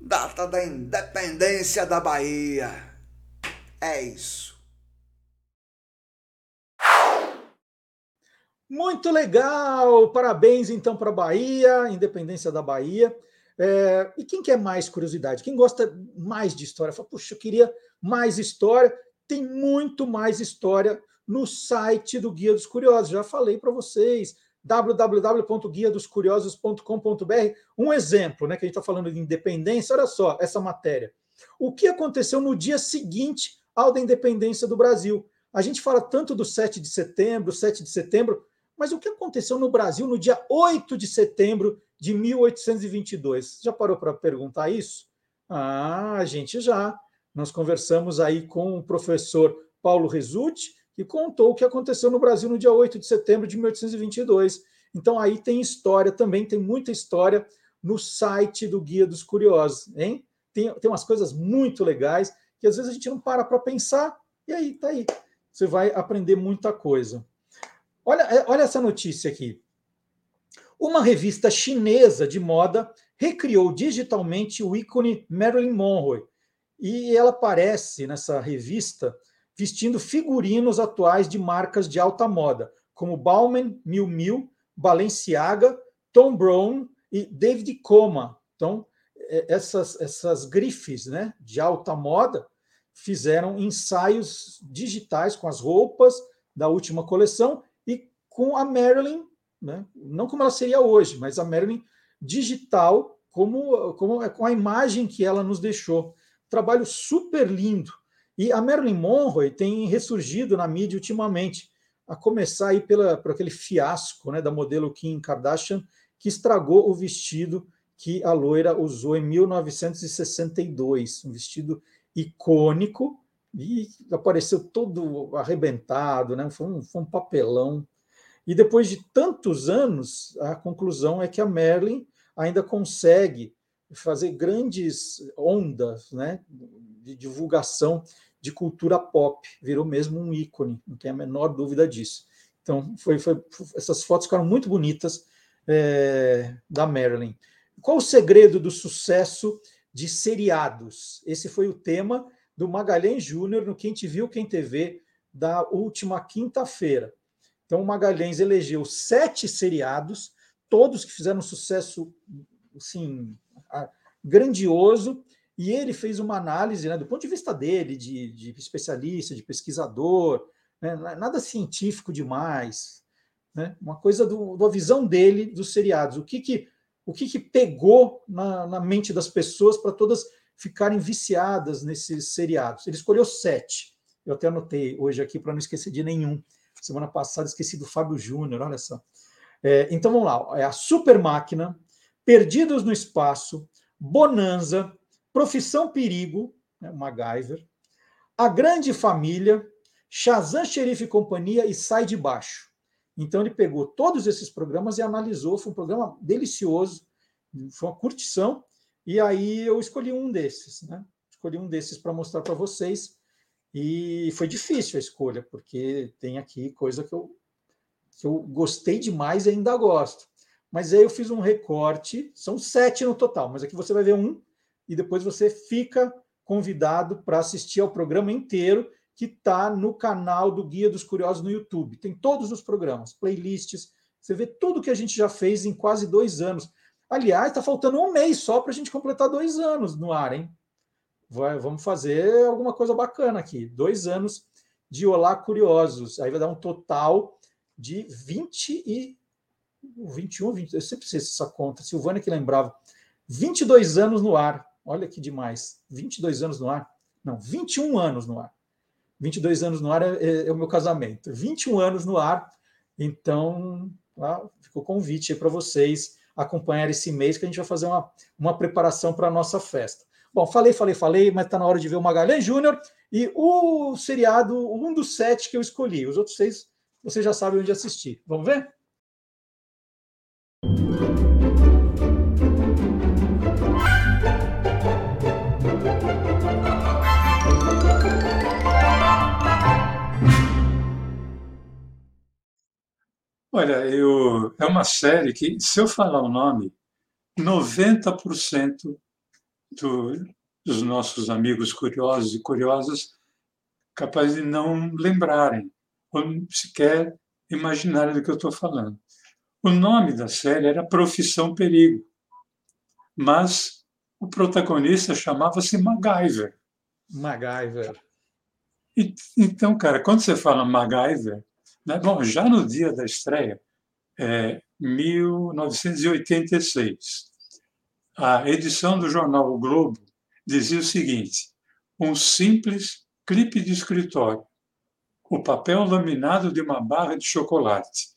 data 0.00 0.46
da 0.46 0.64
independência 0.64 1.84
da 1.84 2.00
Bahia. 2.00 2.70
É 3.80 4.00
isso. 4.02 4.58
Muito 8.68 9.10
legal! 9.10 10.12
Parabéns 10.12 10.70
então 10.70 10.96
para 10.96 11.10
a 11.10 11.12
Bahia, 11.12 11.88
independência 11.90 12.50
da 12.50 12.62
Bahia. 12.62 13.14
É, 13.58 14.12
e 14.16 14.24
quem 14.24 14.42
quer 14.42 14.56
mais 14.56 14.88
curiosidade? 14.88 15.42
Quem 15.42 15.54
gosta 15.54 15.92
mais 16.16 16.54
de 16.54 16.64
história? 16.64 16.92
Fala, 16.92 17.08
puxa, 17.08 17.34
eu 17.34 17.38
queria 17.38 17.72
mais 18.00 18.38
história. 18.38 18.96
Tem 19.28 19.44
muito 19.44 20.06
mais 20.06 20.40
história 20.40 21.02
no 21.26 21.46
site 21.46 22.18
do 22.18 22.32
Guia 22.32 22.52
dos 22.52 22.66
Curiosos. 22.66 23.10
Já 23.10 23.22
falei 23.22 23.58
para 23.58 23.70
vocês 23.70 24.36
www.guiadoscuriosos.com.br. 24.62 27.54
Um 27.76 27.92
exemplo, 27.92 28.46
né, 28.46 28.56
que 28.56 28.64
a 28.64 28.68
gente 28.68 28.76
está 28.76 28.82
falando 28.82 29.10
de 29.10 29.18
independência, 29.18 29.94
olha 29.94 30.06
só 30.06 30.38
essa 30.40 30.60
matéria. 30.60 31.12
O 31.58 31.72
que 31.72 31.88
aconteceu 31.88 32.40
no 32.40 32.54
dia 32.54 32.78
seguinte 32.78 33.58
ao 33.74 33.92
da 33.92 34.00
independência 34.00 34.68
do 34.68 34.76
Brasil? 34.76 35.26
A 35.52 35.62
gente 35.62 35.80
fala 35.80 36.00
tanto 36.00 36.34
do 36.34 36.44
7 36.44 36.80
de 36.80 36.88
setembro, 36.88 37.52
7 37.52 37.82
de 37.82 37.90
setembro, 37.90 38.44
mas 38.76 38.92
o 38.92 38.98
que 38.98 39.08
aconteceu 39.08 39.58
no 39.58 39.70
Brasil 39.70 40.06
no 40.06 40.18
dia 40.18 40.40
8 40.48 40.96
de 40.96 41.06
setembro 41.06 41.82
de 42.00 42.14
1822? 42.14 43.60
Já 43.62 43.72
parou 43.72 43.96
para 43.96 44.14
perguntar 44.14 44.70
isso? 44.70 45.06
Ah, 45.48 46.14
a 46.14 46.24
gente 46.24 46.60
já. 46.60 46.98
Nós 47.34 47.50
conversamos 47.50 48.20
aí 48.20 48.46
com 48.46 48.78
o 48.78 48.82
professor 48.82 49.56
Paulo 49.82 50.08
Resutti, 50.08 50.74
e 51.00 51.04
contou 51.04 51.50
o 51.50 51.54
que 51.54 51.64
aconteceu 51.64 52.10
no 52.10 52.18
Brasil 52.18 52.46
no 52.46 52.58
dia 52.58 52.70
8 52.70 52.98
de 52.98 53.06
setembro 53.06 53.46
de 53.46 53.56
1822. 53.56 54.62
Então 54.94 55.18
aí 55.18 55.38
tem 55.38 55.58
história 55.58 56.12
também, 56.12 56.46
tem 56.46 56.58
muita 56.58 56.92
história 56.92 57.46
no 57.82 57.98
site 57.98 58.68
do 58.68 58.78
Guia 58.82 59.06
dos 59.06 59.22
Curiosos, 59.22 59.90
hein? 59.96 60.26
Tem, 60.52 60.72
tem 60.74 60.90
umas 60.90 61.04
coisas 61.04 61.32
muito 61.32 61.82
legais 61.82 62.34
que 62.58 62.66
às 62.66 62.76
vezes 62.76 62.90
a 62.90 62.92
gente 62.92 63.08
não 63.08 63.18
para 63.18 63.42
para 63.44 63.58
pensar, 63.58 64.14
e 64.46 64.52
aí 64.52 64.74
tá 64.74 64.88
aí. 64.88 65.06
Você 65.50 65.66
vai 65.66 65.90
aprender 65.94 66.36
muita 66.36 66.70
coisa. 66.70 67.26
Olha, 68.04 68.22
é, 68.24 68.44
olha 68.46 68.62
essa 68.62 68.80
notícia 68.80 69.30
aqui. 69.30 69.62
Uma 70.78 71.02
revista 71.02 71.50
chinesa 71.50 72.28
de 72.28 72.38
moda 72.38 72.92
recriou 73.16 73.72
digitalmente 73.72 74.62
o 74.62 74.76
ícone 74.76 75.24
Marilyn 75.30 75.72
Monroe. 75.72 76.24
E 76.78 77.16
ela 77.16 77.30
aparece 77.30 78.06
nessa 78.06 78.38
revista 78.38 79.16
vestindo 79.60 80.00
figurinos 80.00 80.80
atuais 80.80 81.28
de 81.28 81.38
marcas 81.38 81.86
de 81.86 82.00
alta 82.00 82.26
moda, 82.26 82.72
como 82.94 83.14
Bauman, 83.14 83.78
Miu 83.84 84.06
Miu, 84.06 84.50
Balenciaga, 84.74 85.78
Tom 86.10 86.34
Brown 86.34 86.88
e 87.12 87.26
David 87.26 87.74
Coma. 87.82 88.38
Então, 88.56 88.86
é, 89.18 89.52
essas, 89.52 90.00
essas 90.00 90.46
grifes 90.46 91.04
né, 91.04 91.34
de 91.38 91.60
alta 91.60 91.94
moda 91.94 92.46
fizeram 92.94 93.58
ensaios 93.58 94.58
digitais 94.62 95.36
com 95.36 95.46
as 95.46 95.60
roupas 95.60 96.14
da 96.56 96.68
última 96.68 97.06
coleção 97.06 97.62
e 97.86 98.10
com 98.30 98.56
a 98.56 98.64
Marilyn, 98.64 99.24
né, 99.60 99.84
não 99.94 100.26
como 100.26 100.42
ela 100.42 100.50
seria 100.50 100.80
hoje, 100.80 101.18
mas 101.18 101.38
a 101.38 101.44
Marilyn 101.44 101.82
digital, 102.18 103.18
como, 103.30 103.92
como 103.94 104.28
com 104.30 104.46
a 104.46 104.52
imagem 104.52 105.06
que 105.06 105.22
ela 105.22 105.42
nos 105.42 105.60
deixou. 105.60 106.14
Trabalho 106.48 106.86
super 106.86 107.46
lindo. 107.46 107.99
E 108.40 108.50
a 108.52 108.62
Marilyn 108.62 108.94
Monroe 108.94 109.50
tem 109.50 109.86
ressurgido 109.86 110.56
na 110.56 110.66
mídia 110.66 110.96
ultimamente, 110.96 111.70
a 112.08 112.16
começar 112.16 112.68
aí 112.68 112.80
pela, 112.80 113.14
por 113.14 113.32
aquele 113.32 113.50
fiasco 113.50 114.32
né, 114.32 114.40
da 114.40 114.50
modelo 114.50 114.94
Kim 114.94 115.20
Kardashian, 115.20 115.84
que 116.18 116.30
estragou 116.30 116.88
o 116.88 116.94
vestido 116.94 117.68
que 117.98 118.24
a 118.24 118.32
loira 118.32 118.74
usou 118.74 119.14
em 119.14 119.20
1962, 119.20 121.22
um 121.26 121.32
vestido 121.32 121.82
icônico, 122.16 123.22
e 123.54 123.90
apareceu 124.10 124.64
todo 124.64 125.36
arrebentado, 125.36 126.34
né? 126.34 126.48
foi, 126.48 126.66
um, 126.66 126.82
foi 126.82 127.02
um 127.02 127.04
papelão. 127.04 127.86
E 128.46 128.54
depois 128.54 128.88
de 128.88 129.04
tantos 129.12 129.68
anos, 129.68 130.34
a 130.40 130.56
conclusão 130.56 131.20
é 131.20 131.28
que 131.28 131.42
a 131.42 131.46
Marilyn 131.46 132.06
ainda 132.34 132.62
consegue 132.62 133.54
fazer 133.92 134.30
grandes 134.30 135.22
ondas 135.36 136.10
né, 136.12 136.40
de 136.48 137.14
divulgação 137.14 138.02
de 138.40 138.52
cultura 138.52 138.98
pop, 138.98 139.46
virou 139.62 139.84
mesmo 139.84 140.18
um 140.18 140.32
ícone, 140.32 140.80
não 140.86 140.96
tem 140.96 141.10
a 141.10 141.14
menor 141.14 141.48
dúvida 141.48 141.86
disso. 141.86 142.26
Então, 142.62 142.94
foi, 142.96 143.18
foi 143.18 143.42
essas 143.74 144.02
fotos 144.02 144.26
ficaram 144.26 144.44
muito 144.44 144.68
bonitas 144.68 145.26
é, 145.66 146.56
da 146.68 146.86
Marilyn. 146.86 147.34
Qual 147.80 147.96
o 147.96 148.02
segredo 148.02 148.60
do 148.60 148.70
sucesso 148.70 149.60
de 149.92 150.08
seriados? 150.08 151.22
Esse 151.26 151.48
foi 151.48 151.68
o 151.68 151.74
tema 151.74 152.26
do 152.56 152.68
Magalhães 152.68 153.24
Júnior 153.24 153.64
no 153.64 153.74
Quem 153.74 153.92
Te 153.92 154.06
Viu, 154.06 154.28
Quem 154.28 154.46
TV, 154.46 155.02
da 155.32 155.66
última 155.70 156.20
quinta-feira. 156.20 157.12
Então, 157.64 157.80
o 157.80 157.86
Magalhães 157.86 158.40
elegeu 158.40 158.84
sete 158.84 159.46
seriados, 159.48 160.32
todos 160.68 161.04
que 161.04 161.12
fizeram 161.12 161.40
sucesso 161.40 162.12
assim, 162.76 163.36
grandioso, 164.24 165.24
e 165.60 165.70
ele 165.72 165.92
fez 165.92 166.18
uma 166.18 166.38
análise, 166.38 166.88
né, 166.88 166.96
do 166.96 167.04
ponto 167.04 167.20
de 167.20 167.28
vista 167.28 167.52
dele, 167.52 167.94
de, 167.94 168.32
de 168.32 168.50
especialista, 168.56 169.34
de 169.34 169.42
pesquisador, 169.42 170.48
né, 170.80 170.96
nada 170.96 171.38
científico 171.38 172.10
demais, 172.10 173.04
né, 173.54 173.76
uma 173.78 174.00
coisa 174.00 174.24
do, 174.24 174.56
da 174.56 174.68
visão 174.68 175.06
dele 175.06 175.44
dos 175.44 175.74
seriados. 175.74 176.16
O 176.16 176.24
que, 176.24 176.40
que, 176.40 176.66
o 177.04 177.12
que, 177.12 177.28
que 177.28 177.38
pegou 177.38 178.24
na, 178.26 178.66
na 178.66 178.80
mente 178.80 179.12
das 179.12 179.28
pessoas 179.28 179.76
para 179.76 179.92
todas 179.92 180.24
ficarem 180.56 180.98
viciadas 180.98 181.82
nesses 181.82 182.32
seriados? 182.32 182.86
Ele 182.86 182.96
escolheu 182.96 183.26
sete. 183.26 183.94
Eu 184.24 184.36
até 184.36 184.48
anotei 184.48 184.98
hoje 184.98 185.20
aqui 185.20 185.38
para 185.38 185.52
não 185.52 185.58
esquecer 185.58 185.90
de 185.90 186.02
nenhum. 186.02 186.42
Semana 186.80 187.06
passada 187.06 187.46
esqueci 187.46 187.76
do 187.76 187.84
Fábio 187.84 188.16
Júnior, 188.16 188.62
olha 188.62 188.78
só. 188.78 188.98
É, 189.62 189.94
então 189.94 190.10
vamos 190.10 190.24
lá. 190.24 190.58
É 190.58 190.64
a 190.64 190.72
Super 190.72 191.18
Máquina, 191.18 191.78
Perdidos 192.24 192.82
no 192.82 192.90
Espaço, 192.90 193.68
Bonanza, 193.98 194.90
Profissão 195.32 195.90
Perigo, 195.92 196.54
né, 196.80 196.90
MacGyver, 196.92 197.66
A 198.36 198.48
Grande 198.48 198.92
Família, 198.92 199.66
Shazam 200.08 200.64
Xerife 200.64 201.04
e 201.04 201.08
Companhia 201.08 201.66
e 201.66 201.74
Sai 201.74 202.04
de 202.04 202.16
Baixo. 202.16 202.70
Então 203.16 203.42
ele 203.42 203.50
pegou 203.50 203.86
todos 203.86 204.26
esses 204.26 204.50
programas 204.50 204.98
e 204.98 205.02
analisou, 205.02 205.58
foi 205.58 205.72
um 205.72 205.74
programa 205.74 206.16
delicioso, 206.20 207.06
foi 207.72 207.88
uma 207.88 207.96
curtição, 207.96 208.64
e 209.06 209.20
aí 209.20 209.60
eu 209.60 209.78
escolhi 209.78 210.12
um 210.12 210.30
desses, 210.30 210.82
né? 210.82 211.04
Escolhi 211.30 211.58
um 211.58 211.68
desses 211.68 211.98
para 211.98 212.12
mostrar 212.12 212.42
para 212.42 212.54
vocês, 212.54 213.16
e 213.72 214.30
foi 214.32 214.48
difícil 214.48 214.96
a 214.96 215.00
escolha, 215.00 215.42
porque 215.42 216.12
tem 216.18 216.38
aqui 216.38 216.70
coisa 216.72 217.04
que 217.04 217.14
eu, 217.14 217.36
que 218.18 218.26
eu 218.26 218.38
gostei 218.40 218.98
demais 218.98 219.46
e 219.46 219.50
ainda 219.50 219.76
gosto. 219.76 220.28
Mas 220.72 220.92
aí 220.92 221.02
eu 221.02 221.10
fiz 221.10 221.30
um 221.30 221.40
recorte, 221.40 222.30
são 222.34 222.58
sete 222.58 223.04
no 223.04 223.14
total, 223.14 223.48
mas 223.48 223.62
aqui 223.62 223.74
você 223.76 223.92
vai 223.92 224.02
ver 224.02 224.14
um 224.14 224.40
e 224.90 224.96
depois 224.96 225.22
você 225.22 225.48
fica 225.48 226.12
convidado 226.44 227.22
para 227.22 227.38
assistir 227.38 227.80
ao 227.80 227.92
programa 227.92 228.32
inteiro 228.32 228.90
que 229.14 229.26
está 229.26 229.70
no 229.70 229.94
canal 229.94 230.50
do 230.50 230.66
Guia 230.66 230.90
dos 230.90 231.04
Curiosos 231.04 231.44
no 231.44 231.50
YouTube. 231.50 231.96
Tem 231.96 232.12
todos 232.12 232.50
os 232.50 232.60
programas, 232.60 233.12
playlists, 233.12 233.92
você 234.20 234.34
vê 234.34 234.48
tudo 234.48 234.82
que 234.82 234.90
a 234.90 234.94
gente 234.94 235.16
já 235.16 235.28
fez 235.28 235.64
em 235.64 235.72
quase 235.72 236.08
dois 236.08 236.40
anos. 236.40 236.68
Aliás, 237.08 237.48
está 237.48 237.62
faltando 237.62 238.00
um 238.00 238.12
mês 238.12 238.38
só 238.38 238.60
para 238.60 238.72
a 238.72 238.74
gente 238.74 238.90
completar 238.90 239.28
dois 239.28 239.60
anos 239.60 239.96
no 239.96 240.12
ar, 240.12 240.32
hein? 240.32 240.50
Vai, 241.28 241.56
vamos 241.60 241.84
fazer 241.84 242.46
alguma 242.46 242.72
coisa 242.72 242.92
bacana 242.92 243.38
aqui. 243.38 243.66
Dois 243.66 244.08
anos 244.08 244.44
de 244.90 245.06
Olá 245.06 245.36
Curiosos. 245.36 246.18
Aí 246.18 246.32
vai 246.32 246.40
dar 246.40 246.48
um 246.48 246.56
total 246.56 247.38
de 247.78 248.08
20 248.26 248.82
e 248.84 249.16
21, 249.96 250.52
20, 250.52 250.74
eu 250.74 250.80
sempre 250.80 251.06
sei 251.06 251.18
essa 251.18 251.46
conta, 251.46 251.84
Silvana 251.84 252.18
que 252.18 252.28
lembrava. 252.28 252.74
22 253.28 253.96
anos 253.96 254.20
no 254.20 254.36
ar. 254.36 254.66
Olha 254.84 255.06
que 255.06 255.20
demais. 255.20 255.80
22 255.90 256.42
anos 256.42 256.60
no 256.60 256.68
ar. 256.68 256.88
Não, 257.24 257.38
21 257.38 257.98
anos 257.98 258.26
no 258.26 258.38
ar. 258.38 258.52
22 259.20 259.62
anos 259.62 259.80
no 259.80 259.92
ar 259.92 260.02
é, 260.02 260.16
é, 260.16 260.46
é 260.48 260.52
o 260.52 260.56
meu 260.56 260.66
casamento. 260.66 261.32
21 261.32 261.78
anos 261.78 262.04
no 262.04 262.16
ar. 262.16 262.50
Então, 262.98 263.90
lá, 264.16 264.40
ficou 264.60 264.82
convite 264.82 265.34
para 265.34 265.48
vocês 265.48 266.18
acompanhar 266.36 266.88
esse 266.88 267.12
mês 267.12 267.36
que 267.36 267.44
a 267.44 267.48
gente 267.48 267.56
vai 267.56 267.66
fazer 267.66 267.86
uma, 267.86 268.10
uma 268.38 268.56
preparação 268.56 269.12
para 269.12 269.28
a 269.28 269.30
nossa 269.30 269.60
festa. 269.60 270.04
Bom, 270.32 270.46
falei, 270.46 270.72
falei, 270.72 270.94
falei, 270.94 271.30
mas 271.30 271.46
está 271.46 271.58
na 271.58 271.66
hora 271.66 271.78
de 271.78 271.88
ver 271.88 271.96
o 271.96 272.02
Magalhães 272.02 272.44
Júnior 272.44 272.80
e 273.12 273.30
o 273.34 273.96
seriado, 273.96 274.56
um 274.72 274.94
dos 274.94 275.16
sete 275.16 275.50
que 275.50 275.56
eu 275.56 275.60
escolhi. 275.60 276.06
Os 276.06 276.16
outros 276.16 276.36
seis, 276.36 276.68
você 277.02 277.22
já 277.22 277.32
sabe 277.32 277.58
onde 277.58 277.72
assistir. 277.72 278.22
Vamos 278.26 278.46
ver? 278.46 278.72
Olha, 293.52 293.84
eu, 293.86 294.54
é 294.60 294.64
uma 294.64 294.84
série 294.84 295.32
que, 295.32 295.58
se 295.58 295.80
eu 295.80 295.88
falar 295.88 296.22
o 296.22 296.28
nome, 296.28 296.72
90% 297.36 298.96
do, 299.72 300.12
dos 300.64 300.82
nossos 300.82 301.28
amigos 301.28 301.72
curiosos 301.72 302.34
e 302.34 302.42
curiosas 302.42 303.18
capazes 303.94 304.36
de 304.36 304.42
não 304.42 304.94
lembrarem, 304.94 305.70
ou 306.12 306.22
sequer 306.48 307.18
imaginarem 307.50 308.14
do 308.14 308.22
que 308.22 308.30
eu 308.30 308.36
estou 308.36 308.52
falando. 308.52 308.98
O 309.62 309.70
nome 309.70 310.14
da 310.14 310.28
série 310.28 310.68
era 310.68 310.86
Profissão 310.86 311.52
Perigo, 311.52 312.04
mas 313.16 313.84
o 314.20 314.28
protagonista 314.28 315.14
chamava-se 315.14 315.76
MacGyver. 315.76 316.56
MacGyver. 317.10 318.00
E, 318.96 319.12
então, 319.36 319.76
cara, 319.76 320.02
quando 320.02 320.20
você 320.20 320.36
fala 320.36 320.64
MacGyver, 320.64 321.44
né, 321.86 321.98
bom, 321.98 322.22
já 322.22 322.48
no 322.48 322.66
dia 322.66 322.92
da 322.92 323.04
estreia, 323.04 323.60
é, 324.18 324.62
1986, 324.78 327.30
a 328.16 328.48
edição 328.48 328.98
do 328.98 329.08
jornal 329.08 329.52
O 329.52 329.58
Globo 329.58 329.98
dizia 330.46 330.80
o 330.80 330.84
seguinte: 330.84 331.50
um 331.98 332.14
simples 332.14 333.06
clipe 333.26 333.60
de 333.60 333.72
escritório, 333.72 334.44
o 335.30 335.42
papel 335.42 335.84
laminado 335.84 336.52
de 336.52 336.60
uma 336.60 336.80
barra 336.80 337.16
de 337.16 337.24
chocolate 337.24 338.10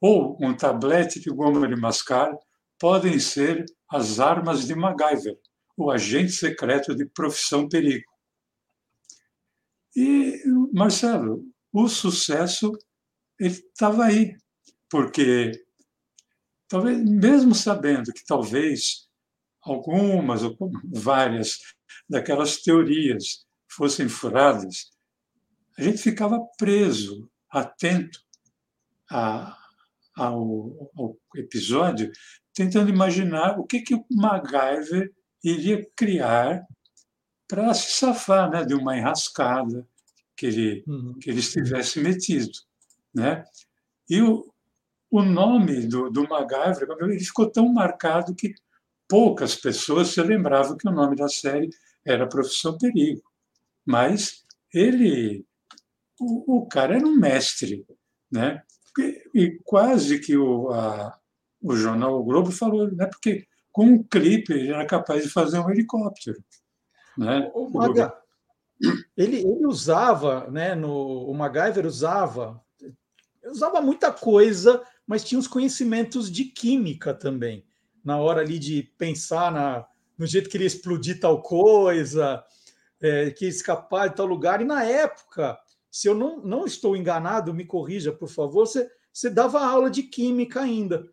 ou 0.00 0.36
um 0.40 0.56
tablete 0.56 1.20
de 1.20 1.30
goma 1.30 1.68
de 1.68 1.76
mascar 1.76 2.32
podem 2.78 3.18
ser 3.18 3.66
as 3.88 4.18
armas 4.18 4.66
de 4.66 4.74
MacGyver, 4.74 5.38
o 5.76 5.90
agente 5.90 6.32
secreto 6.32 6.94
de 6.94 7.04
profissão 7.04 7.68
perigo. 7.68 8.10
E, 9.94 10.42
Marcelo, 10.72 11.44
o 11.72 11.88
sucesso 11.88 12.72
estava 13.46 14.04
aí, 14.04 14.36
porque 14.88 15.52
talvez 16.68 16.98
mesmo 17.02 17.54
sabendo 17.54 18.12
que 18.12 18.24
talvez 18.24 19.08
algumas 19.62 20.42
ou 20.42 20.56
várias 20.92 21.58
daquelas 22.08 22.62
teorias 22.62 23.46
fossem 23.68 24.08
furadas, 24.08 24.90
a 25.78 25.82
gente 25.82 25.98
ficava 25.98 26.40
preso, 26.58 27.30
atento 27.48 28.20
a, 29.10 29.56
ao, 30.16 30.90
ao, 30.96 31.16
episódio, 31.36 32.10
tentando 32.52 32.90
imaginar 32.90 33.58
o 33.58 33.64
que, 33.64 33.80
que 33.80 33.94
o 33.94 34.04
MacGyver 34.10 35.12
iria 35.42 35.88
criar 35.96 36.66
para 37.48 37.72
se 37.74 37.92
safar 37.92 38.50
né, 38.50 38.64
de 38.64 38.74
uma 38.74 38.96
enrascada 38.96 39.86
que 40.36 40.46
ele, 40.46 40.84
uhum. 40.86 41.14
que 41.18 41.30
ele 41.30 41.40
estivesse 41.40 42.00
metido. 42.00 42.52
Né? 43.14 43.44
E 44.08 44.22
o, 44.22 44.44
o 45.10 45.22
nome 45.22 45.86
do, 45.86 46.10
do 46.10 46.28
MacGyver 46.28 46.88
ele 47.00 47.20
ficou 47.20 47.50
tão 47.50 47.72
marcado 47.72 48.34
que 48.34 48.54
poucas 49.08 49.56
pessoas 49.56 50.08
se 50.08 50.22
lembravam 50.22 50.76
que 50.76 50.88
o 50.88 50.92
nome 50.92 51.16
da 51.16 51.28
série 51.28 51.70
era 52.06 52.28
Profissão 52.28 52.78
Perigo. 52.78 53.22
Mas 53.84 54.44
ele, 54.72 55.44
o, 56.18 56.58
o 56.58 56.66
cara 56.68 56.96
era 56.96 57.06
um 57.06 57.16
mestre, 57.16 57.84
né? 58.30 58.62
E, 58.98 59.22
e 59.34 59.60
quase 59.64 60.20
que 60.20 60.36
o, 60.36 60.70
a, 60.70 61.18
o 61.60 61.74
jornal 61.74 62.20
o 62.20 62.24
Globo 62.24 62.50
falou, 62.50 62.90
né? 62.90 63.06
Porque 63.06 63.46
com 63.72 63.84
um 63.84 64.02
clipe 64.02 64.52
ele 64.52 64.70
era 64.70 64.86
capaz 64.86 65.24
de 65.24 65.30
fazer 65.30 65.58
um 65.58 65.70
helicóptero, 65.70 66.42
né? 67.16 67.50
O, 67.54 67.70
Maga, 67.70 68.14
ele, 69.16 69.38
ele 69.38 69.66
usava, 69.66 70.48
né? 70.50 70.74
No, 70.74 71.28
o 71.28 71.34
MacGyver 71.34 71.86
usava, 71.86 72.60
usava 73.44 73.80
muita 73.80 74.12
coisa, 74.12 74.82
mas 75.06 75.24
tinha 75.24 75.38
os 75.38 75.48
conhecimentos 75.48 76.30
de 76.30 76.44
química 76.44 77.14
também 77.14 77.64
na 78.04 78.18
hora 78.18 78.40
ali 78.40 78.58
de 78.58 78.82
pensar 78.98 79.52
na, 79.52 79.86
no 80.16 80.26
jeito 80.26 80.48
que 80.48 80.56
ele 80.56 80.64
ia 80.64 80.68
explodir 80.68 81.20
tal 81.20 81.42
coisa, 81.42 82.42
é, 83.00 83.30
que 83.30 83.44
ia 83.44 83.50
escapar 83.50 84.08
de 84.08 84.16
tal 84.16 84.26
lugar. 84.26 84.60
E 84.60 84.64
na 84.64 84.84
época, 84.84 85.58
se 85.90 86.08
eu 86.08 86.14
não, 86.14 86.38
não 86.42 86.66
estou 86.66 86.96
enganado, 86.96 87.54
me 87.54 87.64
corrija, 87.64 88.12
por 88.12 88.28
favor, 88.28 88.66
você, 88.66 88.90
você 89.12 89.30
dava 89.30 89.64
aula 89.64 89.90
de 89.90 90.02
química 90.02 90.60
ainda. 90.60 91.06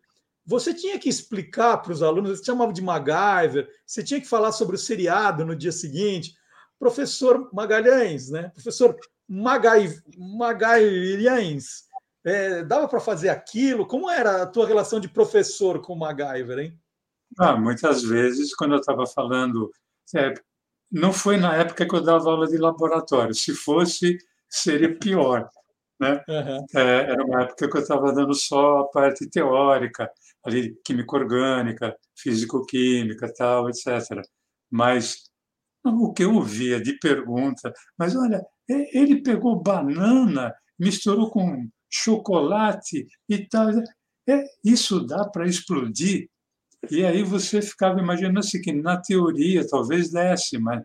Você 0.44 0.72
tinha 0.72 0.98
que 0.98 1.10
explicar 1.10 1.76
para 1.78 1.92
os 1.92 2.02
alunos, 2.02 2.38
você 2.38 2.44
chamava 2.44 2.72
de 2.72 2.80
MacGyver, 2.80 3.68
você 3.84 4.02
tinha 4.02 4.20
que 4.20 4.26
falar 4.26 4.52
sobre 4.52 4.76
o 4.76 4.78
seriado 4.78 5.44
no 5.44 5.54
dia 5.54 5.72
seguinte. 5.72 6.34
Professor 6.78 7.50
Magalhães, 7.52 8.30
né? 8.30 8.50
Professor 8.54 8.96
Magai, 9.28 9.94
Magalhães, 10.16 11.84
é, 12.28 12.64
dava 12.64 12.88
para 12.88 13.00
fazer 13.00 13.28
aquilo? 13.28 13.86
Como 13.86 14.10
era 14.10 14.42
a 14.42 14.46
tua 14.46 14.66
relação 14.66 15.00
de 15.00 15.08
professor 15.08 15.80
com 15.80 15.94
o 15.94 15.98
MacGyver, 15.98 16.58
hein? 16.58 16.78
Ah, 17.38 17.56
muitas 17.56 18.02
vezes, 18.02 18.54
quando 18.54 18.74
eu 18.74 18.80
estava 18.80 19.06
falando, 19.06 19.70
é, 20.14 20.34
não 20.90 21.12
foi 21.12 21.36
na 21.36 21.54
época 21.54 21.86
que 21.86 21.94
eu 21.94 22.02
dava 22.02 22.30
aula 22.30 22.46
de 22.46 22.56
laboratório. 22.56 23.34
Se 23.34 23.54
fosse, 23.54 24.18
seria 24.48 24.96
pior. 24.98 25.48
Né? 26.00 26.22
Uhum. 26.28 26.66
É, 26.76 27.10
era 27.10 27.24
uma 27.24 27.42
época 27.42 27.68
que 27.68 27.76
eu 27.76 27.82
estava 27.82 28.12
dando 28.12 28.34
só 28.34 28.78
a 28.78 28.88
parte 28.88 29.28
teórica, 29.28 30.10
ali 30.44 30.76
química 30.84 31.16
orgânica, 31.16 31.96
físico-química, 32.16 33.32
tal, 33.34 33.68
etc. 33.68 34.22
Mas 34.70 35.28
o 35.84 36.12
que 36.12 36.24
eu 36.24 36.34
ouvia 36.34 36.80
de 36.80 36.98
pergunta, 36.98 37.72
mas 37.96 38.14
olha, 38.16 38.44
ele 38.68 39.22
pegou 39.22 39.60
banana, 39.60 40.54
misturou 40.78 41.30
com 41.30 41.68
chocolate 41.90 43.06
e 43.28 43.46
tal. 43.48 43.70
É, 44.28 44.44
isso 44.64 45.00
dá 45.06 45.28
para 45.28 45.46
explodir. 45.46 46.28
E 46.90 47.04
aí 47.04 47.22
você 47.22 47.60
ficava 47.60 47.98
imaginando 48.00 48.38
assim, 48.38 48.60
que 48.60 48.72
na 48.72 49.00
teoria 49.00 49.66
talvez 49.66 50.10
desse, 50.10 50.58
mas 50.58 50.84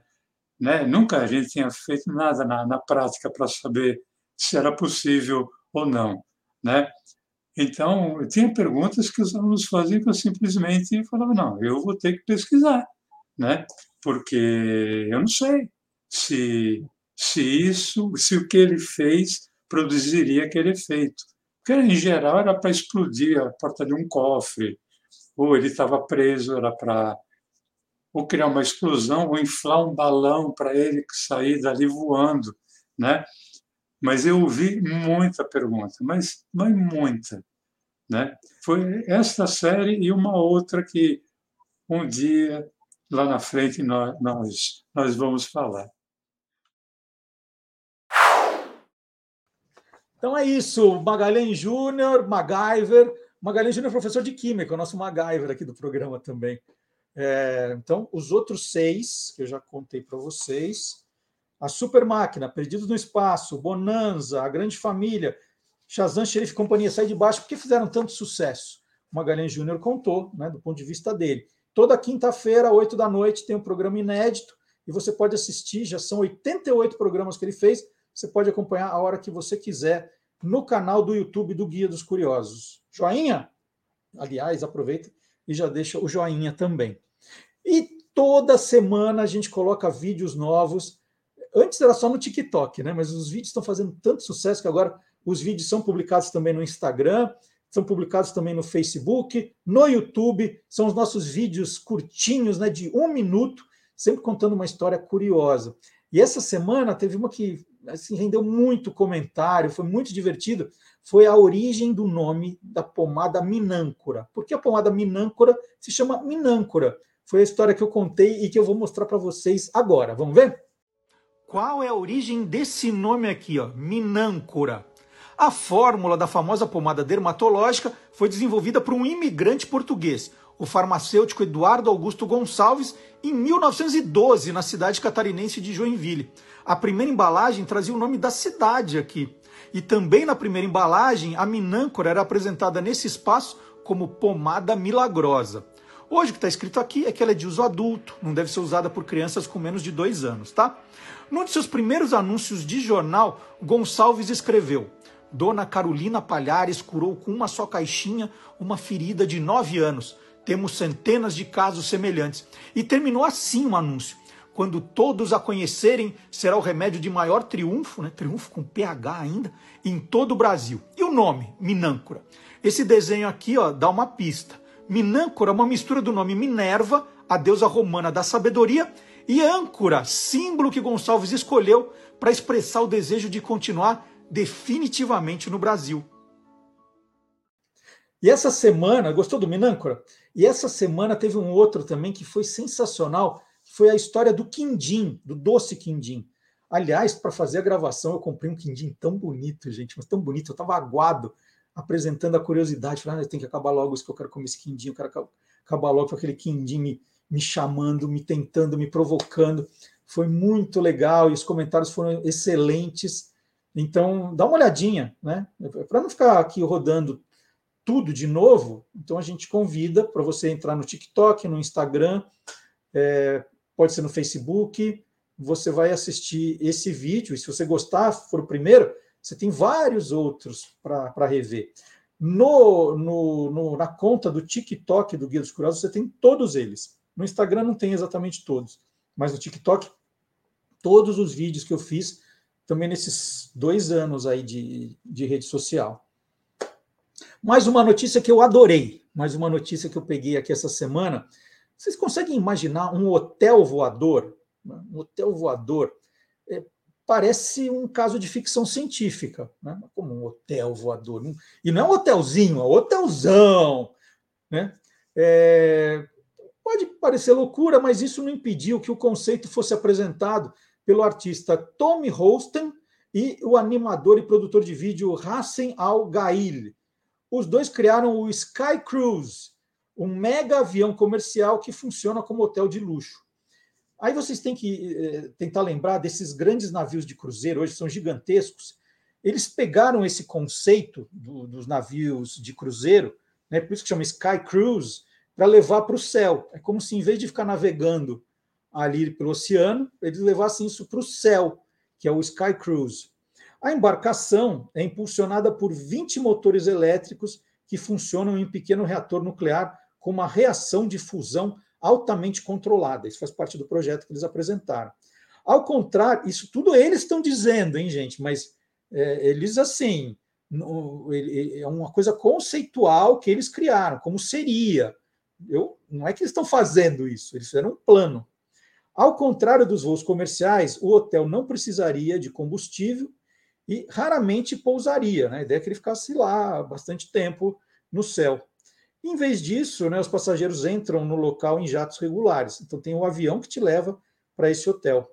né, 0.59 0.85
nunca 0.85 1.17
a 1.17 1.27
gente 1.27 1.49
tinha 1.49 1.69
feito 1.69 2.11
nada 2.11 2.45
na, 2.45 2.65
na 2.65 2.80
prática 2.80 3.31
para 3.31 3.47
saber 3.47 4.01
se 4.38 4.57
era 4.57 4.75
possível 4.75 5.47
ou 5.73 5.85
não. 5.85 6.23
Né? 6.63 6.89
Então, 7.57 8.17
tinha 8.27 8.53
perguntas 8.53 9.11
que 9.11 9.21
os 9.21 9.35
alunos 9.35 9.65
faziam 9.65 10.01
que 10.01 10.09
eu 10.09 10.13
simplesmente 10.13 11.05
falava, 11.07 11.34
não, 11.34 11.63
eu 11.63 11.81
vou 11.81 11.97
ter 11.97 12.13
que 12.13 12.23
pesquisar, 12.25 12.84
né? 13.38 13.65
porque 14.03 15.07
eu 15.09 15.19
não 15.19 15.27
sei 15.27 15.69
se, 16.09 16.85
se 17.15 17.41
isso, 17.41 18.11
se 18.17 18.35
o 18.35 18.47
que 18.47 18.57
ele 18.57 18.77
fez 18.77 19.49
produziria 19.73 20.45
aquele 20.45 20.69
efeito. 20.69 21.23
Porque, 21.65 21.81
em 21.81 21.95
geral, 21.95 22.37
era 22.37 22.53
para 22.53 22.69
explodir 22.69 23.41
a 23.41 23.49
porta 23.49 23.83
de 23.83 23.91
um 23.91 24.07
cofre, 24.07 24.79
ou 25.35 25.57
ele 25.57 25.65
estava 25.65 26.05
preso, 26.05 26.55
era 26.55 26.71
para 26.71 27.17
ou 28.13 28.27
criar 28.27 28.45
uma 28.45 28.61
explosão, 28.61 29.29
ou 29.29 29.39
inflar 29.39 29.83
um 29.83 29.95
balão 29.95 30.53
para 30.53 30.75
ele 30.75 31.03
sair 31.11 31.59
dali 31.59 31.87
voando, 31.87 32.55
né? 32.95 33.25
Mas 33.99 34.23
eu 34.23 34.39
ouvi 34.39 34.79
muita 34.79 35.43
pergunta, 35.43 35.95
mas, 36.01 36.45
mas 36.53 36.75
muita, 36.75 37.43
né? 38.07 38.35
Foi 38.63 39.03
esta 39.07 39.47
série 39.47 39.95
e 39.95 40.11
uma 40.11 40.35
outra 40.35 40.85
que 40.85 41.23
um 41.89 42.07
dia 42.07 42.69
lá 43.11 43.25
na 43.25 43.39
frente 43.39 43.81
nós, 43.81 44.15
nós 44.21 44.85
nós 44.93 45.15
vamos 45.15 45.47
falar. 45.47 45.89
Então 50.23 50.37
é 50.37 50.45
isso, 50.45 51.01
Magalhães 51.01 51.57
Júnior, 51.57 52.25
MacGyver. 52.25 53.13
Magalhães 53.41 53.75
Júnior 53.75 53.89
é 53.89 53.91
professor 53.91 54.23
de 54.23 54.31
Química, 54.31 54.73
o 54.73 54.77
nosso 54.77 54.95
MacGyver 54.95 55.51
aqui 55.51 55.65
do 55.65 55.73
programa 55.73 56.17
também. 56.17 56.61
É, 57.13 57.75
então, 57.77 58.07
os 58.09 58.31
outros 58.31 58.71
seis, 58.71 59.33
que 59.35 59.41
eu 59.41 59.47
já 59.47 59.59
contei 59.59 60.01
para 60.01 60.17
vocês, 60.17 61.03
a 61.59 61.67
Super 61.67 62.05
Máquina, 62.05 62.47
Perdidos 62.47 62.87
no 62.87 62.95
Espaço, 62.95 63.57
Bonanza, 63.57 64.41
A 64.41 64.47
Grande 64.47 64.77
Família, 64.77 65.37
Shazam, 65.85 66.25
Xerife 66.25 66.53
Companhia 66.53 66.89
Sai 66.89 67.05
de 67.05 67.13
Baixo, 67.13 67.41
por 67.41 67.49
que 67.49 67.57
fizeram 67.57 67.89
tanto 67.89 68.13
sucesso? 68.13 68.79
O 69.11 69.17
Magalhães 69.17 69.51
Júnior 69.51 69.77
contou, 69.79 70.31
né, 70.35 70.49
do 70.49 70.61
ponto 70.61 70.77
de 70.77 70.85
vista 70.85 71.13
dele. 71.13 71.45
Toda 71.73 71.97
quinta-feira, 71.97 72.71
oito 72.71 72.95
da 72.95 73.09
noite, 73.09 73.45
tem 73.45 73.57
um 73.57 73.61
programa 73.61 73.99
inédito 73.99 74.55
e 74.87 74.91
você 74.93 75.11
pode 75.11 75.35
assistir, 75.35 75.83
já 75.83 75.99
são 75.99 76.19
88 76.19 76.97
programas 76.97 77.35
que 77.35 77.43
ele 77.43 77.51
fez, 77.51 77.83
você 78.13 78.27
pode 78.29 78.49
acompanhar 78.49 78.89
a 78.89 78.97
hora 78.97 79.17
que 79.17 79.29
você 79.29 79.57
quiser 79.57 80.12
no 80.43 80.65
canal 80.65 81.03
do 81.03 81.15
YouTube 81.15 81.53
do 81.53 81.65
Guia 81.65 81.87
dos 81.87 82.03
Curiosos. 82.03 82.83
Joinha? 82.91 83.49
Aliás, 84.17 84.61
aproveita 84.61 85.09
e 85.47 85.53
já 85.53 85.67
deixa 85.67 85.97
o 85.97 86.07
joinha 86.07 86.51
também. 86.51 86.99
E 87.65 87.97
toda 88.13 88.57
semana 88.57 89.23
a 89.23 89.25
gente 89.25 89.49
coloca 89.49 89.89
vídeos 89.89 90.35
novos. 90.35 90.99
Antes 91.55 91.79
era 91.79 91.93
só 91.93 92.09
no 92.09 92.17
TikTok, 92.17 92.83
né? 92.83 92.93
Mas 92.93 93.11
os 93.11 93.29
vídeos 93.29 93.47
estão 93.47 93.63
fazendo 93.63 93.97
tanto 94.01 94.21
sucesso 94.21 94.61
que 94.61 94.67
agora 94.67 94.99
os 95.25 95.41
vídeos 95.41 95.69
são 95.69 95.81
publicados 95.81 96.29
também 96.29 96.53
no 96.53 96.61
Instagram, 96.61 97.33
são 97.71 97.83
publicados 97.83 98.31
também 98.31 98.53
no 98.53 98.61
Facebook, 98.61 99.55
no 99.65 99.87
YouTube. 99.87 100.61
São 100.69 100.87
os 100.87 100.93
nossos 100.93 101.27
vídeos 101.27 101.77
curtinhos, 101.77 102.59
né? 102.59 102.69
De 102.69 102.91
um 102.93 103.07
minuto, 103.07 103.63
sempre 103.95 104.21
contando 104.21 104.53
uma 104.53 104.65
história 104.65 104.97
curiosa. 104.97 105.75
E 106.11 106.21
essa 106.21 106.41
semana 106.41 106.93
teve 106.93 107.15
uma 107.15 107.29
que 107.29 107.65
assim, 107.88 108.15
rendeu 108.15 108.43
muito 108.43 108.91
comentário, 108.91 109.69
foi 109.69 109.85
muito 109.85 110.14
divertido, 110.14 110.69
foi 111.03 111.26
a 111.26 111.35
origem 111.35 111.93
do 111.93 112.07
nome 112.07 112.57
da 112.61 112.84
pomada 112.84 113.41
minâncora. 113.41 114.27
Por 114.34 114.45
que 114.45 114.53
a 114.53 114.60
pomada 114.60 114.89
minâncora 114.89 115.57
se 115.80 115.91
chama 115.91 116.22
minâncora? 116.23 116.97
Foi 117.26 117.39
a 117.39 117.43
história 117.43 117.73
que 117.73 117.84
eu 117.84 117.88
contei 117.88 118.43
e 118.43 118.49
que 118.49 118.57
eu 118.57 118.64
vou 118.64 118.76
mostrar 118.76 119.05
para 119.05 119.18
vocês 119.18 119.69
agora. 119.73 120.14
Vamos 120.15 120.35
ver? 120.35 120.61
Qual 121.47 121.84
é 121.84 121.88
a 121.88 121.93
origem 121.93 122.43
desse 122.43 122.91
nome 122.91 123.30
aqui, 123.30 123.60
ó, 123.60 123.68
minâncora? 123.76 124.85
A 125.38 125.51
fórmula 125.51 126.15
da 126.15 126.27
famosa 126.27 126.65
pomada 126.65 127.03
dermatológica 127.03 127.91
foi 128.11 128.30
desenvolvida 128.30 128.80
por 128.80 128.93
um 128.93 129.05
imigrante 129.05 129.65
português, 129.65 130.31
o 130.64 130.65
farmacêutico 130.65 131.44
Eduardo 131.44 131.90
Augusto 131.90 132.26
Gonçalves, 132.26 132.95
em 133.22 133.34
1912, 133.34 134.53
na 134.53 134.61
cidade 134.61 135.02
catarinense 135.02 135.60
de 135.60 135.73
Joinville. 135.73 136.31
A 136.65 136.73
primeira 136.73 137.11
embalagem 137.11 137.65
trazia 137.65 137.94
o 137.94 137.98
nome 137.98 138.18
da 138.18 138.31
cidade 138.31 138.98
aqui. 138.98 139.35
E 139.73 139.81
também 139.81 140.26
na 140.26 140.34
primeira 140.34 140.65
embalagem, 140.65 141.35
a 141.35 141.45
minâncora 141.45 142.11
era 142.11 142.22
apresentada 142.22 142.80
nesse 142.80 143.07
espaço 143.07 143.60
como 143.84 144.07
pomada 144.07 144.73
milagrosa. 144.73 145.65
Hoje 146.10 146.30
o 146.30 146.34
que 146.34 146.38
está 146.38 146.48
escrito 146.48 146.80
aqui 146.80 147.06
é 147.06 147.11
que 147.11 147.22
ela 147.22 147.34
é 147.34 147.35
de 147.35 147.45
uso 147.45 147.61
adulto, 147.61 148.15
não 148.22 148.34
deve 148.34 148.49
ser 148.49 148.61
usada 148.61 148.90
por 148.90 149.03
crianças 149.03 149.45
com 149.45 149.60
menos 149.60 149.84
de 149.84 149.91
dois 149.91 150.23
anos, 150.23 150.49
tá? 150.53 150.80
Num 151.30 151.44
de 151.44 151.52
seus 151.52 151.68
primeiros 151.68 152.14
anúncios 152.14 152.65
de 152.65 152.80
jornal, 152.80 153.41
Gonçalves 153.61 154.30
escreveu: 154.30 154.90
Dona 155.30 155.65
Carolina 155.65 156.22
Palhares 156.22 156.81
curou 156.81 157.18
com 157.18 157.31
uma 157.31 157.49
só 157.49 157.65
caixinha 157.65 158.31
uma 158.57 158.77
ferida 158.77 159.27
de 159.27 159.41
nove 159.41 159.77
anos. 159.77 160.22
Temos 160.45 160.77
centenas 160.77 161.35
de 161.35 161.45
casos 161.45 161.87
semelhantes. 161.87 162.47
E 162.75 162.83
terminou 162.83 163.23
assim 163.23 163.65
o 163.65 163.75
anúncio. 163.75 164.17
Quando 164.53 164.79
todos 164.79 165.33
a 165.33 165.39
conhecerem, 165.39 166.15
será 166.29 166.55
o 166.55 166.61
remédio 166.61 166.99
de 166.99 167.09
maior 167.09 167.43
triunfo, 167.43 168.03
né? 168.03 168.11
triunfo 168.15 168.51
com 168.51 168.61
PH 168.61 169.19
ainda, 169.19 169.51
em 169.83 169.99
todo 169.99 170.33
o 170.33 170.35
Brasil. 170.35 170.79
E 170.95 171.03
o 171.03 171.11
nome? 171.11 171.53
Minâncora. 171.59 172.23
Esse 172.63 172.85
desenho 172.85 173.27
aqui 173.27 173.57
ó, 173.57 173.71
dá 173.71 173.89
uma 173.89 174.05
pista. 174.05 174.61
Minâncora 174.87 175.49
é 175.49 175.53
uma 175.53 175.65
mistura 175.65 176.01
do 176.01 176.11
nome 176.11 176.35
Minerva, 176.35 177.07
a 177.27 177.35
deusa 177.35 177.65
romana 177.65 178.11
da 178.11 178.21
sabedoria, 178.21 178.93
e 179.27 179.41
âncora, 179.41 180.03
símbolo 180.03 180.69
que 180.69 180.81
Gonçalves 180.81 181.31
escolheu 181.31 181.93
para 182.19 182.31
expressar 182.31 182.81
o 182.81 182.87
desejo 182.87 183.29
de 183.29 183.41
continuar 183.41 184.07
definitivamente 184.29 185.49
no 185.49 185.57
Brasil. 185.57 186.03
E 188.21 188.29
essa 188.29 188.51
semana, 188.51 189.11
gostou 189.11 189.39
do 189.39 189.47
Minâncora? 189.47 190.01
E 190.35 190.45
essa 190.45 190.68
semana 190.68 191.15
teve 191.15 191.38
um 191.38 191.51
outro 191.51 191.84
também 191.84 192.11
que 192.11 192.26
foi 192.26 192.43
sensacional, 192.43 193.41
foi 193.64 193.89
a 193.89 193.95
história 193.95 194.34
do 194.34 194.45
quindim, 194.45 195.22
do 195.23 195.35
doce 195.35 195.76
quindim. 195.76 196.27
Aliás, 196.69 197.14
para 197.14 197.31
fazer 197.31 197.60
a 197.60 197.61
gravação, 197.61 198.14
eu 198.14 198.19
comprei 198.19 198.51
um 198.51 198.55
quindim 198.55 198.95
tão 198.99 199.15
bonito, 199.18 199.72
gente, 199.72 199.95
mas 199.95 200.07
tão 200.07 200.19
bonito, 200.19 200.49
eu 200.49 200.53
estava 200.53 200.76
aguado 200.76 201.34
apresentando 201.76 202.35
a 202.35 202.39
curiosidade, 202.39 203.01
falando, 203.01 203.22
ah, 203.22 203.27
tem 203.27 203.39
que 203.39 203.45
acabar 203.45 203.72
logo 203.72 203.93
isso 203.93 204.05
que 204.05 204.11
eu 204.11 204.15
quero 204.15 204.30
comer 204.30 204.45
esse 204.45 204.61
quindim, 204.61 204.89
eu 204.89 204.95
quero 204.95 205.30
acabar 205.65 205.91
logo 205.91 206.10
com 206.10 206.15
aquele 206.15 206.34
quindim 206.34 206.80
me, 206.80 207.01
me 207.30 207.41
chamando, 207.41 208.07
me 208.07 208.23
tentando, 208.23 208.77
me 208.77 208.89
provocando. 208.89 209.68
Foi 210.05 210.27
muito 210.27 210.80
legal 210.80 211.30
e 211.30 211.34
os 211.34 211.43
comentários 211.43 211.89
foram 211.91 212.22
excelentes. 212.23 213.31
Então, 213.76 214.35
dá 214.35 214.45
uma 214.45 214.55
olhadinha, 214.55 215.15
né? 215.22 215.47
Para 215.88 216.01
não 216.01 216.10
ficar 216.10 216.39
aqui 216.39 216.61
rodando 216.61 217.23
tudo 217.85 218.14
de 218.14 218.27
novo, 218.27 218.85
então 218.95 219.18
a 219.18 219.22
gente 219.22 219.47
convida 219.47 220.03
para 220.05 220.23
você 220.23 220.49
entrar 220.49 220.76
no 220.76 220.84
TikTok, 220.84 221.47
no 221.47 221.60
Instagram, 221.60 222.23
é, 222.93 223.45
pode 223.76 223.93
ser 223.93 224.01
no 224.01 224.10
Facebook, 224.10 225.03
você 225.38 225.72
vai 225.72 225.91
assistir 225.91 226.57
esse 226.61 226.91
vídeo, 226.91 227.34
e 227.34 227.38
se 227.38 227.47
você 227.47 227.65
gostar, 227.65 228.11
for 228.11 228.39
o 228.39 228.47
primeiro, 228.47 228.93
você 229.22 229.35
tem 229.35 229.49
vários 229.49 230.11
outros 230.11 230.76
para 230.81 231.27
rever. 231.27 231.72
No, 232.19 232.97
no, 232.97 233.51
no, 233.51 233.77
na 233.77 233.88
conta 233.88 234.31
do 234.31 234.45
TikTok 234.45 235.18
do 235.18 235.27
Guia 235.27 235.41
dos 235.41 235.51
Curiosos, 235.51 235.81
você 235.81 235.89
tem 235.89 236.07
todos 236.07 236.55
eles. 236.55 236.97
No 237.15 237.23
Instagram 237.23 237.64
não 237.64 237.73
tem 237.73 237.93
exatamente 237.93 238.45
todos, 238.45 238.80
mas 239.15 239.31
no 239.34 239.39
TikTok, 239.39 239.89
todos 240.81 241.18
os 241.19 241.34
vídeos 241.34 241.64
que 241.64 241.73
eu 241.73 241.80
fiz 241.80 242.22
também 242.65 242.88
nesses 242.88 243.51
dois 243.53 243.91
anos 243.91 244.26
aí 244.26 244.41
de, 244.41 244.97
de 245.03 245.26
rede 245.26 245.45
social. 245.45 246.05
Mais 247.43 247.67
uma 247.67 247.83
notícia 247.83 248.21
que 248.21 248.31
eu 248.31 248.41
adorei, 248.41 249.05
mais 249.13 249.35
uma 249.35 249.49
notícia 249.49 249.89
que 249.89 249.97
eu 249.97 250.01
peguei 250.01 250.37
aqui 250.37 250.53
essa 250.53 250.69
semana. 250.69 251.27
Vocês 251.75 251.93
conseguem 251.93 252.37
imaginar 252.37 252.93
um 252.93 253.09
hotel 253.09 253.65
voador? 253.65 254.37
Um 254.65 254.99
hotel 254.99 255.35
voador 255.35 255.91
é, 256.49 256.63
parece 257.05 257.69
um 257.69 257.85
caso 257.85 258.17
de 258.17 258.29
ficção 258.29 258.65
científica, 258.65 259.51
né? 259.61 259.77
como 259.93 260.13
um 260.13 260.25
hotel 260.25 260.73
voador. 260.73 261.21
E 261.65 261.69
não 261.69 261.81
é 261.81 261.83
um 261.89 261.91
hotelzinho, 261.91 262.61
é 262.61 262.63
um 262.63 262.71
hotelzão. 262.71 263.93
Né? 264.49 264.79
É, 265.13 266.07
pode 266.63 266.85
parecer 266.85 267.33
loucura, 267.33 267.77
mas 267.77 268.01
isso 268.01 268.23
não 268.23 268.29
impediu 268.29 268.79
que 268.79 268.89
o 268.89 268.95
conceito 268.95 269.49
fosse 269.49 269.73
apresentado 269.73 270.53
pelo 270.85 271.03
artista 271.03 271.57
Tommy 271.57 272.07
Holsten 272.07 272.71
e 273.13 273.37
o 273.43 273.57
animador 273.57 274.17
e 274.17 274.25
produtor 274.25 274.63
de 274.63 274.73
vídeo 274.73 275.13
Hassan 275.13 275.73
Al-Gail. 275.75 276.73
Os 277.35 277.47
dois 277.47 277.68
criaram 277.68 278.15
o 278.15 278.30
Sky 278.30 278.80
Cruise, 278.85 279.49
um 279.97 280.05
mega 280.05 280.60
avião 280.60 280.95
comercial 280.95 281.60
que 281.60 281.72
funciona 281.72 282.22
como 282.22 282.43
hotel 282.43 282.68
de 282.68 282.80
luxo. 282.80 283.23
Aí 283.99 284.14
vocês 284.14 284.39
têm 284.39 284.53
que 284.53 284.95
eh, 284.95 285.30
tentar 285.35 285.64
lembrar 285.64 285.97
desses 285.97 286.31
grandes 286.31 286.72
navios 286.72 287.07
de 287.07 287.15
cruzeiro, 287.15 287.61
hoje 287.61 287.73
são 287.73 287.89
gigantescos. 287.89 288.77
Eles 289.23 289.47
pegaram 289.47 290.05
esse 290.05 290.26
conceito 290.26 291.10
do, 291.11 291.47
dos 291.47 291.65
navios 291.65 292.35
de 292.35 292.53
cruzeiro, 292.53 293.18
né, 293.49 293.60
por 293.60 293.73
isso 293.73 293.81
que 293.81 293.89
chama 293.89 294.03
Sky 294.03 294.38
Cruise, 294.45 295.01
para 295.35 295.47
levar 295.47 295.81
para 295.81 295.95
o 295.95 295.99
céu. 295.99 296.47
É 296.53 296.60
como 296.60 296.80
se, 296.80 296.95
em 296.95 297.01
vez 297.01 297.18
de 297.18 297.26
ficar 297.26 297.45
navegando 297.45 298.23
ali 298.72 299.10
pelo 299.10 299.31
oceano, 299.31 299.91
eles 300.03 300.19
levassem 300.19 300.68
isso 300.68 300.88
para 300.88 300.99
o 300.99 301.03
céu, 301.03 301.65
que 301.97 302.07
é 302.07 302.11
o 302.11 302.19
Sky 302.19 302.53
Cruise. 302.53 303.10
A 303.64 303.72
embarcação 303.72 304.69
é 304.76 304.84
impulsionada 304.84 305.49
por 305.49 305.73
20 305.73 306.19
motores 306.19 306.68
elétricos 306.68 307.41
que 307.65 307.77
funcionam 307.77 308.38
em 308.38 308.44
um 308.44 308.52
pequeno 308.52 308.84
reator 308.84 309.23
nuclear 309.23 309.80
com 310.02 310.11
uma 310.11 310.27
reação 310.27 310.85
de 310.85 310.99
fusão 310.99 311.56
altamente 311.80 312.41
controlada. 312.41 313.07
Isso 313.07 313.19
faz 313.19 313.31
parte 313.31 313.57
do 313.57 313.65
projeto 313.65 314.06
que 314.06 314.11
eles 314.11 314.23
apresentaram. 314.26 314.91
Ao 315.45 315.64
contrário, 315.64 316.27
isso 316.27 316.52
tudo 316.52 316.76
eles 316.76 317.03
estão 317.03 317.22
dizendo, 317.22 317.77
hein, 317.77 317.90
gente? 317.90 318.22
Mas 318.22 318.53
é, 318.91 319.30
eles, 319.30 319.57
assim, 319.57 320.18
no, 320.52 321.10
é 321.14 321.65
uma 321.65 321.90
coisa 321.90 322.11
conceitual 322.11 323.18
que 323.18 323.31
eles 323.31 323.48
criaram, 323.48 323.98
como 323.99 324.19
seria. 324.19 324.94
Eu, 325.49 325.77
não 325.90 326.06
é 326.06 326.11
que 326.11 326.22
eles 326.22 326.31
estão 326.31 326.44
fazendo 326.44 327.07
isso, 327.07 327.38
eles 327.38 327.48
fizeram 327.48 327.72
um 327.72 327.77
plano. 327.85 328.27
Ao 328.94 329.15
contrário 329.15 329.65
dos 329.65 329.84
voos 329.84 330.03
comerciais, 330.03 330.77
o 330.81 330.90
hotel 330.94 331.30
não 331.30 331.48
precisaria 331.48 332.19
de 332.19 332.30
combustível 332.30 333.10
e 333.68 333.88
raramente 333.90 334.56
pousaria. 334.56 335.30
Né? 335.30 335.40
A 335.40 335.41
ideia 335.44 335.57
é 335.57 335.61
que 335.61 335.68
ele 335.68 335.76
ficasse 335.76 336.14
lá 336.14 336.61
bastante 336.64 337.11
tempo 337.11 337.60
no 337.91 338.03
céu. 338.03 338.41
Em 339.03 339.15
vez 339.15 339.41
disso, 339.41 339.90
né, 339.90 339.99
os 339.99 340.07
passageiros 340.07 340.65
entram 340.65 341.03
no 341.03 341.15
local 341.15 341.60
em 341.60 341.68
jatos 341.68 341.98
regulares. 341.98 342.61
Então 342.61 342.80
tem 342.80 342.95
um 342.95 343.03
avião 343.03 343.40
que 343.40 343.49
te 343.49 343.60
leva 343.60 343.99
para 344.35 344.49
esse 344.49 344.69
hotel. 344.69 345.10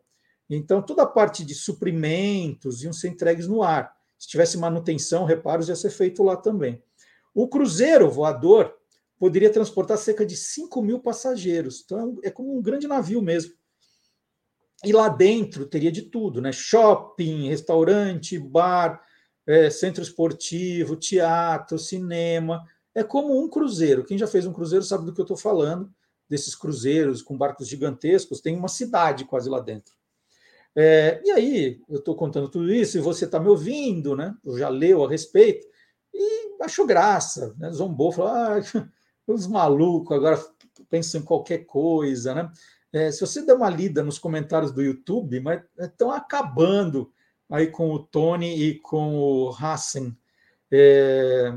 Então, 0.49 0.83
toda 0.83 1.03
a 1.03 1.07
parte 1.07 1.45
de 1.45 1.55
suprimentos 1.55 2.83
iam 2.83 2.93
ser 2.93 3.09
entregues 3.09 3.47
no 3.47 3.63
ar. 3.63 3.95
Se 4.19 4.27
tivesse 4.27 4.59
manutenção, 4.59 5.25
reparos, 5.25 5.69
ia 5.69 5.77
ser 5.77 5.91
feito 5.91 6.25
lá 6.25 6.37
também. 6.37 6.83
O 7.33 7.49
cruzeiro 7.49 8.11
voador 8.11 8.75
poderia 9.17 9.51
transportar 9.51 9.97
cerca 9.97 10.27
de 10.27 10.37
5 10.37 10.83
mil 10.83 10.99
passageiros. 10.99 11.83
Então, 11.85 12.19
é 12.25 12.31
como 12.31 12.57
um 12.57 12.61
grande 12.61 12.89
navio 12.89 13.23
mesmo. 13.23 13.55
E 14.85 14.93
lá 14.93 15.09
dentro 15.09 15.67
teria 15.67 15.93
de 15.93 16.03
tudo, 16.03 16.41
né? 16.41 16.53
Shopping, 16.53 17.49
restaurante, 17.49 18.39
bar, 18.39 19.01
é, 19.47 19.69
centro 19.69 20.03
esportivo, 20.03 20.97
teatro, 20.97 21.79
cinema. 21.79 22.65
É 22.95 23.05
como 23.05 23.43
um 23.43 23.49
cruzeiro. 23.49 24.05
Quem 24.05 24.17
já 24.17 24.27
fez 24.27 24.47
um 24.47 24.53
cruzeiro 24.53 24.85
sabe 24.85 25.05
do 25.05 25.13
que 25.13 25.21
eu 25.21 25.25
estou 25.25 25.37
falando. 25.37 25.91
Desses 26.29 26.55
cruzeiros 26.55 27.23
com 27.23 27.37
barcos 27.37 27.69
gigantescos, 27.69 28.41
tem 28.41 28.57
uma 28.57 28.69
cidade 28.69 29.25
quase 29.25 29.51
lá 29.51 29.61
dentro. 29.61 29.93
É, 30.77 31.21
e 31.25 31.31
aí, 31.33 31.81
eu 31.89 31.99
estou 31.99 32.15
contando 32.15 32.49
tudo 32.49 32.73
isso 32.73 32.97
e 32.97 33.01
você 33.01 33.25
está 33.25 33.41
me 33.41 33.49
ouvindo, 33.49 34.15
né? 34.15 34.35
Já 34.57 34.69
leu 34.69 35.05
a 35.05 35.11
respeito 35.11 35.67
e 36.15 36.63
achou 36.63 36.87
graça, 36.87 37.55
né? 37.59 37.71
zombou, 37.73 38.13
falou: 38.13 38.31
ah, 38.31 38.61
os 39.27 39.47
malucos 39.47 40.17
agora 40.17 40.41
pensam 40.89 41.21
em 41.21 41.25
qualquer 41.25 41.65
coisa, 41.67 42.35
né? 42.35 42.51
É, 42.93 43.11
se 43.13 43.21
você 43.21 43.45
der 43.45 43.55
uma 43.55 43.71
lida 43.71 44.03
nos 44.03 44.19
comentários 44.19 44.73
do 44.73 44.83
YouTube, 44.83 45.41
mas 45.41 45.63
estão 45.79 46.11
acabando 46.11 47.13
aí 47.49 47.67
com 47.67 47.91
o 47.91 47.99
Tony 47.99 48.63
e 48.63 48.79
com 48.79 49.15
o 49.17 49.51
Hassen. 49.51 50.17
É, 50.73 51.53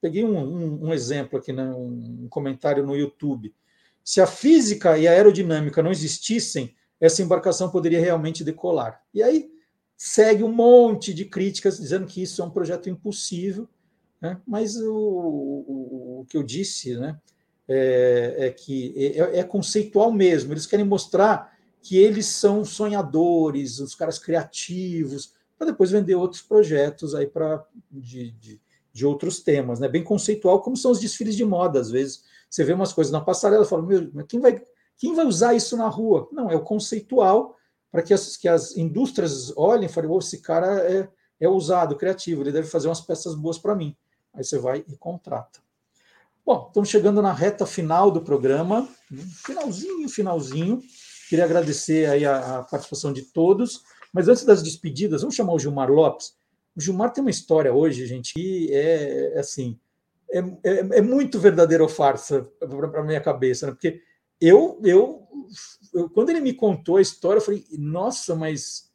peguei 0.00 0.24
um, 0.24 0.38
um, 0.38 0.86
um, 0.86 0.92
exemplo 0.92 1.38
aqui, 1.38 1.52
né, 1.52 1.64
um 1.70 2.26
comentário 2.30 2.84
no 2.84 2.96
YouTube. 2.96 3.54
Se 4.02 4.20
a 4.20 4.26
física 4.26 4.96
e 4.96 5.06
a 5.06 5.12
aerodinâmica 5.12 5.82
não 5.82 5.90
existissem, 5.90 6.74
essa 7.00 7.22
embarcação 7.22 7.70
poderia 7.70 8.00
realmente 8.00 8.42
decolar. 8.42 9.02
E 9.12 9.22
aí 9.22 9.50
segue 9.96 10.42
um 10.42 10.52
monte 10.52 11.12
de 11.12 11.26
críticas 11.26 11.78
dizendo 11.78 12.06
que 12.06 12.22
isso 12.22 12.40
é 12.40 12.44
um 12.44 12.50
projeto 12.50 12.88
impossível, 12.88 13.68
né? 14.20 14.40
mas 14.46 14.76
o, 14.76 14.94
o, 14.94 16.20
o 16.20 16.26
que 16.26 16.36
eu 16.36 16.42
disse 16.42 16.96
né, 16.96 17.18
é, 17.68 18.34
é 18.38 18.50
que 18.50 18.94
é, 18.96 19.40
é 19.40 19.44
conceitual 19.44 20.12
mesmo. 20.12 20.52
Eles 20.52 20.66
querem 20.66 20.84
mostrar 20.84 21.54
que 21.80 21.98
eles 21.98 22.26
são 22.26 22.64
sonhadores, 22.64 23.78
os 23.78 23.94
caras 23.94 24.18
criativos, 24.18 25.34
para 25.58 25.68
depois 25.68 25.90
vender 25.90 26.14
outros 26.14 26.42
projetos 26.42 27.14
aí 27.14 27.26
para 27.26 27.64
de, 27.90 28.30
de, 28.32 28.60
de, 28.92 29.06
outros 29.06 29.40
temas, 29.40 29.80
né? 29.80 29.88
Bem 29.88 30.02
conceitual, 30.02 30.62
como 30.62 30.76
são 30.76 30.90
os 30.90 31.00
desfiles 31.00 31.36
de 31.36 31.44
moda, 31.44 31.80
às 31.80 31.90
vezes. 31.90 32.24
Você 32.48 32.64
vê 32.64 32.72
umas 32.72 32.92
coisas 32.92 33.12
na 33.12 33.20
passarela 33.20 33.64
fala, 33.64 33.82
meu, 33.82 34.10
quem 34.26 34.40
vai, 34.40 34.62
quem 34.96 35.14
vai 35.14 35.26
usar 35.26 35.54
isso 35.54 35.76
na 35.76 35.88
rua? 35.88 36.28
Não, 36.32 36.50
é 36.50 36.56
o 36.56 36.62
conceitual 36.62 37.56
para 37.90 38.02
que 38.02 38.14
as, 38.14 38.36
que 38.36 38.48
as 38.48 38.76
indústrias 38.76 39.52
olhem 39.56 39.86
e 39.86 39.92
falem, 39.92 40.10
oh, 40.10 40.18
esse 40.18 40.40
cara 40.40 40.80
é, 40.80 41.08
é 41.38 41.48
ousado, 41.48 41.96
criativo, 41.96 42.42
ele 42.42 42.52
deve 42.52 42.66
fazer 42.66 42.88
umas 42.88 43.00
peças 43.00 43.34
boas 43.34 43.58
para 43.58 43.74
mim. 43.74 43.96
Aí 44.32 44.42
você 44.42 44.58
vai 44.58 44.84
e 44.88 44.96
contrata. 44.96 45.63
Bom, 46.46 46.66
estamos 46.68 46.90
chegando 46.90 47.22
na 47.22 47.32
reta 47.32 47.64
final 47.64 48.10
do 48.10 48.20
programa, 48.20 48.86
finalzinho, 49.46 50.06
finalzinho. 50.10 50.82
Queria 51.30 51.46
agradecer 51.46 52.04
aí 52.10 52.26
a, 52.26 52.58
a, 52.58 52.62
participação 52.64 53.14
de 53.14 53.22
todos. 53.22 53.82
Mas 54.12 54.28
antes 54.28 54.44
das 54.44 54.62
despedidas, 54.62 55.22
vamos 55.22 55.34
chamar 55.34 55.54
o 55.54 55.58
Gilmar 55.58 55.90
Lopes. 55.90 56.34
O 56.76 56.80
Gilmar 56.82 57.14
tem 57.14 57.22
uma 57.22 57.30
história 57.30 57.72
hoje, 57.72 58.06
gente, 58.06 58.34
que 58.34 58.68
é, 58.70 59.36
é 59.36 59.40
assim, 59.40 59.80
é, 60.30 60.38
é, 60.38 60.98
é, 60.98 61.00
muito 61.00 61.40
verdadeira 61.40 61.82
ou 61.82 61.88
farsa 61.88 62.42
para 62.60 63.00
a 63.00 63.04
minha 63.04 63.22
cabeça, 63.22 63.66
né? 63.66 63.72
Porque 63.72 64.02
eu, 64.38 64.78
eu, 64.84 65.26
eu, 65.94 66.10
quando 66.10 66.28
ele 66.28 66.40
me 66.40 66.52
contou 66.52 66.98
a 66.98 67.02
história, 67.02 67.38
eu 67.38 67.44
falei, 67.44 67.64
nossa, 67.78 68.34
mas 68.34 68.92